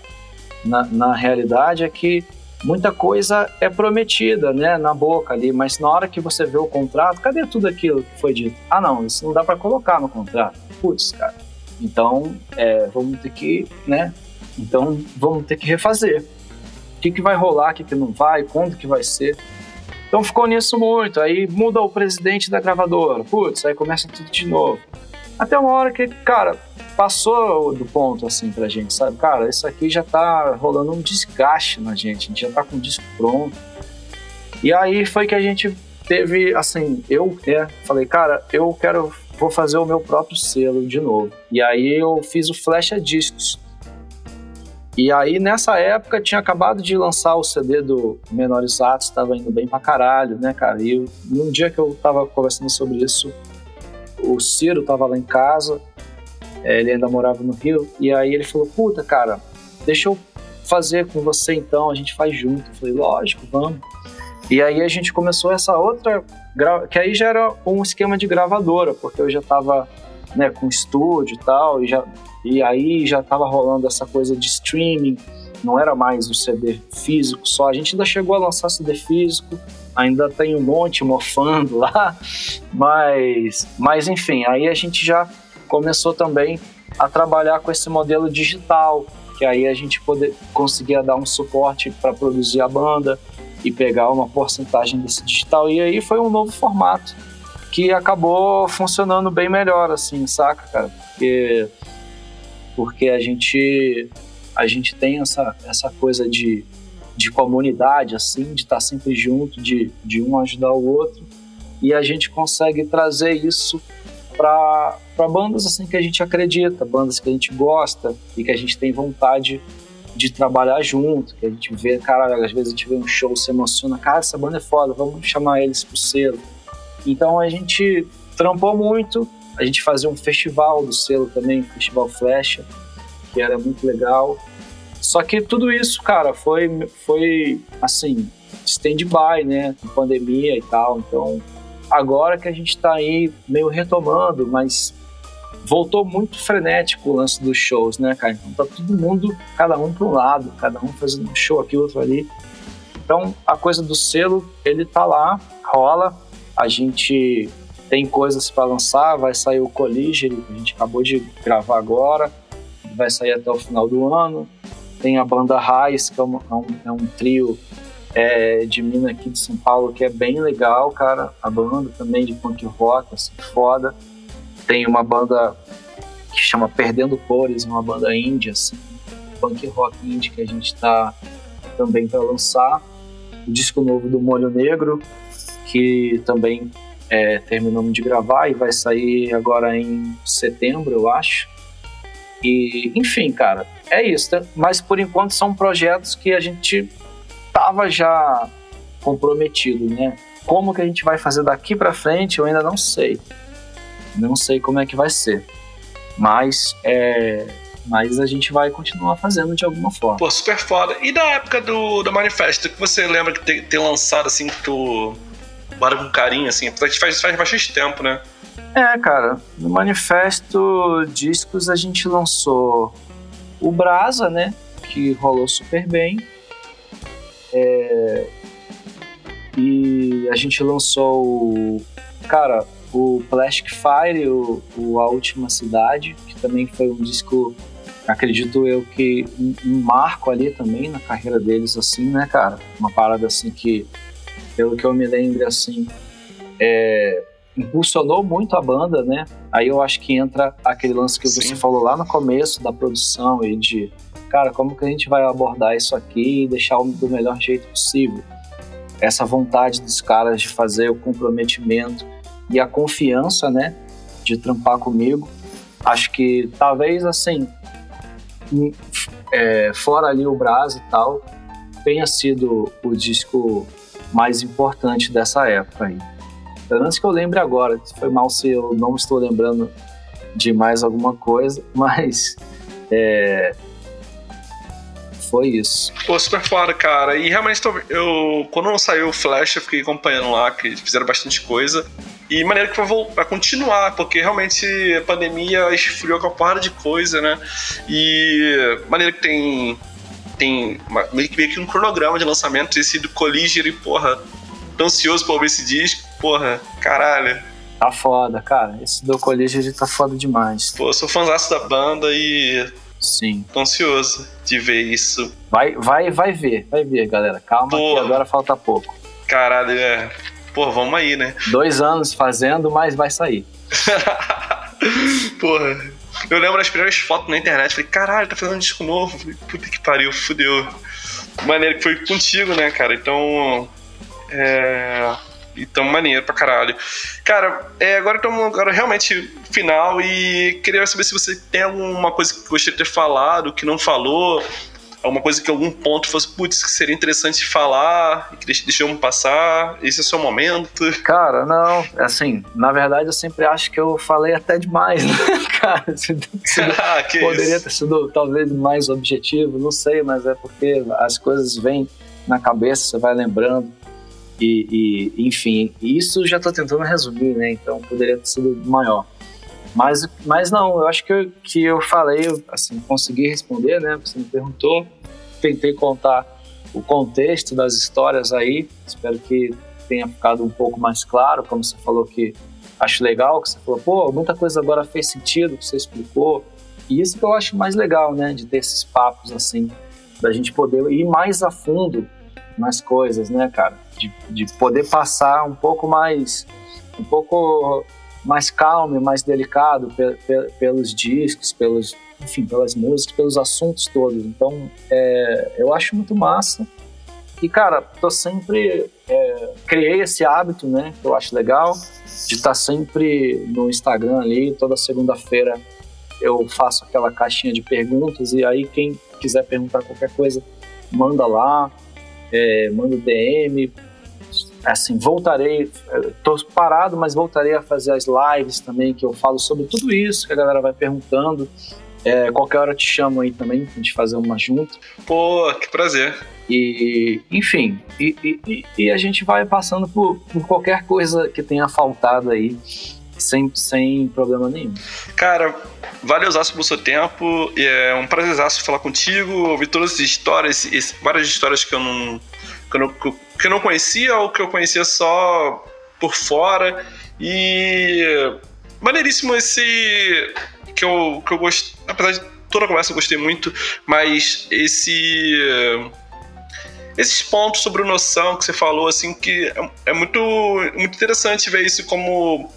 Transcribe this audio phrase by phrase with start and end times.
[0.63, 2.23] na, na realidade é que
[2.63, 6.67] muita coisa é prometida, né, na boca ali, mas na hora que você vê o
[6.67, 8.55] contrato, cadê tudo aquilo que foi dito?
[8.69, 10.59] Ah, não, isso não dá para colocar no contrato.
[10.81, 11.46] Putz, cara
[11.81, 14.13] então, é, vamos ter que, né?
[14.57, 16.23] Então, vamos ter que refazer.
[16.97, 19.37] O que, que vai rolar, o que, que não vai, quando que vai ser.
[20.07, 21.19] Então ficou nisso muito.
[21.19, 23.23] Aí muda o presidente da gravadora.
[23.23, 24.79] Putz, aí começa tudo de novo.
[25.37, 26.55] Até uma hora que, cara,
[26.95, 29.17] passou do ponto, assim, pra gente, sabe?
[29.17, 32.77] Cara, isso aqui já tá rolando um desgaste na gente, a gente já tá com
[32.77, 33.55] o disco pronto.
[34.63, 35.77] E aí foi que a gente
[36.07, 40.99] teve, assim, eu né, falei, cara, eu quero, vou fazer o meu próprio selo de
[40.99, 41.31] novo.
[41.51, 43.59] E aí eu fiz o Flecha Discos.
[44.97, 49.51] E aí nessa época tinha acabado de lançar o CD do Menores Atos, tava indo
[49.51, 50.81] bem pra caralho, né, cara?
[50.81, 53.31] E num dia que eu tava conversando sobre isso,
[54.23, 55.79] o Ciro tava lá em casa,
[56.63, 59.39] é, ele ainda morava no Rio, e aí ele falou, puta, cara,
[59.85, 60.17] deixa eu
[60.63, 62.67] fazer com você então, a gente faz junto.
[62.69, 63.79] Eu falei, lógico, vamos.
[64.49, 66.23] E aí a gente começou essa outra,
[66.89, 69.87] que aí já era um esquema de gravadora, porque eu já estava
[70.35, 72.03] né, com estúdio e tal, e, já,
[72.43, 75.17] e aí já estava rolando essa coisa de streaming,
[75.63, 79.57] não era mais o CD físico só, a gente ainda chegou a lançar CD físico,
[79.95, 82.15] ainda tem um monte mofando lá,
[82.73, 85.27] mas, mas enfim, aí a gente já
[85.67, 86.59] começou também
[86.97, 89.05] a trabalhar com esse modelo digital,
[89.37, 93.19] que aí a gente poder, conseguia dar um suporte para produzir a banda,
[93.63, 95.69] e pegar uma porcentagem desse digital.
[95.69, 97.15] E aí foi um novo formato
[97.71, 100.89] que acabou funcionando bem melhor, assim, saca, cara?
[100.89, 101.67] Porque,
[102.75, 104.09] porque a gente
[104.55, 106.65] a gente tem essa, essa coisa de,
[107.15, 111.23] de comunidade, assim, de estar sempre junto, de, de um ajudar o outro,
[111.79, 113.79] e a gente consegue trazer isso
[114.35, 114.97] para
[115.29, 118.77] bandas assim que a gente acredita, bandas que a gente gosta e que a gente
[118.77, 119.61] tem vontade
[120.17, 123.35] de trabalhar junto, que a gente vê, cara, às vezes a gente vê um show,
[123.35, 126.39] se emociona, cara, essa banda é foda, vamos chamar eles pro selo.
[127.05, 129.27] Então a gente trampou muito,
[129.57, 132.65] a gente fazia um festival do selo também, Festival Flecha,
[133.33, 134.37] que era muito legal.
[135.01, 138.29] Só que tudo isso, cara, foi, foi assim,
[138.65, 140.99] stand-by, né, pandemia e tal.
[140.99, 141.41] Então,
[141.89, 144.93] agora que a gente tá aí meio retomando, mas
[145.67, 148.33] voltou muito frenético o lance dos shows, né, cara?
[148.33, 151.75] Então tá todo mundo, cada um para um lado, cada um fazendo um show aqui,
[151.75, 152.27] outro ali.
[153.03, 156.17] Então a coisa do selo, ele tá lá, rola.
[156.55, 157.49] A gente
[157.89, 162.31] tem coisas para lançar, vai sair o Colliger, que a gente acabou de gravar agora,
[162.95, 164.47] vai sair até o final do ano.
[165.01, 167.57] Tem a banda Raiz, que é, é um, é um trio
[168.15, 171.33] é, de mina aqui de São Paulo, que é bem legal, cara.
[171.41, 173.93] A banda também de punk rock, assim, foda
[174.67, 175.55] tem uma banda
[176.31, 178.77] que chama Perdendo Cores, uma banda índia, assim,
[179.39, 181.13] punk rock indie que a gente está
[181.77, 182.81] também para lançar.
[183.47, 185.01] O disco novo do Molho Negro,
[185.65, 186.69] que também
[187.09, 191.47] é, terminamos de gravar e vai sair agora em setembro, eu acho.
[192.43, 194.29] E, enfim, cara, é isso.
[194.55, 196.89] Mas por enquanto são projetos que a gente
[197.53, 198.49] tava já
[199.01, 200.17] comprometido, né?
[200.45, 203.19] Como que a gente vai fazer daqui para frente, eu ainda não sei.
[204.17, 205.45] Não sei como é que vai ser.
[206.17, 207.47] Mas é,
[207.87, 210.17] mas a gente vai continuar fazendo de alguma forma.
[210.17, 210.95] Pô, super foda.
[211.01, 215.15] E da época do, do Manifesto, que você lembra de ter, lançado assim, que tu.
[215.77, 218.21] Bora com carinho, assim, faz, faz bastante tempo, né?
[218.73, 222.93] É, cara, no Manifesto Discos a gente lançou
[223.61, 224.53] o Brasa, né?
[224.89, 226.17] Que rolou super bem.
[227.53, 228.27] É,
[229.57, 231.85] e a gente lançou o.
[232.27, 232.65] Cara,
[232.97, 237.55] o Plastic Fire, o, o, A Última Cidade, que também foi um disco,
[238.07, 242.57] acredito eu, que um, um, marco ali também na carreira deles, assim, né, cara?
[242.79, 243.85] Uma parada assim que,
[244.55, 245.87] pelo que eu me lembro, assim,
[246.59, 247.23] é,
[247.55, 249.25] impulsionou muito a banda, né?
[249.51, 251.41] Aí eu acho que entra aquele lance que Sim.
[251.41, 253.93] você falou lá no começo da produção e de,
[254.27, 258.23] cara, como que a gente vai abordar isso aqui e deixar do melhor jeito possível?
[258.99, 262.03] Essa vontade dos caras de fazer o comprometimento
[262.49, 263.75] e a confiança, né,
[264.23, 265.27] de trampar comigo.
[265.83, 267.47] Acho que talvez assim,
[269.31, 271.21] é, fora ali o Brás e tal,
[271.83, 273.67] tenha sido o disco
[274.13, 275.97] mais importante dessa época aí.
[276.67, 279.71] Pelo menos que eu lembre agora, foi mal se eu não estou lembrando
[280.35, 282.35] de mais alguma coisa, mas
[282.91, 283.55] é,
[285.29, 285.93] foi isso.
[286.05, 287.15] Pô, super foda, cara.
[287.17, 291.85] E realmente, eu, quando saiu o Flash, eu fiquei acompanhando lá, que fizeram bastante coisa.
[292.29, 296.69] E maneira que vai, vai continuar, porque realmente a pandemia esfriou com a porrada de
[296.69, 297.39] coisa, né?
[297.87, 299.79] E maneira que tem.
[300.37, 300.79] Tem
[301.13, 304.19] meio que, meio que um cronograma de lançamento, esse do Colliger, e porra,
[304.77, 307.41] tô ansioso pra ouvir esse disco, porra, caralho.
[307.79, 308.77] Tá foda, cara.
[308.81, 310.71] Esse do Colliger tá foda demais.
[310.77, 312.71] Pô, sou fãzaço da banda e.
[312.99, 313.45] Sim.
[313.53, 315.33] Tô ansioso de ver isso.
[315.49, 317.39] Vai, vai, vai ver, vai ver, galera.
[317.39, 318.95] Calma que agora falta pouco.
[319.27, 320.09] Caralho, é.
[320.57, 321.35] Pô, vamos aí, né?
[321.51, 323.45] Dois anos fazendo, mas vai sair.
[325.39, 325.79] Porra,
[326.31, 329.15] Eu lembro das primeiras fotos na internet, falei, caralho, tá fazendo um disco novo.
[329.19, 330.67] Falei, puta que pariu, fudeu.
[331.43, 332.95] Maneiro que foi contigo, né, cara?
[332.95, 333.69] Então.
[334.31, 335.15] É.
[335.55, 336.75] Então, maneiro pra caralho.
[337.23, 342.33] Cara, é, agora estamos agora realmente final e queria saber se você tem alguma coisa
[342.33, 344.43] que gostaria de ter falado, que não falou,
[345.07, 349.77] alguma coisa que algum ponto fosse, putz, que seria interessante falar e que deixamos passar,
[349.81, 350.83] esse é o seu momento.
[351.03, 355.13] Cara, não, assim, na verdade eu sempre acho que eu falei até demais, né,
[355.59, 355.85] cara?
[356.77, 357.63] ah, poderia isso?
[357.63, 361.87] ter sido talvez mais objetivo, não sei, mas é porque as coisas vêm
[362.27, 363.71] na cabeça, você vai lembrando.
[364.39, 367.53] E, e enfim, isso já estou tentando resumir, né?
[367.53, 369.05] Então poderia ter sido maior.
[369.77, 373.95] Mas, mas não, eu acho que eu, que eu falei, assim, consegui responder, né?
[374.03, 374.87] Você me perguntou,
[375.47, 376.25] tentei contar
[376.73, 379.55] o contexto das histórias aí, espero que
[379.87, 382.33] tenha ficado um pouco mais claro, como você falou que
[382.79, 386.43] acho legal, que você falou, pô, muita coisa agora fez sentido, que você explicou,
[386.89, 389.71] e isso que eu acho mais legal, né, de ter esses papos assim,
[390.21, 392.07] da gente poder ir mais a fundo
[392.57, 396.45] nas coisas, né, cara, de, de poder passar um pouco mais,
[396.99, 397.85] um pouco
[398.25, 403.85] mais calmo e mais delicado pe pe pelos discos, pelos, enfim, pelas músicas, pelos assuntos
[403.85, 404.25] todos.
[404.25, 406.67] Então, é, eu acho muito massa.
[407.41, 408.89] E, cara, tô sempre.
[409.07, 410.93] É, criei esse hábito, né?
[411.01, 411.73] Que eu acho legal,
[412.27, 414.53] de estar tá sempre no Instagram ali.
[414.53, 415.59] Toda segunda-feira
[416.19, 418.33] eu faço aquela caixinha de perguntas.
[418.33, 420.41] E aí, quem quiser perguntar qualquer coisa,
[420.91, 421.71] manda lá,
[422.31, 423.71] é, manda DM,
[424.65, 425.71] assim, voltarei,
[426.07, 430.27] estou parado, mas voltarei a fazer as lives também, que eu falo sobre tudo isso,
[430.27, 431.47] que a galera vai perguntando.
[432.07, 434.79] É, qualquer hora eu te chamo aí também, pra gente fazer uma junto.
[435.05, 436.15] Pô, que prazer.
[436.49, 441.67] E, enfim, e, e, e a gente vai passando por, por, qualquer coisa que tenha
[441.67, 442.57] faltado aí,
[443.17, 444.73] sem, sem problema nenhum.
[445.15, 445.53] Cara,
[446.01, 450.69] valeu pelo seu tempo, é um prazerzaço falar contigo, ouvir todas as histórias,
[451.01, 452.21] várias histórias que eu não
[452.69, 455.65] que eu, não, que eu não conhecia ou que eu conhecia só
[455.99, 456.85] por fora.
[457.19, 458.03] E
[458.79, 460.33] maneiríssimo esse
[460.77, 463.51] que eu, que eu gostei, apesar de toda a conversa eu gostei muito,
[463.85, 465.91] mas esse
[466.97, 470.19] esses pontos sobre noção que você falou assim que é, é muito
[470.75, 472.51] muito interessante ver isso como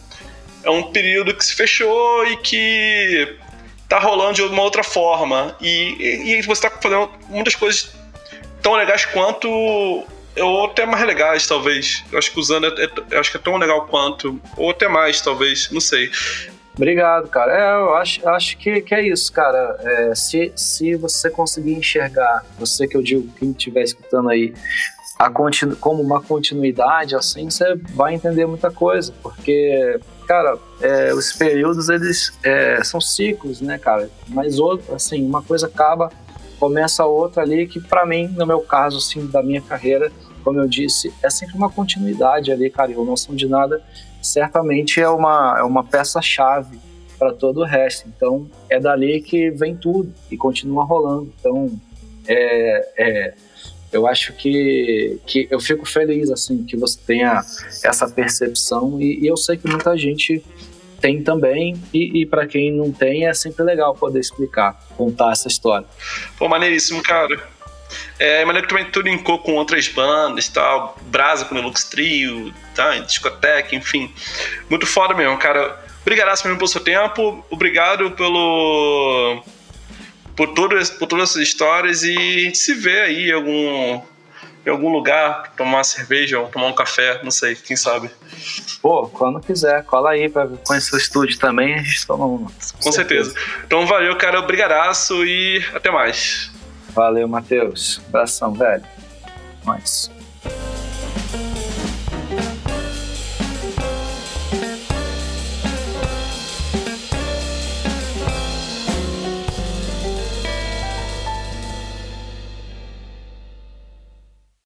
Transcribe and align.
é 0.63 0.71
um 0.71 0.85
período 0.93 1.35
que 1.35 1.45
se 1.45 1.55
fechou 1.55 2.27
e 2.27 2.37
que 2.37 3.37
tá 3.89 3.99
rolando 3.99 4.35
de 4.35 4.43
uma 4.43 4.63
outra 4.63 4.85
forma 4.85 5.57
e, 5.61 5.97
e, 5.99 6.39
e 6.39 6.43
você 6.43 6.63
tá 6.63 6.71
fazendo 6.71 7.11
muitas 7.29 7.55
coisas 7.55 7.95
tão 8.63 8.75
legais 8.75 9.05
quanto 9.07 9.49
ou 10.39 10.67
até 10.67 10.87
mais 10.87 11.05
legais, 11.05 11.47
talvez. 11.47 12.05
Eu 12.11 12.19
acho 12.19 12.31
que 12.31 12.39
usando 12.39 12.67
é, 12.67 12.85
é, 13.11 13.19
acho 13.19 13.31
que 13.31 13.37
é 13.37 13.41
tão 13.41 13.57
legal 13.57 13.87
quanto, 13.87 14.41
ou 14.57 14.71
até 14.71 14.89
mais, 14.89 15.21
talvez, 15.21 15.71
não 15.71 15.81
sei. 15.81 16.11
Obrigado, 16.75 17.29
cara. 17.29 17.53
É, 17.53 17.81
eu 17.81 17.95
acho, 17.95 18.29
acho 18.29 18.57
que, 18.57 18.81
que 18.81 18.95
é 18.95 19.07
isso, 19.07 19.33
cara. 19.33 19.77
É, 19.81 20.15
se, 20.15 20.53
se 20.57 20.95
você 20.95 21.29
conseguir 21.29 21.75
enxergar, 21.75 22.45
você 22.59 22.87
que 22.87 22.97
eu 22.97 23.03
digo, 23.03 23.29
quem 23.39 23.51
estiver 23.51 23.83
escutando 23.83 24.29
aí, 24.29 24.55
continu, 25.35 25.77
como 25.77 26.03
uma 26.03 26.23
continuidade, 26.23 27.15
assim, 27.15 27.51
você 27.51 27.75
vai 27.95 28.15
entender 28.15 28.47
muita 28.47 28.71
coisa, 28.71 29.13
porque, 29.23 30.01
cara, 30.27 30.57
é, 30.81 31.13
os 31.13 31.33
períodos, 31.33 31.91
eles 31.91 32.33
é, 32.43 32.83
são 32.83 33.01
ciclos, 33.01 33.61
né, 33.61 33.77
cara? 33.77 34.09
Mas, 34.29 34.59
outro, 34.59 34.95
assim, 34.95 35.23
uma 35.27 35.43
coisa 35.43 35.67
acaba 35.67 36.11
começa 36.59 37.07
outra 37.07 37.43
ali 37.43 37.67
que 37.67 37.81
para 37.81 38.05
mim, 38.05 38.29
no 38.29 38.47
meu 38.47 38.61
caso, 38.61 38.99
assim, 38.99 39.27
da 39.27 39.43
minha 39.43 39.63
carreira, 39.63 40.13
como 40.45 40.61
eu 40.61 40.69
disse, 40.69 41.13
é 41.23 41.31
sempre 41.31 41.57
uma 41.57 41.71
continuidade 41.71 42.53
ali, 42.53 42.69
cara, 42.69 42.93
e 42.93 42.97
o 42.97 43.05
Noção 43.05 43.35
de 43.35 43.49
Nada 43.49 43.83
certamente 44.23 45.01
é 45.01 45.09
uma, 45.09 45.57
é 45.59 45.63
uma 45.63 45.85
peça-chave 45.85 46.79
para 47.19 47.33
todo 47.33 47.61
o 47.61 47.65
resto. 47.65 48.09
Então, 48.09 48.49
é 48.69 48.81
dali 48.81 49.21
que 49.21 49.51
vem 49.51 49.77
tudo 49.77 50.13
e 50.31 50.37
continua 50.37 50.85
rolando. 50.85 51.33
Então, 51.39 51.71
é, 52.27 52.89
é, 52.97 53.35
eu 53.93 54.07
acho 54.07 54.33
que, 54.33 55.19
que 55.27 55.49
eu 55.51 55.61
fico 55.61 55.85
feliz, 55.87 56.31
assim, 56.31 56.65
que 56.65 56.77
você 56.77 56.99
tenha 57.07 57.43
essa 57.85 58.09
percepção 58.09 59.01
e, 59.01 59.21
e 59.21 59.27
eu 59.27 59.37
sei 59.37 59.57
que 59.57 59.69
muita 59.69 59.97
gente 59.97 60.43
tem 61.01 61.23
também, 61.23 61.81
e, 61.95 62.21
e 62.21 62.27
para 62.27 62.47
quem 62.47 62.71
não 62.71 62.93
tem, 62.93 63.27
é 63.27 63.33
sempre 63.33 63.65
legal 63.65 63.95
poder 63.95 64.21
explicar, 64.21 64.79
contar 64.97 65.33
essa 65.33 65.49
história. 65.49 65.87
Pô, 66.39 66.47
maneiríssimo, 66.47 67.03
cara. 67.03 67.41
É 68.19 68.45
maneiro 68.45 68.67
que 68.67 68.75
também 68.75 68.91
tu 68.91 69.01
linkou 69.01 69.39
com 69.39 69.55
outras 69.55 69.89
bandas 69.89 70.49
tal, 70.49 70.97
Brasa 71.03 71.45
com 71.45 71.55
o 71.55 71.63
Lux 71.63 71.85
Trio, 71.85 72.53
tá, 72.75 72.99
discoteca, 72.99 73.75
enfim. 73.75 74.13
Muito 74.69 74.87
foda 74.87 75.15
mesmo, 75.15 75.37
cara. 75.39 75.79
Obrigado 76.03 76.29
mesmo 76.29 76.57
pelo 76.57 76.69
seu 76.69 76.81
tempo, 76.81 77.45
obrigado 77.51 78.11
pelo. 78.13 79.43
por, 80.35 80.49
todo, 80.55 80.75
por 80.99 81.07
todas 81.07 81.31
essas 81.31 81.43
histórias 81.43 82.03
e 82.03 82.17
a 82.17 82.41
gente 82.41 82.59
se 82.59 82.75
vê 82.75 83.03
aí 83.03 83.29
em 83.29 83.33
algum, 83.33 84.03
em 84.67 84.71
algum 84.71 84.91
lugar, 84.91 85.53
tomar 85.57 85.79
uma 85.79 85.85
cerveja 85.85 86.41
ou 86.41 86.49
tomar 86.49 86.69
um 86.69 86.73
café, 86.73 87.21
não 87.23 87.31
sei, 87.31 87.55
quem 87.55 87.77
sabe. 87.77 88.11
Pô, 88.81 89.09
quando 89.09 89.41
quiser, 89.41 89.85
cola 89.85 90.11
aí 90.13 90.29
pra 90.29 90.49
conhecer 90.67 90.95
o 90.95 90.99
estúdio 90.99 91.39
também, 91.39 91.75
a 91.75 91.83
gente 91.83 92.07
toma 92.07 92.25
uma. 92.25 92.47
Com, 92.47 92.83
Com 92.83 92.93
certeza. 92.93 93.31
certeza. 93.33 93.63
Então 93.67 93.87
valeu, 93.87 94.17
cara, 94.17 94.41
obrigadaço 94.41 95.25
e 95.25 95.63
até 95.75 95.91
mais. 95.91 96.50
Valeu, 96.91 97.29
Matheus. 97.29 98.01
Abração, 98.09 98.53
velho. 98.53 98.85
Mais. 99.65 100.11